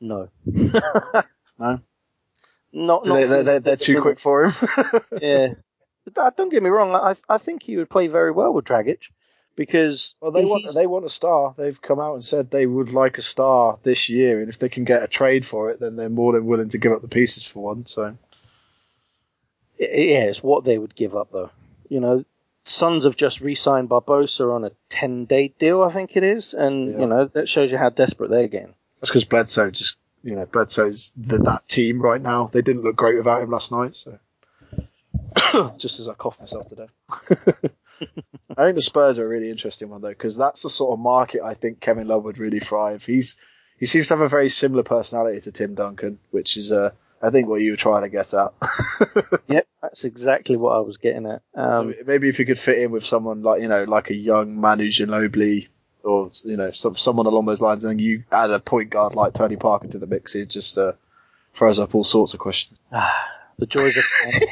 No. 0.00 0.28
No? 1.60 1.80
Not, 2.72 3.02
They, 3.02 3.10
not 3.10 3.28
they, 3.28 3.42
they're, 3.42 3.60
they're 3.60 3.76
too 3.76 4.00
quick 4.00 4.20
for 4.20 4.44
him. 4.44 4.52
yeah. 5.20 5.54
But 6.04 6.18
uh, 6.18 6.30
Don't 6.36 6.50
get 6.50 6.62
me 6.62 6.70
wrong. 6.70 6.94
I 6.94 7.16
I 7.28 7.38
think 7.38 7.62
he 7.62 7.76
would 7.76 7.90
play 7.90 8.06
very 8.06 8.30
well 8.30 8.52
with 8.52 8.64
Dragic 8.64 8.98
because 9.58 10.14
Well, 10.20 10.30
they 10.30 10.42
he- 10.42 10.46
want 10.48 10.74
they 10.74 10.86
want 10.86 11.04
a 11.04 11.08
star. 11.10 11.52
They've 11.58 11.82
come 11.82 11.98
out 12.00 12.14
and 12.14 12.24
said 12.24 12.50
they 12.50 12.64
would 12.64 12.92
like 12.92 13.18
a 13.18 13.22
star 13.22 13.78
this 13.82 14.08
year, 14.08 14.40
and 14.40 14.48
if 14.48 14.58
they 14.58 14.68
can 14.70 14.84
get 14.84 15.02
a 15.02 15.08
trade 15.08 15.44
for 15.44 15.68
it, 15.70 15.80
then 15.80 15.96
they're 15.96 16.08
more 16.08 16.32
than 16.32 16.46
willing 16.46 16.70
to 16.70 16.78
give 16.78 16.92
up 16.92 17.02
the 17.02 17.08
pieces 17.08 17.46
for 17.46 17.62
one. 17.64 17.84
So 17.84 18.16
Yeah, 19.78 20.24
it's 20.30 20.42
what 20.42 20.64
they 20.64 20.78
would 20.78 20.94
give 20.96 21.14
up, 21.16 21.30
though. 21.32 21.50
You 21.88 22.00
know, 22.00 22.24
Suns 22.64 23.04
have 23.04 23.16
just 23.16 23.40
re-signed 23.40 23.88
Barbosa 23.88 24.54
on 24.54 24.64
a 24.64 24.70
ten-day 24.90 25.54
deal, 25.58 25.82
I 25.82 25.92
think 25.92 26.16
it 26.16 26.22
is, 26.22 26.54
and 26.54 26.92
Yeah. 26.92 26.98
you 27.00 27.06
know 27.06 27.24
that 27.34 27.48
shows 27.48 27.70
you 27.72 27.78
how 27.78 27.88
desperate 27.90 28.30
they're 28.30 28.48
getting. 28.48 28.74
That's 29.00 29.10
because 29.10 29.24
Bledsoe 29.24 29.70
just, 29.70 29.96
you 30.22 30.34
know, 30.36 30.46
Bledsoe's 30.46 31.10
the, 31.16 31.38
that 31.38 31.66
team 31.68 32.00
right 32.00 32.20
now. 32.20 32.46
They 32.46 32.62
didn't 32.62 32.82
look 32.82 32.96
great 32.96 33.16
without 33.16 33.42
him 33.42 33.50
last 33.50 33.72
night, 33.72 33.96
so. 33.96 34.18
just 35.78 35.98
as 36.00 36.08
I 36.08 36.14
cough 36.14 36.38
myself 36.40 36.68
to 36.68 36.76
death. 36.76 37.72
I 38.56 38.64
think 38.64 38.76
the 38.76 38.82
Spurs 38.82 39.18
are 39.18 39.24
a 39.24 39.28
really 39.28 39.50
interesting 39.50 39.90
one 39.90 40.00
though, 40.00 40.08
because 40.08 40.36
that's 40.36 40.62
the 40.62 40.70
sort 40.70 40.92
of 40.92 40.98
market 40.98 41.42
I 41.42 41.54
think 41.54 41.80
Kevin 41.80 42.08
Love 42.08 42.24
would 42.24 42.38
really 42.38 42.60
thrive. 42.60 43.04
He's 43.04 43.36
he 43.78 43.86
seems 43.86 44.08
to 44.08 44.14
have 44.14 44.20
a 44.22 44.28
very 44.28 44.48
similar 44.48 44.82
personality 44.82 45.40
to 45.42 45.52
Tim 45.52 45.74
Duncan, 45.74 46.18
which 46.30 46.56
is 46.56 46.72
uh, 46.72 46.90
I 47.22 47.30
think 47.30 47.48
what 47.48 47.60
you 47.60 47.72
were 47.72 47.76
trying 47.76 48.02
to 48.02 48.08
get 48.08 48.32
at. 48.32 48.52
yep, 49.48 49.68
that's 49.82 50.04
exactly 50.04 50.56
what 50.56 50.76
I 50.76 50.80
was 50.80 50.96
getting 50.96 51.26
at. 51.26 51.42
Um, 51.54 51.94
so 51.96 52.04
maybe 52.06 52.28
if 52.28 52.38
you 52.38 52.46
could 52.46 52.58
fit 52.58 52.78
in 52.78 52.90
with 52.90 53.04
someone 53.04 53.42
like 53.42 53.60
you 53.60 53.68
know 53.68 53.84
like 53.84 54.10
a 54.10 54.14
young 54.14 54.58
Manu 54.58 54.88
Ginobili 54.88 55.68
or 56.02 56.30
you 56.44 56.56
know 56.56 56.70
some, 56.70 56.96
someone 56.96 57.26
along 57.26 57.46
those 57.46 57.60
lines, 57.60 57.84
and 57.84 58.00
you 58.00 58.24
add 58.32 58.50
a 58.50 58.60
point 58.60 58.90
guard 58.90 59.14
like 59.14 59.34
Tony 59.34 59.56
Parker 59.56 59.88
to 59.88 59.98
the 59.98 60.06
mix, 60.06 60.34
it 60.34 60.48
just 60.48 60.78
uh, 60.78 60.92
throws 61.54 61.78
up 61.78 61.94
all 61.94 62.04
sorts 62.04 62.34
of 62.34 62.40
questions. 62.40 62.78
the 63.58 63.66
joys 63.66 63.96
of 63.96 64.04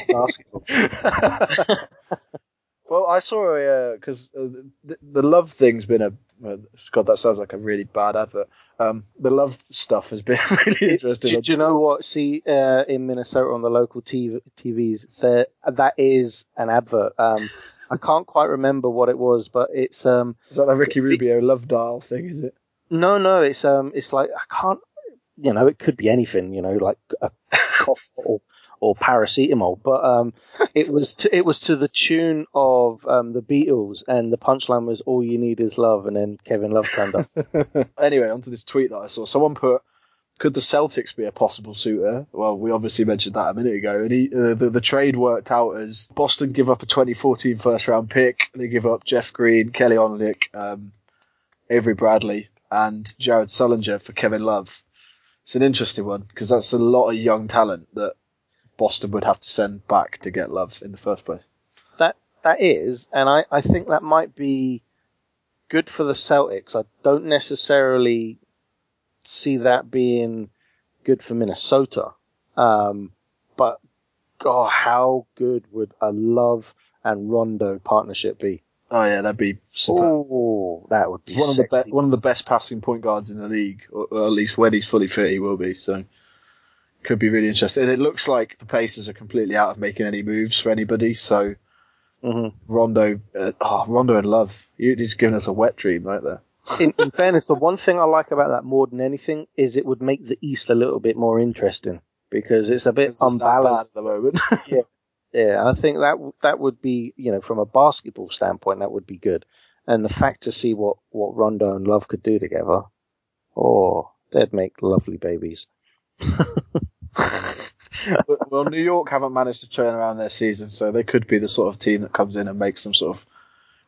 basketball. 0.09 1.79
well, 2.89 3.07
I 3.07 3.19
saw 3.19 3.57
a, 3.57 3.95
because 3.95 4.31
uh, 4.39 4.49
the, 4.85 4.99
the, 5.03 5.23
love 5.23 5.53
thing's 5.53 5.87
been 5.87 6.03
a 6.03 6.13
uh, 6.47 6.57
God. 6.93 7.07
That 7.07 7.19
sounds 7.19 7.39
like 7.39 7.53
a 7.53 7.59
really 7.59 7.85
bad 7.85 8.17
advert. 8.17 8.49
Um, 8.79 9.05
the 9.19 9.31
love 9.31 9.59
stuff 9.71 10.11
has 10.11 10.23
been 10.23 10.39
really 10.67 10.93
interesting. 10.93 11.35
Do, 11.35 11.43
do 11.43 11.53
you 11.53 11.59
know 11.59 11.79
what? 11.79 12.05
See, 12.05 12.43
uh, 12.47 12.85
in 12.89 13.07
Minnesota 13.07 13.51
on 13.51 13.63
the 13.63 13.71
local 13.71 14.03
TV, 14.03 14.41
TVs, 14.59 15.19
there 15.19 15.47
that 15.67 15.95
is 15.97 16.45
an 16.57 16.71
advert. 16.71 17.15
Um, 17.19 17.49
I 17.91 17.97
can't 17.97 18.27
quite 18.27 18.47
remember 18.47 18.91
what 18.91 19.09
it 19.09 19.19
was, 19.19 19.49
but 19.49 19.71
it's 19.73 20.05
um. 20.07 20.37
Is 20.51 20.57
that 20.57 20.67
the 20.67 20.77
Ricky 20.77 21.01
Rubio 21.01 21.39
it, 21.39 21.45
love 21.45 21.69
dial 21.69 22.01
thing? 22.01 22.27
Is 22.27 22.41
it? 22.41 22.55
No, 22.91 23.19
no. 23.19 23.43
It's 23.43 23.65
um. 23.65 23.93
It's 23.95 24.13
like 24.13 24.31
I 24.35 24.55
can't. 24.55 24.81
You 25.39 25.53
know, 25.53 25.67
it 25.67 25.79
could 25.79 25.97
be 25.97 26.09
anything. 26.09 26.53
You 26.53 26.63
know, 26.63 26.73
like 26.73 26.99
a 27.21 27.31
cough 27.81 28.09
or 28.17 28.41
or 28.81 28.95
paracetamol, 28.95 29.81
but 29.83 30.05
um, 30.05 30.35
it 30.75 30.89
was 30.89 31.15
to, 31.15 31.35
it 31.35 31.45
was 31.45 31.61
to 31.61 31.77
the 31.77 31.89
tune 31.89 32.47
of 32.55 33.07
um, 33.07 33.33
the 33.33 33.43
Beatles, 33.43 34.03
and 34.07 34.33
the 34.33 34.39
punchline 34.39 34.87
was 34.87 35.01
"All 35.03 35.23
you 35.23 35.39
need 35.39 35.61
is 35.61 35.79
love," 35.79 36.07
and 36.07 36.17
then 36.17 36.39
Kevin 36.45 36.71
Love 36.71 36.89
turned 36.89 37.15
up. 37.15 37.89
anyway, 37.99 38.29
onto 38.29 38.51
this 38.51 38.65
tweet 38.65 38.91
that 38.91 38.99
I 38.99 39.07
saw. 39.07 39.25
Someone 39.25 39.55
put, 39.55 39.83
"Could 40.39 40.55
the 40.55 40.61
Celtics 40.61 41.15
be 41.15 41.25
a 41.25 41.33
possible 41.33 41.75
suitor?" 41.75 42.27
Well, 42.33 42.59
we 42.59 42.71
obviously 42.71 43.05
mentioned 43.05 43.37
that 43.37 43.51
a 43.51 43.55
minute 43.55 43.75
ago, 43.75 44.03
and 44.03 44.11
he, 44.11 44.31
uh, 44.35 44.55
the, 44.55 44.71
the 44.71 44.81
trade 44.81 45.17
worked 45.17 45.51
out 45.51 45.73
as 45.73 46.09
Boston 46.15 46.53
give 46.53 46.71
up 46.71 46.83
a 46.83 46.87
2014 46.87 47.59
first 47.59 47.89
round 47.89 48.11
pick, 48.11 48.51
they 48.55 48.69
give 48.69 48.87
up 48.87 49.05
Jeff 49.05 49.33
Green, 49.33 49.71
Kelly 49.71 49.97
Olynyk, 49.97 50.55
um, 50.55 50.93
Avery 51.71 51.95
Bradley, 51.95 52.49
and 52.71 53.13
Jared 53.19 53.49
Sullinger 53.49 54.01
for 54.01 54.13
Kevin 54.13 54.43
Love. 54.43 54.83
It's 55.43 55.55
an 55.55 55.63
interesting 55.63 56.05
one 56.05 56.23
because 56.23 56.49
that's 56.49 56.73
a 56.73 56.79
lot 56.79 57.11
of 57.11 57.15
young 57.15 57.47
talent 57.47 57.87
that 57.95 58.15
Boston 58.77 59.11
would 59.13 59.25
have 59.25 59.41
to 59.41 59.49
send 59.49 59.87
back 59.89 60.19
to 60.19 60.31
get 60.31 60.51
love 60.51 60.83
in 60.83 60.93
the 60.93 60.99
first 60.99 61.25
place. 61.25 61.43
That 61.99 62.17
that 62.43 62.61
is, 62.61 63.09
and 63.13 63.29
I, 63.29 63.45
I 63.51 63.61
think 63.61 63.89
that 63.89 64.03
might 64.03 64.35
be 64.35 64.83
good 65.69 65.91
for 65.91 66.05
the 66.05 66.13
Celtics. 66.13 66.77
I 66.77 66.85
don't 67.03 67.27
necessarily 67.27 68.39
see 69.25 69.59
that 69.59 69.91
being 69.91 70.51
good 71.05 71.23
for 71.23 71.35
Minnesota. 71.35 72.13
Um, 72.57 73.13
but 73.57 73.81
God, 74.39 74.71
how 74.71 75.27
good 75.35 75.65
would 75.73 75.93
a 76.01 76.13
Love 76.13 76.75
and 77.03 77.31
Rondo 77.31 77.79
partnership 77.79 78.39
be? 78.39 78.63
Oh 78.91 79.05
yeah, 79.05 79.23
that'd 79.23 79.37
be 79.37 79.59
super. 79.71 80.05
Oh, 80.05 80.87
that 80.91 81.11
would 81.11 81.25
be 81.25 81.35
one 81.35 81.51
of 81.51 81.57
the 81.57 81.83
be- 81.85 81.91
one 81.91 82.05
of 82.05 82.11
the 82.13 82.19
best 82.19 82.47
passing 82.47 82.81
point 82.81 83.03
guards 83.03 83.31
in 83.31 83.39
the 83.39 83.49
league, 83.49 83.83
or, 83.91 84.07
or, 84.11 84.27
at 84.27 84.33
least 84.33 84.57
when 84.57 84.73
he's 84.73 84.87
fully 84.87 85.09
fit, 85.09 85.33
he 85.33 85.41
will 85.41 85.57
be. 85.57 85.75
So 85.75 86.05
could 87.07 87.19
be 87.19 87.29
really 87.29 87.49
interesting. 87.49 87.85
And 87.85 87.93
it 87.93 87.99
looks 87.99 88.29
like 88.29 88.59
the 88.59 88.67
Pacers 88.67 89.09
are 89.09 89.15
completely 89.15 89.57
out 89.57 89.71
of 89.71 89.79
making 89.79 90.07
any 90.07 90.23
moves 90.23 90.61
for 90.61 90.71
anybody. 90.71 91.15
So 91.15 91.55
mm-hmm. 92.23 92.57
Rondo, 92.73 93.21
uh, 93.39 93.53
oh, 93.61 93.85
Rondo 93.89 94.17
and 94.17 94.27
Love, 94.27 94.69
he's 94.77 95.15
giving 95.15 95.37
us 95.37 95.47
a 95.47 95.53
wet 95.53 95.77
dream 95.77 96.05
right 96.05 96.23
there. 96.23 96.43
in, 96.81 96.93
in 96.99 97.11
fairness, 97.11 97.47
the 97.47 97.55
one 97.55 97.79
thing 97.79 97.99
I 97.99 98.05
like 98.05 98.31
about 98.33 98.51
that 98.51 98.65
more 98.65 98.87
than 98.87 99.01
anything 99.01 99.47
is 99.57 99.77
it 99.77 99.87
would 99.87 100.03
make 100.03 100.27
the 100.27 100.39
East 100.41 100.69
a 100.69 100.75
little 100.75 101.01
bit 101.01 101.17
more 101.17 101.39
interesting 101.39 102.01
because 102.31 102.69
it's 102.69 102.87
a 102.87 102.93
bit 102.93 103.09
it's 103.09 103.23
unbalanced 103.23 103.91
at 103.91 103.95
the 103.95 104.03
moment. 104.03 104.41
yeah, 104.67 104.83
yeah. 105.33 105.65
I 105.65 105.75
think 105.75 105.99
that 105.99 106.17
that 106.43 106.59
would 106.59 106.83
be, 106.83 107.15
you 107.17 107.33
know, 107.33 107.41
from 107.41 107.59
a 107.59 107.67
basketball 107.67 108.31
standpoint, 108.31 108.81
that 108.81 108.91
would 108.91 109.07
be 109.07 109.19
good. 109.19 109.45
And 109.87 110.05
the 110.05 110.09
fact 110.13 110.43
to 110.43 110.53
see 110.53 110.75
what 110.75 110.97
what 111.11 111.37
Rondo 111.37 111.77
and 111.77 111.87
Love 111.87 112.09
could 112.09 112.23
do 112.23 112.39
together, 112.39 112.83
oh, 113.57 114.11
they'd 114.33 114.53
make 114.53 114.83
lovely 114.83 115.17
babies. 115.17 115.67
well, 118.51 118.65
New 118.65 118.83
York 118.83 119.11
haven't 119.11 119.33
managed 119.33 119.61
to 119.61 119.71
turn 119.71 119.95
around 119.95 120.19
their 120.19 120.31
season, 120.31 120.69
so 120.69 120.93
they 120.93 121.03
could 121.03 121.27
be 121.27 121.39
the 121.39 121.49
sort 121.49 121.73
of 121.73 121.79
team 121.79 122.03
that 122.03 122.13
comes 122.13 122.37
in 122.37 122.49
and 122.49 122.59
makes 122.59 122.83
some 122.83 122.95
sort 122.95 123.17
of 123.17 123.27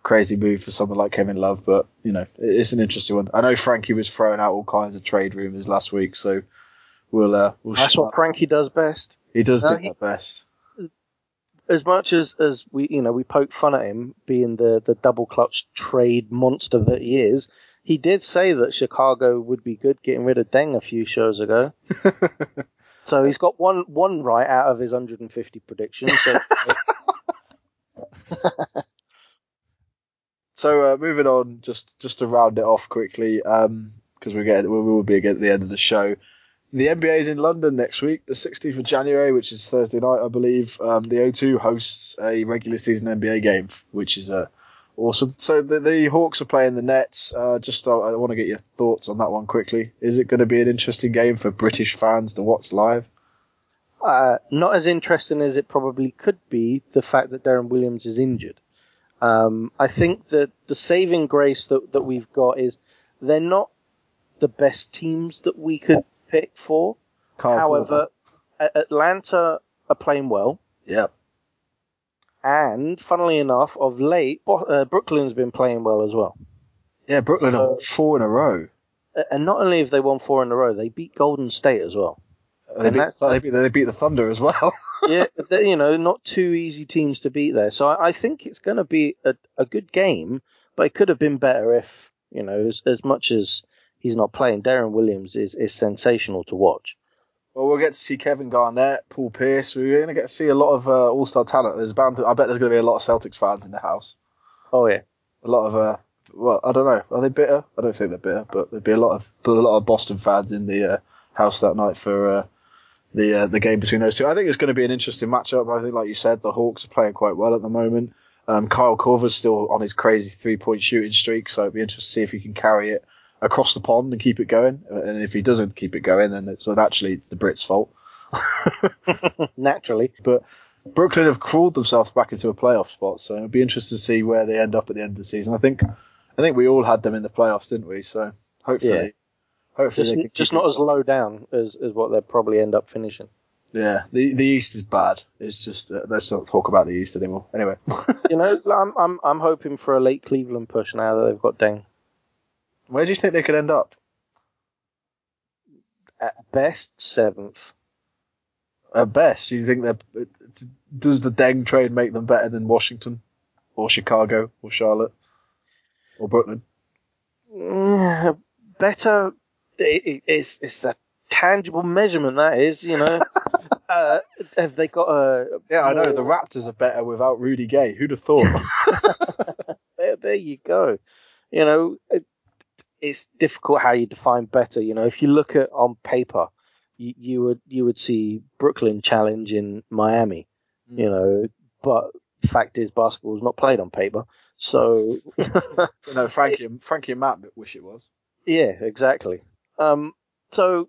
crazy 0.02 0.36
move 0.36 0.62
for 0.62 0.70
someone 0.70 0.98
like 0.98 1.12
Kevin 1.12 1.36
Love. 1.36 1.64
But 1.64 1.86
you 2.02 2.12
know, 2.12 2.26
it's 2.38 2.72
an 2.72 2.80
interesting 2.80 3.16
one. 3.16 3.28
I 3.34 3.40
know 3.40 3.56
Frankie 3.56 3.92
was 3.92 4.10
throwing 4.10 4.40
out 4.40 4.52
all 4.52 4.64
kinds 4.64 4.96
of 4.96 5.04
trade 5.04 5.34
rumors 5.34 5.68
last 5.68 5.92
week, 5.92 6.16
so 6.16 6.42
we'll. 7.10 7.34
Uh, 7.34 7.52
we'll 7.62 7.74
That's 7.74 7.96
what 7.96 8.14
Frankie 8.14 8.46
does 8.46 8.68
best. 8.68 9.16
He 9.32 9.42
does 9.42 9.64
no, 9.64 9.70
do 9.70 9.76
he, 9.76 9.88
that 9.88 10.00
best. 10.00 10.44
As 11.68 11.84
much 11.84 12.14
as, 12.14 12.34
as 12.40 12.64
we, 12.72 12.88
you 12.90 13.02
know, 13.02 13.12
we 13.12 13.24
poke 13.24 13.52
fun 13.52 13.74
at 13.74 13.84
him 13.84 14.14
being 14.24 14.56
the, 14.56 14.80
the 14.82 14.94
double 14.94 15.26
clutch 15.26 15.68
trade 15.74 16.32
monster 16.32 16.82
that 16.84 17.02
he 17.02 17.20
is, 17.20 17.46
he 17.82 17.98
did 17.98 18.22
say 18.22 18.54
that 18.54 18.72
Chicago 18.72 19.38
would 19.38 19.62
be 19.62 19.76
good 19.76 20.02
getting 20.02 20.24
rid 20.24 20.38
of 20.38 20.50
Deng 20.50 20.76
a 20.76 20.80
few 20.80 21.04
shows 21.04 21.40
ago. 21.40 21.70
So 23.08 23.24
he's 23.24 23.38
got 23.38 23.58
one 23.58 23.84
one 23.86 24.22
right 24.22 24.46
out 24.46 24.66
of 24.66 24.78
his 24.78 24.92
150 24.92 25.60
predictions. 25.60 26.12
So, 26.20 26.40
so 30.56 30.92
uh, 30.92 30.96
moving 30.98 31.26
on, 31.26 31.60
just 31.62 31.98
just 31.98 32.18
to 32.18 32.26
round 32.26 32.58
it 32.58 32.64
off 32.64 32.90
quickly, 32.90 33.38
because 33.38 33.64
um, 33.64 33.90
we're 34.26 34.44
getting 34.44 34.70
we 34.70 34.82
will 34.82 35.02
be 35.02 35.26
at 35.26 35.40
the 35.40 35.50
end 35.50 35.62
of 35.62 35.70
the 35.70 35.78
show. 35.78 36.16
The 36.74 36.88
NBA 36.88 37.20
is 37.20 37.28
in 37.28 37.38
London 37.38 37.76
next 37.76 38.02
week, 38.02 38.26
the 38.26 38.34
16th 38.34 38.76
of 38.76 38.84
January, 38.84 39.32
which 39.32 39.52
is 39.52 39.66
Thursday 39.66 40.00
night, 40.00 40.20
I 40.22 40.28
believe. 40.28 40.78
Um, 40.78 41.02
the 41.02 41.16
O2 41.16 41.58
hosts 41.58 42.18
a 42.20 42.44
regular 42.44 42.76
season 42.76 43.08
NBA 43.18 43.42
game, 43.42 43.68
which 43.90 44.18
is 44.18 44.30
uh, 44.30 44.48
awesome. 44.98 45.34
So 45.38 45.62
the, 45.62 45.80
the 45.80 46.06
Hawks 46.08 46.42
are 46.42 46.46
playing 46.46 46.74
the 46.74 46.82
Nets. 46.82 47.34
Uh, 47.34 47.58
just 47.58 47.86
uh, 47.86 48.00
I 48.00 48.14
want 48.16 48.30
to 48.30 48.36
get 48.36 48.46
your 48.46 48.58
thoughts 48.76 49.08
on 49.08 49.18
that 49.18 49.30
one 49.30 49.46
quickly. 49.46 49.92
Is 50.00 50.18
it 50.18 50.28
going 50.28 50.40
to 50.40 50.46
be 50.46 50.60
an 50.60 50.68
interesting 50.68 51.12
game 51.12 51.36
for 51.36 51.50
British 51.50 51.94
fans 51.94 52.34
to 52.34 52.42
watch 52.42 52.72
live? 52.72 53.08
Uh, 54.04 54.38
not 54.50 54.76
as 54.76 54.86
interesting 54.86 55.40
as 55.40 55.56
it 55.56 55.68
probably 55.68 56.10
could 56.10 56.38
be. 56.50 56.82
The 56.92 57.02
fact 57.02 57.30
that 57.30 57.44
Deron 57.44 57.68
Williams 57.68 58.04
is 58.04 58.18
injured. 58.18 58.60
Um, 59.20 59.72
I 59.78 59.88
think 59.88 60.28
that 60.28 60.50
the 60.66 60.74
saving 60.74 61.26
grace 61.26 61.66
that, 61.66 61.92
that 61.92 62.02
we've 62.02 62.30
got 62.32 62.58
is 62.58 62.74
they're 63.20 63.40
not 63.40 63.70
the 64.38 64.48
best 64.48 64.92
teams 64.92 65.40
that 65.40 65.58
we 65.58 65.78
could 65.78 66.04
pick 66.28 66.52
for. 66.54 66.96
Can't 67.40 67.58
However, 67.58 68.08
Atlanta 68.60 69.58
are 69.88 69.96
playing 69.96 70.28
well. 70.28 70.60
Yep. 70.86 71.12
And 72.48 72.98
funnily 72.98 73.36
enough, 73.36 73.76
of 73.78 74.00
late, 74.00 74.40
uh, 74.48 74.86
Brooklyn's 74.86 75.34
been 75.34 75.52
playing 75.52 75.84
well 75.84 76.02
as 76.02 76.14
well. 76.14 76.34
Yeah, 77.06 77.20
Brooklyn 77.20 77.54
uh, 77.54 77.72
have 77.72 77.82
four 77.82 78.16
in 78.16 78.22
a 78.22 78.28
row. 78.28 78.68
And 79.30 79.44
not 79.44 79.60
only 79.60 79.80
have 79.80 79.90
they 79.90 80.00
won 80.00 80.18
four 80.18 80.42
in 80.42 80.50
a 80.50 80.56
row, 80.56 80.72
they 80.72 80.88
beat 80.88 81.14
Golden 81.14 81.50
State 81.50 81.82
as 81.82 81.94
well. 81.94 82.22
They 82.80 82.88
beat, 82.88 83.02
they, 83.20 83.38
beat, 83.38 83.50
they 83.50 83.68
beat 83.68 83.84
the 83.84 83.92
Thunder 83.92 84.30
as 84.30 84.40
well. 84.40 84.72
yeah, 85.08 85.26
you 85.50 85.76
know, 85.76 85.98
not 85.98 86.24
two 86.24 86.54
easy 86.54 86.86
teams 86.86 87.20
to 87.20 87.30
beat 87.30 87.50
there. 87.50 87.70
So 87.70 87.86
I, 87.86 88.08
I 88.08 88.12
think 88.12 88.46
it's 88.46 88.60
going 88.60 88.78
to 88.78 88.84
be 88.84 89.16
a, 89.26 89.34
a 89.58 89.66
good 89.66 89.92
game, 89.92 90.40
but 90.74 90.86
it 90.86 90.94
could 90.94 91.10
have 91.10 91.18
been 91.18 91.36
better 91.36 91.74
if, 91.74 92.10
you 92.30 92.42
know, 92.42 92.68
as, 92.68 92.80
as 92.86 93.04
much 93.04 93.30
as 93.30 93.62
he's 93.98 94.16
not 94.16 94.32
playing, 94.32 94.62
Deron 94.62 94.92
Williams 94.92 95.36
is, 95.36 95.54
is 95.54 95.74
sensational 95.74 96.44
to 96.44 96.54
watch. 96.54 96.96
Well, 97.58 97.66
we'll 97.66 97.78
get 97.78 97.88
to 97.88 97.98
see 97.98 98.18
Kevin 98.18 98.50
Garnett, 98.50 99.08
Paul 99.08 99.30
Pierce. 99.30 99.74
We're 99.74 99.96
going 99.96 100.06
to 100.06 100.14
get 100.14 100.28
to 100.28 100.28
see 100.28 100.46
a 100.46 100.54
lot 100.54 100.74
of 100.76 100.86
uh, 100.86 101.10
all-star 101.10 101.44
talent. 101.44 101.76
There's 101.76 101.92
bound 101.92 102.18
to, 102.18 102.24
I 102.24 102.34
bet 102.34 102.46
there's 102.46 102.60
going 102.60 102.70
to 102.70 102.76
be 102.76 102.78
a 102.78 102.84
lot 102.84 102.94
of 102.94 103.02
Celtics 103.02 103.34
fans 103.34 103.64
in 103.64 103.72
the 103.72 103.80
house. 103.80 104.14
Oh 104.72 104.86
yeah, 104.86 105.00
a 105.42 105.48
lot 105.48 105.66
of. 105.66 105.74
Uh, 105.74 105.96
well, 106.32 106.60
I 106.62 106.70
don't 106.70 106.84
know. 106.84 107.02
Are 107.10 107.20
they 107.20 107.30
bitter? 107.30 107.64
I 107.76 107.82
don't 107.82 107.96
think 107.96 108.10
they're 108.10 108.18
bitter, 108.18 108.46
but 108.48 108.70
there'd 108.70 108.84
be 108.84 108.92
a 108.92 108.96
lot 108.96 109.16
of 109.16 109.32
a 109.44 109.50
lot 109.50 109.76
of 109.76 109.86
Boston 109.86 110.18
fans 110.18 110.52
in 110.52 110.68
the 110.68 110.92
uh, 110.92 110.96
house 111.32 111.62
that 111.62 111.74
night 111.74 111.96
for 111.96 112.30
uh, 112.30 112.46
the 113.12 113.40
uh, 113.40 113.46
the 113.48 113.58
game 113.58 113.80
between 113.80 114.02
those 114.02 114.16
two. 114.16 114.28
I 114.28 114.36
think 114.36 114.46
it's 114.46 114.56
going 114.56 114.68
to 114.68 114.74
be 114.74 114.84
an 114.84 114.92
interesting 114.92 115.28
matchup. 115.28 115.76
I 115.76 115.82
think, 115.82 115.94
like 115.94 116.06
you 116.06 116.14
said, 116.14 116.42
the 116.42 116.52
Hawks 116.52 116.84
are 116.84 116.88
playing 116.88 117.14
quite 117.14 117.36
well 117.36 117.56
at 117.56 117.62
the 117.62 117.68
moment. 117.68 118.14
Um, 118.46 118.68
Kyle 118.68 118.96
Korver's 118.96 119.34
still 119.34 119.72
on 119.72 119.80
his 119.80 119.94
crazy 119.94 120.30
three 120.30 120.58
point 120.58 120.80
shooting 120.80 121.10
streak, 121.10 121.48
so 121.48 121.62
it'd 121.62 121.74
be 121.74 121.80
interesting 121.80 122.02
to 122.02 122.06
see 122.06 122.22
if 122.22 122.30
he 122.30 122.38
can 122.38 122.54
carry 122.54 122.90
it 122.90 123.04
across 123.40 123.74
the 123.74 123.80
pond 123.80 124.12
and 124.12 124.20
keep 124.20 124.40
it 124.40 124.46
going. 124.46 124.82
And 124.90 125.22
if 125.22 125.32
he 125.32 125.42
doesn't 125.42 125.76
keep 125.76 125.94
it 125.94 126.00
going, 126.00 126.30
then 126.30 126.48
it's, 126.48 126.64
so 126.64 126.74
naturally 126.74 127.14
it's 127.14 127.28
the 127.28 127.36
Brits' 127.36 127.66
fault. 127.66 127.92
Naturally. 129.56 130.12
But 130.22 130.44
Brooklyn 130.84 131.26
have 131.26 131.40
crawled 131.40 131.74
themselves 131.74 132.10
back 132.10 132.32
into 132.32 132.48
a 132.48 132.54
playoff 132.54 132.88
spot, 132.88 133.20
so 133.20 133.36
it'll 133.36 133.48
be 133.48 133.62
interesting 133.62 133.96
to 133.96 134.02
see 134.02 134.22
where 134.22 134.46
they 134.46 134.58
end 134.58 134.74
up 134.74 134.90
at 134.90 134.96
the 134.96 135.02
end 135.02 135.12
of 135.12 135.16
the 135.16 135.24
season. 135.24 135.54
I 135.54 135.58
think 135.58 135.82
I 135.82 136.42
think 136.42 136.56
we 136.56 136.68
all 136.68 136.82
had 136.82 137.02
them 137.02 137.14
in 137.14 137.22
the 137.22 137.30
playoffs, 137.30 137.68
didn't 137.68 137.88
we? 137.88 138.02
So 138.02 138.32
hopefully 138.62 138.92
yeah. 138.92 139.08
Hopefully 139.76 140.22
just 140.24 140.34
just 140.34 140.52
not 140.52 140.66
it. 140.66 140.70
as 140.70 140.76
low 140.76 141.02
down 141.02 141.46
as 141.52 141.76
as 141.76 141.92
what 141.92 142.10
they'll 142.10 142.20
probably 142.22 142.60
end 142.60 142.74
up 142.74 142.90
finishing. 142.90 143.28
Yeah, 143.72 144.04
the 144.12 144.34
the 144.34 144.44
East 144.44 144.74
is 144.74 144.82
bad. 144.82 145.22
It's 145.38 145.64
just 145.64 145.92
uh, 145.92 146.00
let's 146.08 146.32
not 146.32 146.46
talk 146.46 146.68
about 146.68 146.86
the 146.86 146.94
East 146.94 147.16
anymore. 147.16 147.46
Anyway, 147.54 147.76
You 148.30 148.36
know, 148.36 148.60
I'm 148.72 148.94
I'm 148.96 149.20
I'm 149.22 149.40
hoping 149.40 149.76
for 149.76 149.96
a 149.96 150.00
late 150.00 150.24
Cleveland 150.24 150.68
push 150.68 150.94
now 150.94 151.16
that 151.16 151.30
they've 151.30 151.40
got 151.40 151.58
Deng. 151.58 151.84
Where 152.88 153.04
do 153.04 153.12
you 153.12 153.16
think 153.16 153.32
they 153.32 153.42
could 153.42 153.54
end 153.54 153.70
up? 153.70 153.94
At 156.20 156.34
best 156.50 156.90
seventh. 156.96 157.58
At 158.94 159.12
best, 159.12 159.50
Do 159.50 159.56
you 159.56 159.66
think 159.66 159.82
that 159.82 160.02
does 160.98 161.20
the 161.20 161.30
Deng 161.30 161.66
trade 161.66 161.92
make 161.92 162.12
them 162.12 162.24
better 162.24 162.48
than 162.48 162.66
Washington, 162.66 163.20
or 163.76 163.90
Chicago, 163.90 164.50
or 164.62 164.70
Charlotte, 164.70 165.12
or 166.18 166.28
Brooklyn? 166.28 166.62
Mm, 167.54 168.38
better. 168.80 169.32
It, 169.78 170.06
it, 170.06 170.22
it's 170.26 170.58
it's 170.62 170.84
a 170.84 170.96
tangible 171.30 171.82
measurement 171.82 172.38
that 172.38 172.58
is. 172.58 172.82
You 172.82 172.96
know, 172.96 173.22
uh, 173.88 174.18
have 174.56 174.74
they 174.74 174.88
got 174.88 175.08
a? 175.08 175.60
Yeah, 175.70 175.82
I 175.82 175.92
know 175.92 176.12
the 176.12 176.22
Raptors 176.22 176.66
are 176.66 176.72
better 176.72 177.04
without 177.04 177.40
Rudy 177.40 177.66
Gay. 177.66 177.94
Who'd 177.94 178.10
have 178.10 178.20
thought? 178.20 178.46
there, 179.98 180.16
there 180.16 180.34
you 180.34 180.56
go. 180.64 180.98
You 181.50 181.64
know, 181.64 181.96
it's 183.00 183.26
difficult 183.38 183.80
how 183.80 183.92
you 183.92 184.06
define 184.06 184.46
better. 184.46 184.80
You 184.80 184.94
know, 184.94 185.04
if 185.04 185.22
you 185.22 185.28
look 185.28 185.56
at 185.56 185.70
on 185.72 185.96
paper, 186.02 186.46
you, 186.96 187.14
you 187.16 187.42
would 187.42 187.60
you 187.66 187.84
would 187.84 187.98
see 187.98 188.42
Brooklyn 188.58 189.02
challenging 189.02 189.82
Miami. 189.90 190.46
Mm. 190.92 190.98
You 190.98 191.10
know, 191.10 191.46
but 191.82 192.10
fact 192.48 192.78
is, 192.78 192.90
basketball 192.90 193.36
is 193.36 193.42
not 193.42 193.56
played 193.56 193.80
on 193.80 193.90
paper. 193.90 194.24
So 194.56 195.16
no, 196.14 196.28
Frankie, 196.28 196.64
and- 196.64 196.82
Frankie 196.82 197.12
and 197.12 197.20
Matt 197.20 197.38
wish 197.56 197.76
it 197.76 197.84
was. 197.84 198.08
yeah, 198.46 198.72
exactly. 198.80 199.40
Um, 199.78 200.12
so 200.52 200.88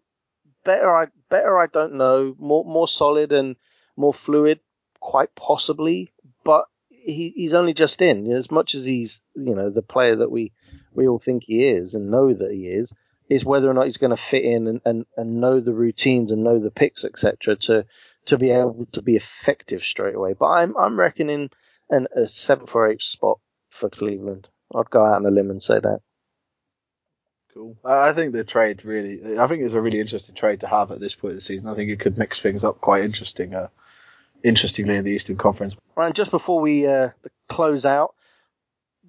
better, 0.65 0.95
I 0.95 1.07
better, 1.29 1.59
I 1.59 1.67
don't 1.67 1.93
know. 1.93 2.35
More 2.39 2.65
more 2.65 2.87
solid 2.87 3.31
and 3.31 3.55
more 3.95 4.13
fluid, 4.13 4.59
quite 4.99 5.35
possibly. 5.35 6.11
But 6.43 6.65
he, 6.89 7.31
he's 7.35 7.53
only 7.53 7.73
just 7.73 8.01
in. 8.01 8.31
As 8.31 8.49
much 8.49 8.73
as 8.73 8.83
he's 8.83 9.21
you 9.35 9.53
know 9.53 9.69
the 9.69 9.83
player 9.83 10.15
that 10.15 10.31
we 10.31 10.51
we 10.93 11.07
all 11.07 11.19
think 11.19 11.43
he 11.45 11.67
is 11.67 11.93
and 11.93 12.11
know 12.11 12.33
that 12.33 12.51
he 12.51 12.67
is, 12.67 12.93
is 13.29 13.45
whether 13.45 13.69
or 13.69 13.73
not 13.73 13.85
he's 13.85 13.97
going 13.97 14.15
to 14.15 14.21
fit 14.21 14.43
in 14.43 14.67
and, 14.67 14.81
and, 14.85 15.05
and 15.15 15.39
know 15.39 15.59
the 15.59 15.73
routines 15.73 16.31
and 16.31 16.43
know 16.43 16.59
the 16.59 16.71
picks 16.71 17.03
etc. 17.03 17.55
to 17.55 17.85
to 18.25 18.37
be 18.37 18.51
able 18.51 18.87
to 18.91 19.01
be 19.01 19.15
effective 19.15 19.83
straight 19.83 20.15
away. 20.15 20.33
But 20.33 20.47
I'm 20.47 20.77
I'm 20.77 20.99
reckoning 20.99 21.49
an, 21.89 22.07
a 22.15 22.27
seventh 22.27 22.75
or 22.75 22.87
eighth 22.87 23.03
spot 23.03 23.39
for 23.69 23.89
Cleveland. 23.89 24.47
I'd 24.75 24.89
go 24.89 25.05
out 25.05 25.15
on 25.15 25.25
a 25.25 25.31
limb 25.31 25.49
and 25.49 25.63
say 25.63 25.79
that. 25.79 26.01
Cool. 27.53 27.75
I 27.83 28.13
think 28.13 28.33
the 28.33 28.43
trade 28.43 28.85
really. 28.85 29.37
I 29.37 29.47
think 29.47 29.63
it's 29.63 29.73
a 29.73 29.81
really 29.81 29.99
interesting 29.99 30.35
trade 30.35 30.61
to 30.61 30.67
have 30.67 30.91
at 30.91 30.99
this 30.99 31.15
point 31.15 31.31
of 31.31 31.37
the 31.37 31.41
season. 31.41 31.67
I 31.67 31.75
think 31.75 31.89
it 31.89 31.99
could 31.99 32.17
mix 32.17 32.39
things 32.39 32.63
up 32.63 32.79
quite 32.79 33.03
interesting. 33.03 33.53
Uh, 33.53 33.69
interestingly, 34.43 34.95
in 34.95 35.03
the 35.03 35.11
Eastern 35.11 35.37
Conference. 35.37 35.75
Right, 35.95 36.07
and 36.07 36.15
just 36.15 36.31
before 36.31 36.61
we 36.61 36.87
uh, 36.87 37.09
close 37.47 37.85
out, 37.85 38.13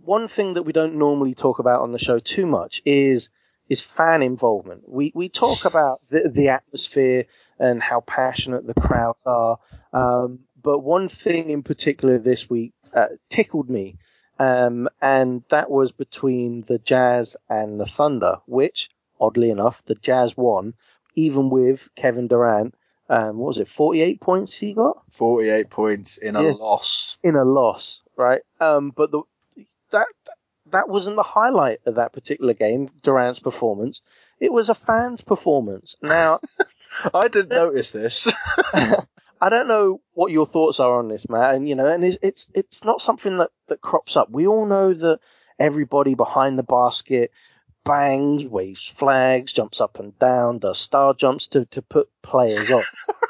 one 0.05 0.29
thing 0.29 0.55
that 0.55 0.63
we 0.63 0.73
don't 0.73 0.97
normally 0.97 1.35
talk 1.35 1.59
about 1.59 1.81
on 1.83 1.93
the 1.93 1.99
show 1.99 2.19
too 2.19 2.47
much 2.47 2.83
is 2.85 3.29
is 3.69 3.81
fan 3.81 4.23
involvement. 4.23 4.83
We 4.89 5.13
we 5.15 5.29
talk 5.29 5.65
about 5.65 5.99
the, 6.11 6.29
the 6.33 6.49
atmosphere 6.49 7.27
and 7.59 7.83
how 7.83 8.01
passionate 8.01 8.67
the 8.67 8.75
crowds 8.75 9.19
are, 9.27 9.59
um, 9.93 10.41
but 10.61 10.81
one 10.81 11.09
thing 11.09 11.51
in 11.51 11.63
particular 11.63 12.19
this 12.19 12.49
week 12.51 12.73
uh, 12.95 13.07
tickled 13.33 13.71
me, 13.71 13.97
um, 14.39 14.89
and 15.01 15.45
that 15.51 15.71
was 15.71 15.93
between 15.93 16.63
the 16.63 16.79
Jazz 16.79 17.37
and 17.49 17.79
the 17.79 17.87
Thunder, 17.87 18.39
which 18.47 18.89
oddly 19.21 19.51
enough 19.51 19.83
the 19.85 19.95
Jazz 19.95 20.37
won, 20.37 20.75
even 21.15 21.51
with 21.51 21.89
Kevin 21.97 22.27
Durant. 22.29 22.75
Um, 23.09 23.39
what 23.39 23.49
was 23.49 23.59
it? 23.59 23.69
Forty-eight 23.69 24.21
points 24.21 24.57
he 24.57 24.73
got 24.73 25.03
Forty-eight 25.11 25.69
points 25.71 26.19
in 26.19 26.37
a 26.37 26.43
Yeah. 26.43 26.53
loss. 26.53 27.19
in 27.23 27.35
a 27.37 27.45
loss, 27.45 27.99
right? 28.17 28.41
Um, 28.61 28.93
but 28.97 29.11
the 29.11 29.23
that 29.93 30.07
that 30.71 30.89
wasn't 30.89 31.17
the 31.17 31.23
highlight 31.23 31.81
of 31.87 31.97
that 31.97 32.13
particular 32.13 32.55
game, 32.55 32.91
Durant's 33.03 33.41
performance. 33.41 34.01
It 34.39 34.53
was 34.53 34.69
a 34.69 34.75
fan's 34.75 35.21
performance. 35.21 35.97
Now, 36.03 36.41
I 37.15 37.29
didn't 37.29 37.51
notice 37.51 37.93
this. 37.93 38.33
I 39.43 39.49
don't 39.49 39.69
know 39.69 40.01
what 40.13 40.33
your 40.33 40.47
thoughts 40.47 40.81
are 40.81 40.99
on 40.99 41.09
this, 41.09 41.29
Matt, 41.29 41.55
and 41.55 41.69
you 41.69 41.75
know, 41.75 41.87
and 41.87 42.05
it's 42.05 42.19
it's, 42.23 42.49
it's 42.55 42.85
not 42.85 43.01
something 43.01 43.39
that, 43.39 43.51
that 43.69 43.81
crops 43.81 44.17
up. 44.17 44.31
We 44.31 44.47
all 44.47 44.67
know 44.67 44.93
that 44.93 45.21
everybody 45.59 46.15
behind 46.15 46.59
the 46.59 46.63
basket 46.63 47.31
bangs, 47.85 48.45
waves 48.45 48.87
flags, 48.97 49.53
jumps 49.53 49.81
up 49.81 49.99
and 49.99 50.19
down, 50.19 50.59
does 50.59 50.79
star 50.79 51.15
jumps 51.15 51.47
to, 51.49 51.65
to 51.67 51.83
put 51.83 52.09
players 52.23 52.71
off. 52.71 52.85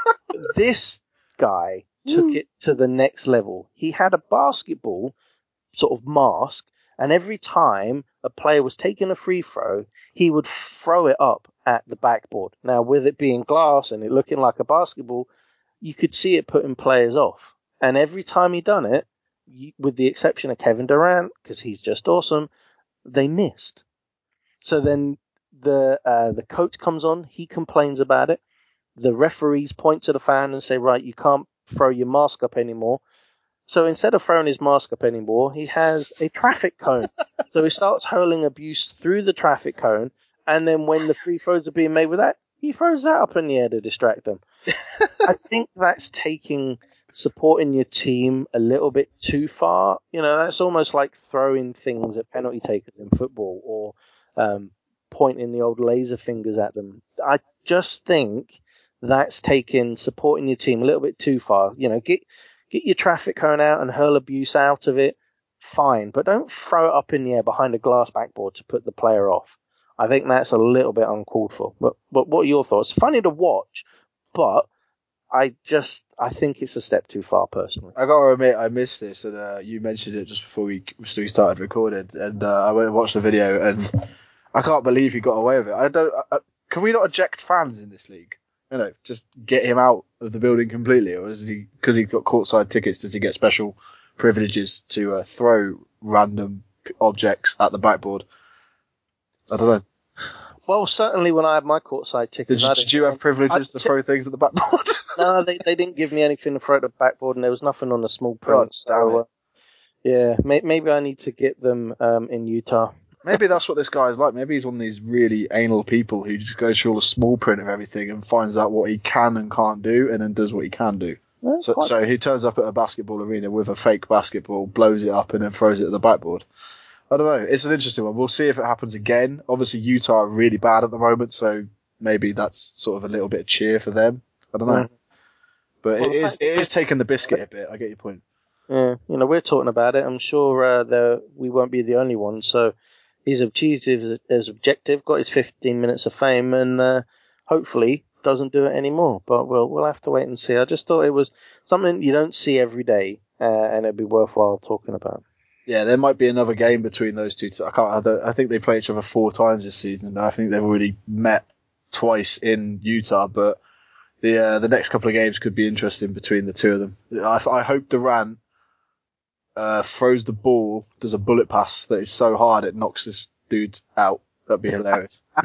this 0.54 1.00
guy 1.38 1.84
took 2.06 2.30
hmm. 2.30 2.36
it 2.36 2.48
to 2.60 2.74
the 2.74 2.88
next 2.88 3.26
level. 3.26 3.70
He 3.74 3.90
had 3.90 4.14
a 4.14 4.22
basketball 4.30 5.14
sort 5.74 5.92
of 5.92 6.06
mask, 6.06 6.64
and 6.98 7.12
every 7.12 7.38
time 7.38 8.04
a 8.22 8.30
player 8.30 8.62
was 8.62 8.76
taking 8.76 9.10
a 9.10 9.14
free 9.14 9.42
throw, 9.42 9.86
he 10.12 10.30
would 10.30 10.46
throw 10.46 11.06
it 11.06 11.16
up 11.18 11.50
at 11.64 11.82
the 11.86 11.96
backboard. 11.96 12.54
Now, 12.62 12.82
with 12.82 13.06
it 13.06 13.16
being 13.16 13.42
glass 13.42 13.90
and 13.90 14.04
it 14.04 14.12
looking 14.12 14.38
like 14.38 14.60
a 14.60 14.64
basketball, 14.64 15.28
you 15.80 15.94
could 15.94 16.14
see 16.14 16.36
it 16.36 16.46
putting 16.46 16.74
players 16.74 17.16
off. 17.16 17.54
And 17.80 17.96
every 17.96 18.22
time 18.22 18.52
he 18.52 18.60
done 18.60 18.84
it, 18.84 19.06
with 19.78 19.96
the 19.96 20.06
exception 20.06 20.50
of 20.50 20.58
Kevin 20.58 20.86
Durant, 20.86 21.32
because 21.42 21.60
he's 21.60 21.80
just 21.80 22.06
awesome, 22.06 22.50
they 23.04 23.28
missed. 23.28 23.82
So 24.62 24.80
then 24.80 25.16
the 25.58 25.98
uh, 26.04 26.32
the 26.32 26.42
coach 26.42 26.78
comes 26.78 27.04
on, 27.04 27.24
he 27.24 27.46
complains 27.46 28.00
about 28.00 28.30
it. 28.30 28.40
The 28.96 29.14
referees 29.14 29.72
point 29.72 30.02
to 30.04 30.12
the 30.12 30.20
fan 30.20 30.52
and 30.52 30.62
say, 30.62 30.76
right, 30.76 31.02
you 31.02 31.14
can't 31.14 31.46
throw 31.74 31.88
your 31.88 32.06
mask 32.06 32.42
up 32.42 32.56
anymore. 32.56 33.00
So 33.70 33.86
instead 33.86 34.14
of 34.14 34.22
throwing 34.24 34.48
his 34.48 34.60
mask 34.60 34.92
up 34.92 35.04
anymore, 35.04 35.52
he 35.52 35.66
has 35.66 36.12
a 36.20 36.28
traffic 36.28 36.76
cone. 36.76 37.04
so 37.52 37.62
he 37.62 37.70
starts 37.70 38.04
hurling 38.04 38.44
abuse 38.44 38.92
through 38.98 39.22
the 39.22 39.32
traffic 39.32 39.76
cone, 39.76 40.10
and 40.44 40.66
then 40.66 40.86
when 40.86 41.06
the 41.06 41.14
free 41.14 41.38
throws 41.38 41.68
are 41.68 41.70
being 41.70 41.92
made 41.92 42.06
with 42.06 42.18
that, 42.18 42.38
he 42.56 42.72
throws 42.72 43.04
that 43.04 43.20
up 43.20 43.36
in 43.36 43.46
the 43.46 43.58
air 43.58 43.68
to 43.68 43.80
distract 43.80 44.24
them. 44.24 44.40
I 45.20 45.34
think 45.48 45.70
that's 45.76 46.08
taking 46.08 46.78
supporting 47.12 47.72
your 47.72 47.84
team 47.84 48.48
a 48.52 48.58
little 48.58 48.90
bit 48.90 49.08
too 49.24 49.46
far. 49.46 50.00
You 50.10 50.20
know, 50.20 50.36
that's 50.36 50.60
almost 50.60 50.92
like 50.92 51.14
throwing 51.30 51.72
things 51.72 52.16
at 52.16 52.28
penalty 52.32 52.58
takers 52.58 52.94
in 52.98 53.08
football 53.10 53.60
or 53.64 53.94
um, 54.36 54.72
pointing 55.10 55.52
the 55.52 55.62
old 55.62 55.78
laser 55.78 56.16
fingers 56.16 56.58
at 56.58 56.74
them. 56.74 57.02
I 57.24 57.38
just 57.64 58.04
think 58.04 58.60
that's 59.00 59.40
taking 59.40 59.94
supporting 59.94 60.48
your 60.48 60.56
team 60.56 60.82
a 60.82 60.86
little 60.86 61.00
bit 61.00 61.20
too 61.20 61.38
far. 61.38 61.72
You 61.76 61.88
know, 61.88 62.00
get 62.00 62.24
get 62.70 62.84
your 62.84 62.94
traffic 62.94 63.36
cone 63.36 63.60
out 63.60 63.80
and 63.80 63.90
hurl 63.90 64.16
abuse 64.16 64.54
out 64.56 64.86
of 64.86 64.98
it, 64.98 65.16
fine, 65.58 66.10
but 66.10 66.26
don't 66.26 66.50
throw 66.50 66.88
it 66.88 66.94
up 66.94 67.12
in 67.12 67.24
the 67.24 67.34
air 67.34 67.42
behind 67.42 67.74
a 67.74 67.78
glass 67.78 68.10
backboard 68.10 68.54
to 68.56 68.64
put 68.64 68.84
the 68.84 68.92
player 68.92 69.30
off. 69.30 69.56
I 69.98 70.08
think 70.08 70.26
that's 70.26 70.52
a 70.52 70.58
little 70.58 70.92
bit 70.92 71.08
uncalled 71.08 71.52
for. 71.52 71.74
But 71.78 71.94
but 72.10 72.26
what 72.26 72.42
are 72.42 72.48
your 72.48 72.64
thoughts? 72.64 72.92
Funny 72.92 73.20
to 73.20 73.28
watch, 73.28 73.84
but 74.32 74.66
I 75.30 75.54
just 75.62 76.04
I 76.18 76.30
think 76.30 76.62
it's 76.62 76.76
a 76.76 76.80
step 76.80 77.06
too 77.06 77.22
far 77.22 77.46
personally. 77.46 77.92
I 77.96 78.06
gotta 78.06 78.32
admit, 78.32 78.56
I 78.56 78.68
missed 78.68 79.00
this, 79.00 79.24
and 79.24 79.36
uh, 79.36 79.58
you 79.58 79.80
mentioned 79.80 80.16
it 80.16 80.26
just 80.26 80.42
before 80.42 80.64
we 80.64 80.82
we 80.98 81.28
started 81.28 81.60
recording, 81.60 82.08
and 82.14 82.42
uh, 82.42 82.66
I 82.66 82.72
went 82.72 82.86
and 82.86 82.96
watched 82.96 83.14
the 83.14 83.20
video, 83.20 83.60
and 83.68 84.08
I 84.54 84.62
can't 84.62 84.84
believe 84.84 85.12
he 85.12 85.20
got 85.20 85.32
away 85.32 85.58
with 85.58 85.68
it. 85.68 85.74
I 85.74 85.88
don't. 85.88 86.12
Uh, 86.32 86.38
can 86.70 86.82
we 86.82 86.92
not 86.92 87.04
eject 87.04 87.40
fans 87.40 87.78
in 87.78 87.90
this 87.90 88.08
league? 88.08 88.36
You 88.70 88.78
know, 88.78 88.92
just 89.02 89.24
get 89.44 89.64
him 89.64 89.78
out 89.78 90.04
of 90.20 90.30
the 90.32 90.38
building 90.38 90.68
completely, 90.68 91.14
or 91.14 91.28
is 91.28 91.42
he 91.42 91.66
because 91.80 91.96
he's 91.96 92.08
got 92.08 92.24
courtside 92.24 92.68
tickets? 92.68 93.00
Does 93.00 93.12
he 93.12 93.18
get 93.18 93.34
special 93.34 93.76
privileges 94.16 94.84
to 94.90 95.16
uh, 95.16 95.24
throw 95.24 95.84
random 96.00 96.62
objects 97.00 97.56
at 97.58 97.72
the 97.72 97.78
backboard? 97.78 98.24
I 99.50 99.56
don't 99.56 99.66
know. 99.66 99.82
Well, 100.66 100.86
certainly 100.86 101.32
when 101.32 101.44
I 101.44 101.54
had 101.54 101.64
my 101.64 101.80
courtside 101.80 102.30
Did 102.30 102.46
tickets, 102.46 102.62
you, 102.62 102.68
I 102.68 102.74
did 102.74 102.92
you 102.92 103.02
have 103.04 103.18
privileges 103.18 103.70
I- 103.70 103.78
to 103.78 103.80
throw 103.80 104.02
things 104.02 104.28
at 104.28 104.30
the 104.30 104.38
backboard? 104.38 104.86
no, 105.18 105.42
they 105.42 105.58
they 105.64 105.74
didn't 105.74 105.96
give 105.96 106.12
me 106.12 106.22
anything 106.22 106.54
to 106.54 106.60
throw 106.60 106.76
at 106.76 106.82
the 106.82 106.90
backboard, 106.90 107.36
and 107.36 107.42
there 107.42 107.50
was 107.50 107.62
nothing 107.62 107.90
on 107.90 108.02
the 108.02 108.08
small 108.08 108.36
print. 108.36 108.60
God 108.60 108.74
so, 108.74 109.18
uh, 109.18 109.24
yeah, 110.04 110.36
may, 110.44 110.60
maybe 110.62 110.90
I 110.90 111.00
need 111.00 111.18
to 111.20 111.32
get 111.32 111.60
them 111.60 111.94
um, 111.98 112.28
in 112.30 112.46
Utah. 112.46 112.92
Maybe 113.24 113.46
that's 113.46 113.68
what 113.68 113.74
this 113.74 113.90
guy 113.90 114.08
is 114.08 114.16
like. 114.16 114.32
Maybe 114.34 114.54
he's 114.54 114.64
one 114.64 114.76
of 114.76 114.80
these 114.80 115.00
really 115.00 115.46
anal 115.50 115.84
people 115.84 116.24
who 116.24 116.38
just 116.38 116.56
goes 116.56 116.80
through 116.80 116.92
all 116.92 117.00
the 117.00 117.02
small 117.02 117.36
print 117.36 117.60
of 117.60 117.68
everything 117.68 118.10
and 118.10 118.24
finds 118.24 118.56
out 118.56 118.72
what 118.72 118.88
he 118.88 118.98
can 118.98 119.36
and 119.36 119.50
can't 119.50 119.82
do, 119.82 120.10
and 120.10 120.22
then 120.22 120.32
does 120.32 120.52
what 120.52 120.64
he 120.64 120.70
can 120.70 120.98
do. 120.98 121.16
So, 121.60 121.74
so 121.82 122.04
he 122.04 122.18
turns 122.18 122.44
up 122.44 122.58
at 122.58 122.64
a 122.64 122.72
basketball 122.72 123.22
arena 123.22 123.50
with 123.50 123.68
a 123.68 123.76
fake 123.76 124.08
basketball, 124.08 124.66
blows 124.66 125.02
it 125.02 125.08
up, 125.08 125.32
and 125.32 125.42
then 125.42 125.50
throws 125.50 125.80
it 125.80 125.86
at 125.86 125.90
the 125.90 126.00
backboard. 126.00 126.44
I 127.10 127.16
don't 127.16 127.26
know. 127.26 127.46
It's 127.48 127.64
an 127.64 127.72
interesting 127.72 128.04
one. 128.04 128.14
We'll 128.14 128.28
see 128.28 128.48
if 128.48 128.58
it 128.58 128.64
happens 128.64 128.94
again. 128.94 129.42
Obviously, 129.48 129.80
Utah 129.80 130.20
are 130.20 130.26
really 130.26 130.58
bad 130.58 130.84
at 130.84 130.90
the 130.90 130.98
moment, 130.98 131.32
so 131.34 131.66
maybe 131.98 132.32
that's 132.32 132.72
sort 132.76 132.98
of 132.98 133.04
a 133.04 133.12
little 133.12 133.28
bit 133.28 133.40
of 133.40 133.46
cheer 133.46 133.80
for 133.80 133.90
them. 133.90 134.22
I 134.54 134.58
don't 134.58 134.68
know. 134.68 134.88
But 135.82 136.00
Well, 136.00 136.10
it 136.10 136.16
is 136.16 136.36
it 136.40 136.60
is 136.60 136.68
taking 136.68 136.98
the 136.98 137.04
biscuit 137.04 137.40
a 137.40 137.46
bit. 137.46 137.68
I 137.70 137.76
get 137.78 137.88
your 137.88 137.96
point. 137.96 138.22
Yeah, 138.68 138.96
you 139.08 139.16
know, 139.16 139.26
we're 139.26 139.40
talking 139.40 139.68
about 139.68 139.96
it. 139.96 140.04
I'm 140.04 140.18
sure 140.18 140.64
uh, 140.64 140.84
there 140.84 141.20
we 141.36 141.50
won't 141.50 141.72
be 141.72 141.82
the 141.82 141.96
only 141.96 142.16
ones. 142.16 142.46
So 142.46 142.74
he's 143.24 143.40
achieved 143.40 143.84
his, 143.84 144.48
objective, 144.48 145.04
got 145.04 145.16
his 145.16 145.28
15 145.28 145.80
minutes 145.80 146.06
of 146.06 146.14
fame, 146.14 146.54
and 146.54 146.80
uh, 146.80 147.02
hopefully 147.44 148.04
doesn't 148.22 148.52
do 148.52 148.66
it 148.66 148.76
anymore. 148.76 149.22
But 149.26 149.46
we'll 149.48 149.68
we'll 149.68 149.86
have 149.86 150.00
to 150.02 150.10
wait 150.10 150.28
and 150.28 150.38
see. 150.38 150.56
I 150.56 150.64
just 150.64 150.86
thought 150.86 151.02
it 151.02 151.10
was 151.10 151.30
something 151.64 152.02
you 152.02 152.12
don't 152.12 152.34
see 152.34 152.58
every 152.58 152.84
day, 152.84 153.20
uh, 153.40 153.44
and 153.44 153.84
it'd 153.84 153.96
be 153.96 154.04
worthwhile 154.04 154.58
talking 154.58 154.94
about. 154.94 155.24
Yeah, 155.66 155.84
there 155.84 155.96
might 155.96 156.18
be 156.18 156.28
another 156.28 156.54
game 156.54 156.82
between 156.82 157.14
those 157.14 157.36
two. 157.36 157.50
I 157.64 157.70
can't. 157.70 158.06
I 158.06 158.32
think 158.32 158.50
they 158.50 158.58
play 158.58 158.78
each 158.78 158.90
other 158.90 159.02
four 159.02 159.30
times 159.32 159.64
this 159.64 159.76
season. 159.76 160.18
I 160.18 160.30
think 160.30 160.50
they've 160.50 160.62
already 160.62 160.96
met 161.06 161.44
twice 161.92 162.38
in 162.38 162.80
Utah, 162.82 163.28
but 163.28 163.60
the 164.20 164.42
uh, 164.42 164.58
the 164.58 164.68
next 164.68 164.88
couple 164.88 165.08
of 165.08 165.14
games 165.14 165.38
could 165.38 165.54
be 165.54 165.68
interesting 165.68 166.12
between 166.12 166.46
the 166.46 166.52
two 166.52 166.72
of 166.72 166.80
them. 166.80 166.96
I, 167.22 167.40
I 167.50 167.62
hope 167.62 167.88
Durant 167.88 168.38
uh, 169.60 169.82
throws 169.82 170.24
the 170.24 170.32
ball, 170.32 170.86
does 171.00 171.12
a 171.12 171.18
bullet 171.18 171.50
pass 171.50 171.84
that 171.86 171.98
is 171.98 172.10
so 172.10 172.34
hard 172.34 172.64
it 172.64 172.74
knocks 172.74 173.04
this 173.04 173.28
dude 173.50 173.78
out. 173.94 174.22
That'd 174.48 174.62
be 174.62 174.70
hilarious. 174.78 175.20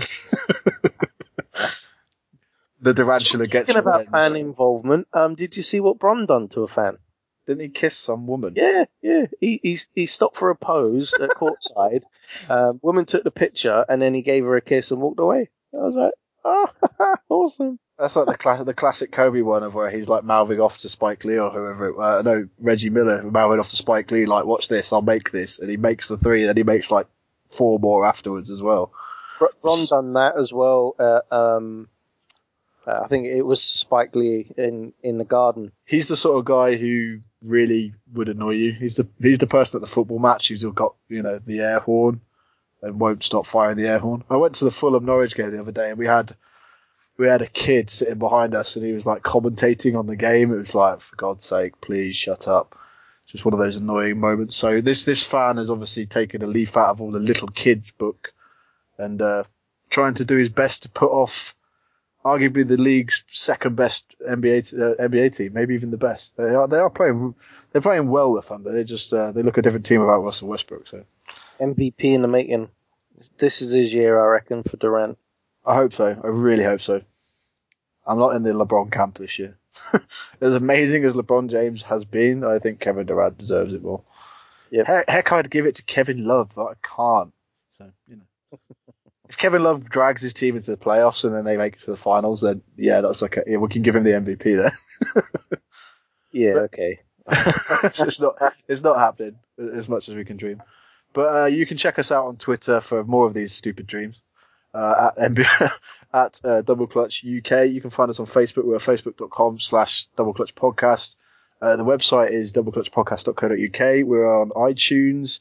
the 2.79 2.93
Durantula 2.93 3.51
gets. 3.51 3.67
Talking 3.67 3.81
about 3.81 4.09
fan 4.09 4.37
involvement, 4.37 5.09
um, 5.11 5.35
did 5.35 5.57
you 5.57 5.63
see 5.63 5.81
what 5.81 5.99
Bron 5.99 6.25
done 6.27 6.47
to 6.49 6.61
a 6.61 6.67
fan? 6.67 6.97
Didn't 7.45 7.61
he 7.61 7.69
kiss 7.69 7.97
some 7.97 8.25
woman? 8.25 8.53
Yeah, 8.55 8.85
yeah. 9.01 9.25
He 9.41 9.59
he, 9.61 9.79
he 9.93 10.05
stopped 10.05 10.37
for 10.37 10.49
a 10.49 10.55
pose 10.55 11.13
at 11.13 11.31
courtside. 11.31 12.03
Um, 12.49 12.79
woman 12.81 13.05
took 13.05 13.23
the 13.23 13.29
picture 13.29 13.85
and 13.87 14.01
then 14.01 14.15
he 14.15 14.23
gave 14.23 14.45
her 14.45 14.55
a 14.55 14.61
kiss 14.61 14.89
and 14.89 14.99
walked 14.99 15.19
away. 15.19 15.47
I 15.75 15.77
was 15.77 15.95
like, 15.95 16.13
oh, 16.43 16.67
awesome. 17.29 17.77
That's 17.97 18.15
like 18.15 18.27
the 18.27 18.37
cla- 18.37 18.63
the 18.63 18.73
classic 18.73 19.11
Kobe 19.11 19.41
one 19.41 19.63
of 19.63 19.73
where 19.73 19.89
he's 19.89 20.09
like 20.09 20.23
mouthing 20.23 20.59
off 20.59 20.79
to 20.79 20.89
Spike 20.89 21.23
Lee 21.25 21.39
or 21.39 21.49
whoever. 21.49 21.89
It, 21.89 21.99
uh, 21.99 22.21
no, 22.21 22.47
Reggie 22.59 22.89
Miller 22.89 23.23
mouthing 23.23 23.59
off 23.59 23.69
to 23.69 23.75
Spike 23.75 24.11
Lee 24.11 24.25
like, 24.25 24.45
"Watch 24.45 24.67
this, 24.67 24.93
I'll 24.93 25.01
make 25.01 25.31
this," 25.31 25.59
and 25.59 25.69
he 25.69 25.77
makes 25.77 26.07
the 26.07 26.17
three, 26.17 26.41
and 26.41 26.49
then 26.49 26.57
he 26.57 26.63
makes 26.63 26.91
like 26.91 27.07
four 27.49 27.79
more 27.79 28.05
afterwards 28.05 28.49
as 28.49 28.61
well. 28.61 28.91
Bron 29.61 29.85
done 29.89 30.13
that 30.13 30.37
as 30.37 30.51
well. 30.51 30.95
Uh, 30.97 31.35
um, 31.35 31.89
uh, 32.87 33.01
I 33.03 33.07
think 33.07 33.27
it 33.27 33.41
was 33.41 33.61
Spike 33.61 34.15
Lee 34.15 34.51
in 34.57 34.93
in 35.01 35.17
the 35.17 35.25
Garden. 35.25 35.71
He's 35.85 36.07
the 36.07 36.17
sort 36.17 36.39
of 36.39 36.45
guy 36.45 36.75
who 36.75 37.19
really 37.41 37.93
would 38.13 38.29
annoy 38.29 38.51
you. 38.51 38.71
He's 38.73 38.95
the 38.95 39.07
he's 39.21 39.39
the 39.39 39.47
person 39.47 39.77
at 39.77 39.81
the 39.81 39.87
football 39.87 40.19
match 40.19 40.49
who's 40.49 40.63
got 40.63 40.95
you 41.09 41.21
know 41.21 41.39
the 41.39 41.59
air 41.59 41.79
horn 41.79 42.21
and 42.81 42.99
won't 42.99 43.23
stop 43.23 43.47
firing 43.47 43.77
the 43.77 43.87
air 43.87 43.99
horn. 43.99 44.23
I 44.29 44.37
went 44.37 44.55
to 44.55 44.65
the 44.65 44.71
Fulham 44.71 45.05
Norwich 45.05 45.35
game 45.35 45.51
the 45.51 45.59
other 45.59 45.71
day, 45.71 45.89
and 45.89 45.97
we 45.97 46.07
had 46.07 46.35
we 47.17 47.27
had 47.27 47.41
a 47.41 47.47
kid 47.47 47.89
sitting 47.89 48.19
behind 48.19 48.55
us 48.55 48.75
and 48.75 48.85
he 48.85 48.91
was 48.91 49.05
like 49.05 49.23
commentating 49.23 49.97
on 49.97 50.05
the 50.05 50.15
game. 50.15 50.51
It 50.51 50.57
was 50.57 50.75
like, 50.75 51.01
for 51.01 51.15
God's 51.15 51.43
sake, 51.43 51.79
please 51.81 52.15
shut 52.15 52.47
up. 52.47 52.77
Just 53.27 53.45
one 53.45 53.53
of 53.53 53.59
those 53.59 53.77
annoying 53.77 54.19
moments. 54.19 54.55
So 54.55 54.81
this 54.81 55.03
this 55.03 55.25
fan 55.25 55.57
has 55.57 55.69
obviously 55.69 56.05
taken 56.05 56.43
a 56.43 56.47
leaf 56.47 56.77
out 56.77 56.89
of 56.89 57.01
all 57.01 57.11
the 57.11 57.19
little 57.19 57.47
kids 57.47 57.89
book 57.89 58.33
and 58.99 59.19
uh, 59.21 59.45
trying 59.89 60.13
to 60.15 60.25
do 60.25 60.37
his 60.37 60.49
best 60.49 60.83
to 60.83 60.89
put 60.89 61.09
off 61.09 61.55
arguably 62.23 62.67
the 62.67 62.77
league's 62.77 63.23
second 63.27 63.75
best 63.75 64.15
NBA 64.19 64.73
uh, 64.73 65.01
NBA 65.01 65.35
team, 65.35 65.53
maybe 65.53 65.73
even 65.73 65.91
the 65.91 65.97
best. 65.97 66.37
They 66.37 66.53
are 66.53 66.67
they 66.67 66.77
are 66.77 66.89
playing 66.89 67.33
they're 67.71 67.81
playing 67.81 68.09
well 68.09 68.33
the 68.33 68.41
Thunder. 68.41 68.71
They 68.71 68.83
just 68.83 69.13
uh, 69.13 69.31
they 69.31 69.41
look 69.41 69.57
a 69.57 69.61
different 69.61 69.85
team 69.85 70.01
without 70.01 70.21
Russell 70.21 70.49
Westbrook. 70.49 70.87
So 70.87 71.03
MVP 71.59 72.03
in 72.03 72.21
the 72.21 72.27
making. 72.27 72.69
This 73.37 73.61
is 73.61 73.71
his 73.71 73.93
year, 73.93 74.19
I 74.19 74.25
reckon, 74.27 74.63
for 74.63 74.77
Durant. 74.77 75.17
I 75.65 75.75
hope 75.75 75.93
so. 75.93 76.05
I 76.05 76.27
really 76.27 76.63
hope 76.63 76.81
so. 76.81 77.01
I'm 78.05 78.19
not 78.19 78.35
in 78.35 78.43
the 78.43 78.51
LeBron 78.51 78.91
camp 78.91 79.17
this 79.17 79.39
year. 79.39 79.57
as 80.41 80.55
amazing 80.55 81.03
as 81.05 81.15
LeBron 81.15 81.49
James 81.49 81.81
has 81.83 82.05
been, 82.05 82.43
I 82.43 82.59
think 82.59 82.79
Kevin 82.79 83.05
Durant 83.05 83.37
deserves 83.37 83.73
it 83.73 83.83
more. 83.83 84.03
Yep. 84.71 84.87
Heck, 84.87 85.09
heck, 85.09 85.31
I'd 85.31 85.49
give 85.49 85.65
it 85.65 85.75
to 85.75 85.83
Kevin 85.83 86.25
Love, 86.25 86.51
but 86.55 86.65
I 86.65 86.73
can't. 86.83 87.33
So 87.71 87.91
you 88.07 88.17
know, 88.17 88.59
if 89.29 89.37
Kevin 89.37 89.63
Love 89.63 89.89
drags 89.89 90.21
his 90.21 90.33
team 90.33 90.55
into 90.55 90.71
the 90.71 90.77
playoffs 90.77 91.23
and 91.23 91.33
then 91.33 91.45
they 91.45 91.57
make 91.57 91.75
it 91.75 91.79
to 91.81 91.91
the 91.91 91.97
finals, 91.97 92.41
then 92.41 92.61
yeah, 92.75 93.01
that's 93.01 93.23
okay. 93.23 93.43
Yeah, 93.47 93.57
we 93.57 93.69
can 93.69 93.81
give 93.81 93.95
him 93.95 94.03
the 94.03 94.11
MVP 94.11 94.55
there. 94.55 95.59
yeah, 96.31 96.53
but, 96.53 96.61
okay. 96.63 96.99
it's 97.27 98.21
not 98.21 98.35
it's 98.67 98.83
not 98.83 98.99
happening 98.99 99.39
as 99.57 99.89
much 99.89 100.09
as 100.09 100.15
we 100.15 100.25
can 100.25 100.37
dream. 100.37 100.61
But 101.13 101.35
uh, 101.35 101.45
you 101.45 101.65
can 101.65 101.77
check 101.77 101.97
us 101.97 102.11
out 102.11 102.27
on 102.27 102.35
Twitter 102.35 102.81
for 102.81 103.03
more 103.03 103.25
of 103.25 103.33
these 103.33 103.53
stupid 103.53 103.87
dreams 103.87 104.21
uh, 104.75 105.11
at 105.17 105.31
NBA, 105.31 105.71
at 106.13 106.41
uh, 106.43 106.61
Double 106.61 106.87
Clutch 106.87 107.25
UK. 107.25 107.67
You 107.69 107.81
can 107.81 107.89
find 107.89 108.09
us 108.09 108.19
on 108.19 108.25
Facebook. 108.25 108.65
We're 108.65 108.77
facebook.com 108.77 109.59
slash 109.59 110.07
Double 110.15 110.33
Clutch 110.33 110.53
Podcast. 110.53 111.15
Uh, 111.61 111.77
the 111.77 111.85
website 111.85 112.31
is 112.31 112.51
doubleclutchpodcast.co.uk. 112.53 114.05
We're 114.05 114.41
on 114.41 114.49
iTunes. 114.49 115.39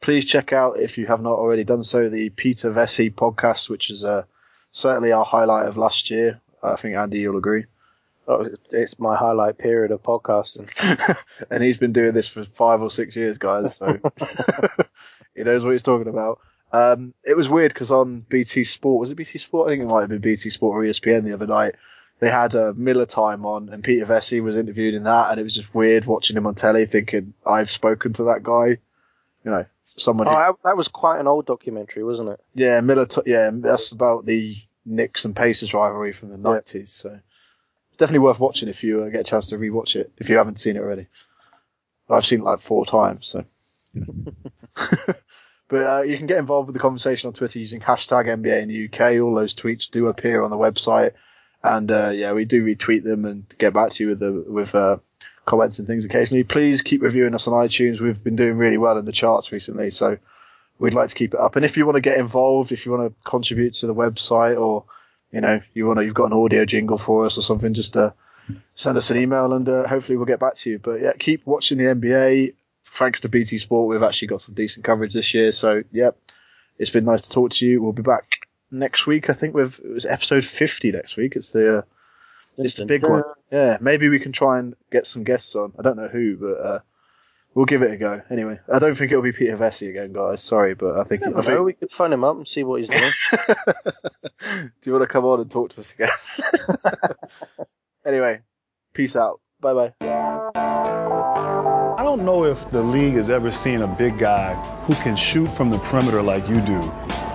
Please 0.00 0.24
check 0.24 0.52
out, 0.52 0.80
if 0.80 0.98
you 0.98 1.06
have 1.06 1.22
not 1.22 1.38
already 1.38 1.62
done 1.62 1.84
so, 1.84 2.08
the 2.08 2.28
Peter 2.30 2.72
Vecsey 2.72 3.14
podcast, 3.14 3.70
which 3.70 3.90
is 3.90 4.02
uh, 4.02 4.24
certainly 4.72 5.12
our 5.12 5.24
highlight 5.24 5.66
of 5.66 5.76
last 5.76 6.10
year. 6.10 6.40
I 6.62 6.74
think 6.76 6.96
Andy, 6.96 7.20
you'll 7.20 7.38
agree. 7.38 7.66
Oh, 8.26 8.48
it's 8.70 8.98
my 8.98 9.16
highlight 9.16 9.58
period 9.58 9.92
of 9.92 10.02
podcasting. 10.02 11.16
and 11.50 11.62
he's 11.62 11.78
been 11.78 11.92
doing 11.92 12.14
this 12.14 12.28
for 12.28 12.44
five 12.44 12.82
or 12.82 12.90
six 12.90 13.14
years, 13.14 13.38
guys. 13.38 13.76
So 13.76 13.98
he 15.36 15.42
knows 15.42 15.64
what 15.64 15.72
he's 15.72 15.82
talking 15.82 16.08
about. 16.08 16.40
Um, 16.72 17.12
it 17.22 17.36
was 17.36 17.48
weird 17.48 17.72
because 17.72 17.90
on 17.90 18.20
BT 18.20 18.64
Sport, 18.64 19.00
was 19.00 19.10
it 19.10 19.16
BT 19.16 19.38
Sport? 19.38 19.68
I 19.68 19.72
think 19.72 19.82
it 19.82 19.86
might 19.86 20.00
have 20.00 20.08
been 20.08 20.20
BT 20.20 20.50
Sport 20.50 20.76
or 20.76 20.88
ESPN 20.88 21.24
the 21.24 21.34
other 21.34 21.46
night. 21.46 21.74
They 22.18 22.30
had 22.30 22.54
a 22.54 22.72
Miller 22.72 23.04
time 23.04 23.44
on, 23.44 23.68
and 23.68 23.82
Peter 23.82 24.06
Vecsey 24.06 24.42
was 24.42 24.56
interviewed 24.56 24.94
in 24.94 25.04
that, 25.04 25.30
and 25.30 25.40
it 25.40 25.42
was 25.42 25.56
just 25.56 25.74
weird 25.74 26.06
watching 26.06 26.36
him 26.36 26.46
on 26.46 26.54
telly, 26.54 26.86
thinking 26.86 27.34
I've 27.44 27.70
spoken 27.70 28.12
to 28.14 28.24
that 28.24 28.42
guy. 28.42 28.78
You 29.44 29.50
know, 29.50 29.66
someone. 29.82 30.28
Oh, 30.28 30.58
that 30.64 30.76
was 30.76 30.88
quite 30.88 31.18
an 31.18 31.26
old 31.26 31.46
documentary, 31.46 32.04
wasn't 32.04 32.30
it? 32.30 32.40
Yeah, 32.54 32.80
Miller. 32.80 33.06
T- 33.06 33.22
yeah, 33.26 33.50
that's 33.52 33.92
about 33.92 34.24
the 34.24 34.56
Knicks 34.86 35.24
and 35.24 35.36
Pacers 35.36 35.74
rivalry 35.74 36.12
from 36.12 36.30
the 36.30 36.38
nineties. 36.38 36.92
So 36.92 37.18
it's 37.88 37.96
definitely 37.98 38.20
worth 38.20 38.40
watching 38.40 38.68
if 38.68 38.84
you 38.84 39.02
uh, 39.02 39.08
get 39.08 39.22
a 39.22 39.24
chance 39.24 39.48
to 39.48 39.58
rewatch 39.58 39.96
it 39.96 40.12
if 40.18 40.30
you 40.30 40.38
haven't 40.38 40.60
seen 40.60 40.76
it 40.76 40.80
already. 40.80 41.08
I've 42.08 42.24
seen 42.24 42.40
it 42.40 42.44
like 42.44 42.60
four 42.60 42.86
times, 42.86 43.26
so. 43.26 43.44
But 45.72 45.86
uh, 45.86 46.02
you 46.02 46.18
can 46.18 46.26
get 46.26 46.36
involved 46.36 46.66
with 46.66 46.74
the 46.74 46.80
conversation 46.80 47.28
on 47.28 47.32
Twitter 47.32 47.58
using 47.58 47.80
hashtag 47.80 48.26
NBA 48.26 48.60
in 48.60 48.68
the 48.68 48.84
UK. 48.84 49.22
All 49.22 49.34
those 49.34 49.54
tweets 49.54 49.90
do 49.90 50.08
appear 50.08 50.42
on 50.42 50.50
the 50.50 50.58
website, 50.58 51.12
and 51.64 51.90
uh, 51.90 52.10
yeah, 52.10 52.34
we 52.34 52.44
do 52.44 52.62
retweet 52.62 53.04
them 53.04 53.24
and 53.24 53.46
get 53.56 53.72
back 53.72 53.92
to 53.92 54.04
you 54.04 54.10
with 54.10 54.18
the 54.18 54.44
with 54.46 54.74
uh, 54.74 54.98
comments 55.46 55.78
and 55.78 55.88
things 55.88 56.04
occasionally. 56.04 56.44
Please 56.44 56.82
keep 56.82 57.00
reviewing 57.00 57.34
us 57.34 57.48
on 57.48 57.54
iTunes. 57.54 58.02
We've 58.02 58.22
been 58.22 58.36
doing 58.36 58.58
really 58.58 58.76
well 58.76 58.98
in 58.98 59.06
the 59.06 59.12
charts 59.12 59.50
recently, 59.50 59.90
so 59.90 60.18
we'd 60.78 60.92
like 60.92 61.08
to 61.08 61.14
keep 61.14 61.32
it 61.32 61.40
up. 61.40 61.56
And 61.56 61.64
if 61.64 61.78
you 61.78 61.86
want 61.86 61.96
to 61.96 62.02
get 62.02 62.18
involved, 62.18 62.70
if 62.70 62.84
you 62.84 62.92
want 62.92 63.08
to 63.08 63.24
contribute 63.24 63.72
to 63.72 63.86
the 63.86 63.94
website, 63.94 64.60
or 64.60 64.84
you 65.30 65.40
know, 65.40 65.62
you 65.72 65.86
want 65.86 66.00
to, 66.00 66.04
you've 66.04 66.12
got 66.12 66.30
an 66.30 66.36
audio 66.36 66.66
jingle 66.66 66.98
for 66.98 67.24
us 67.24 67.38
or 67.38 67.42
something, 67.42 67.72
just 67.72 67.96
uh, 67.96 68.10
send 68.74 68.98
us 68.98 69.10
an 69.10 69.16
email 69.16 69.54
and 69.54 69.66
uh, 69.70 69.88
hopefully 69.88 70.18
we'll 70.18 70.26
get 70.26 70.38
back 70.38 70.56
to 70.56 70.70
you. 70.70 70.78
But 70.78 71.00
yeah, 71.00 71.12
keep 71.18 71.46
watching 71.46 71.78
the 71.78 71.84
NBA 71.84 72.56
thanks 72.92 73.20
to 73.20 73.28
BT 73.28 73.58
Sport, 73.58 73.88
we've 73.88 74.02
actually 74.02 74.28
got 74.28 74.42
some 74.42 74.54
decent 74.54 74.84
coverage 74.84 75.14
this 75.14 75.34
year. 75.34 75.52
So, 75.52 75.82
yep, 75.92 76.16
it's 76.78 76.90
been 76.90 77.04
nice 77.04 77.22
to 77.22 77.30
talk 77.30 77.52
to 77.52 77.66
you. 77.66 77.82
We'll 77.82 77.92
be 77.92 78.02
back 78.02 78.46
next 78.70 79.06
week. 79.06 79.30
I 79.30 79.32
think 79.32 79.54
with 79.54 79.80
it 79.80 79.88
was 79.88 80.06
episode 80.06 80.44
50 80.44 80.92
next 80.92 81.16
week. 81.16 81.36
It's 81.36 81.50
the 81.50 81.78
uh, 81.78 81.82
it's 82.58 82.74
the 82.74 82.86
big 82.86 83.02
one. 83.02 83.24
Yeah, 83.50 83.78
maybe 83.80 84.08
we 84.08 84.20
can 84.20 84.32
try 84.32 84.58
and 84.58 84.74
get 84.90 85.06
some 85.06 85.24
guests 85.24 85.56
on. 85.56 85.72
I 85.78 85.82
don't 85.82 85.96
know 85.96 86.08
who, 86.08 86.36
but 86.36 86.60
uh, 86.60 86.78
we'll 87.54 87.64
give 87.64 87.82
it 87.82 87.92
a 87.92 87.96
go. 87.96 88.22
Anyway, 88.30 88.58
I 88.70 88.78
don't 88.78 88.94
think 88.94 89.10
it'll 89.10 89.22
be 89.22 89.32
Peter 89.32 89.56
Vecsey 89.56 89.88
again, 89.88 90.12
guys. 90.12 90.42
Sorry, 90.42 90.74
but 90.74 90.98
I 90.98 91.04
think, 91.04 91.22
I 91.22 91.40
think... 91.40 91.60
we 91.60 91.72
could 91.72 91.90
phone 91.96 92.12
him 92.12 92.24
up 92.24 92.36
and 92.36 92.46
see 92.46 92.62
what 92.62 92.80
he's 92.80 92.90
doing. 92.90 93.10
Do 94.82 94.90
you 94.90 94.92
want 94.92 95.02
to 95.02 95.06
come 95.06 95.24
on 95.24 95.40
and 95.40 95.50
talk 95.50 95.74
to 95.74 95.80
us 95.80 95.92
again? 95.92 96.10
anyway, 98.06 98.40
peace 98.92 99.16
out. 99.16 99.40
Bye 99.60 99.92
bye. 99.94 101.21
I 102.12 102.14
don't 102.16 102.26
know 102.26 102.44
if 102.44 102.68
the 102.68 102.82
league 102.82 103.14
has 103.14 103.30
ever 103.30 103.50
seen 103.50 103.80
a 103.80 103.86
big 103.86 104.18
guy 104.18 104.52
who 104.84 104.94
can 104.96 105.16
shoot 105.16 105.46
from 105.46 105.70
the 105.70 105.78
perimeter 105.78 106.20
like 106.20 106.46
you 106.46 106.60
do, 106.60 106.78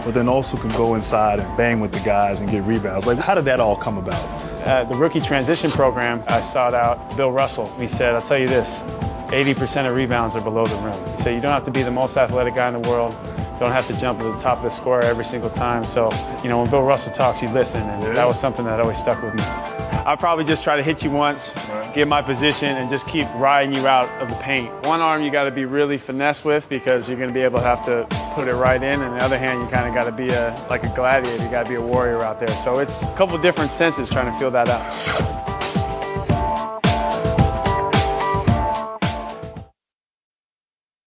but 0.06 0.12
then 0.12 0.30
also 0.30 0.56
can 0.56 0.70
go 0.70 0.94
inside 0.94 1.40
and 1.40 1.58
bang 1.58 1.80
with 1.80 1.92
the 1.92 2.00
guys 2.02 2.42
and 2.42 2.48
get 2.48 2.62
rebounds. 2.62 3.08
Like, 3.08 3.18
how 3.18 3.34
did 3.34 3.46
that 3.46 3.60
all 3.60 3.76
come 3.76 3.98
about? 3.98 4.22
Uh, 4.68 4.84
the 4.84 4.94
rookie 4.94 5.20
transition 5.20 5.72
program, 5.72 6.24
I 6.28 6.42
sought 6.42 6.76
out 6.76 7.18
Bill 7.18 7.32
Russell. 7.32 7.66
He 7.80 7.88
said, 7.88 8.14
I'll 8.14 8.22
tell 8.22 8.38
you 8.38 8.48
this 8.48 8.84
80% 9.32 9.90
of 9.90 9.96
rebounds 9.96 10.36
are 10.36 10.42
below 10.42 10.68
the 10.68 10.76
rim. 10.76 10.94
He 11.14 11.24
said, 11.24 11.34
You 11.34 11.42
don't 11.42 11.54
have 11.54 11.64
to 11.64 11.72
be 11.72 11.82
the 11.82 11.90
most 11.90 12.16
athletic 12.16 12.54
guy 12.54 12.68
in 12.68 12.80
the 12.80 12.88
world. 12.88 13.14
Don't 13.58 13.72
have 13.72 13.88
to 13.88 14.00
jump 14.00 14.20
to 14.20 14.26
the 14.26 14.38
top 14.38 14.60
of 14.60 14.64
the 14.64 14.70
score 14.70 15.02
every 15.02 15.26
single 15.26 15.50
time. 15.50 15.86
So, 15.86 16.12
you 16.44 16.50
know, 16.50 16.62
when 16.62 16.70
Bill 16.70 16.84
Russell 16.84 17.14
talks, 17.14 17.42
you 17.42 17.50
listen. 17.50 17.82
And 17.82 18.04
yeah. 18.04 18.14
that 18.14 18.28
was 18.28 18.40
something 18.40 18.66
that 18.66 18.80
always 18.80 19.00
stuck 19.00 19.24
with 19.24 19.34
me. 19.34 19.42
I'll 20.08 20.16
probably 20.16 20.46
just 20.46 20.64
try 20.64 20.78
to 20.78 20.84
hit 20.84 21.04
you 21.04 21.12
once, 21.12 21.54
get 21.94 22.08
my 22.08 22.22
position, 22.22 22.70
and 22.78 22.90
just 22.90 23.10
keep 23.10 23.28
riding 23.34 23.74
you 23.74 23.86
out 23.86 24.08
of 24.22 24.30
the 24.30 24.36
paint. 24.36 24.72
One 24.84 25.02
arm 25.02 25.22
you 25.22 25.30
got 25.32 25.44
to 25.44 25.52
be 25.52 25.66
really 25.66 25.98
finesse 25.98 26.46
with 26.46 26.70
because 26.70 27.10
you're 27.10 27.18
going 27.18 27.28
to 27.28 27.34
be 27.34 27.42
able 27.42 27.60
to 27.60 27.66
have 27.66 27.84
to 27.88 28.08
put 28.34 28.48
it 28.48 28.54
right 28.54 28.82
in, 28.82 29.02
and 29.02 29.18
the 29.18 29.22
other 29.22 29.38
hand 29.38 29.60
you 29.60 29.68
kind 29.68 29.86
of 29.86 29.94
got 29.94 30.06
to 30.06 30.14
be 30.14 30.30
a 30.30 30.66
like 30.70 30.86
a 30.86 30.96
gladiator. 30.96 31.44
You 31.44 31.52
got 31.52 31.64
to 31.64 31.70
be 31.70 31.76
a 31.76 31.82
warrior 31.82 32.22
out 32.22 32.40
there. 32.40 32.56
So 32.56 32.80
it's 32.80 33.04
a 33.04 33.14
couple 33.16 33.38
different 33.40 33.72
senses 33.72 34.10
trying 34.10 34.32
to 34.32 34.40
feel 34.40 34.52
that 34.52 34.70
out. 34.70 35.57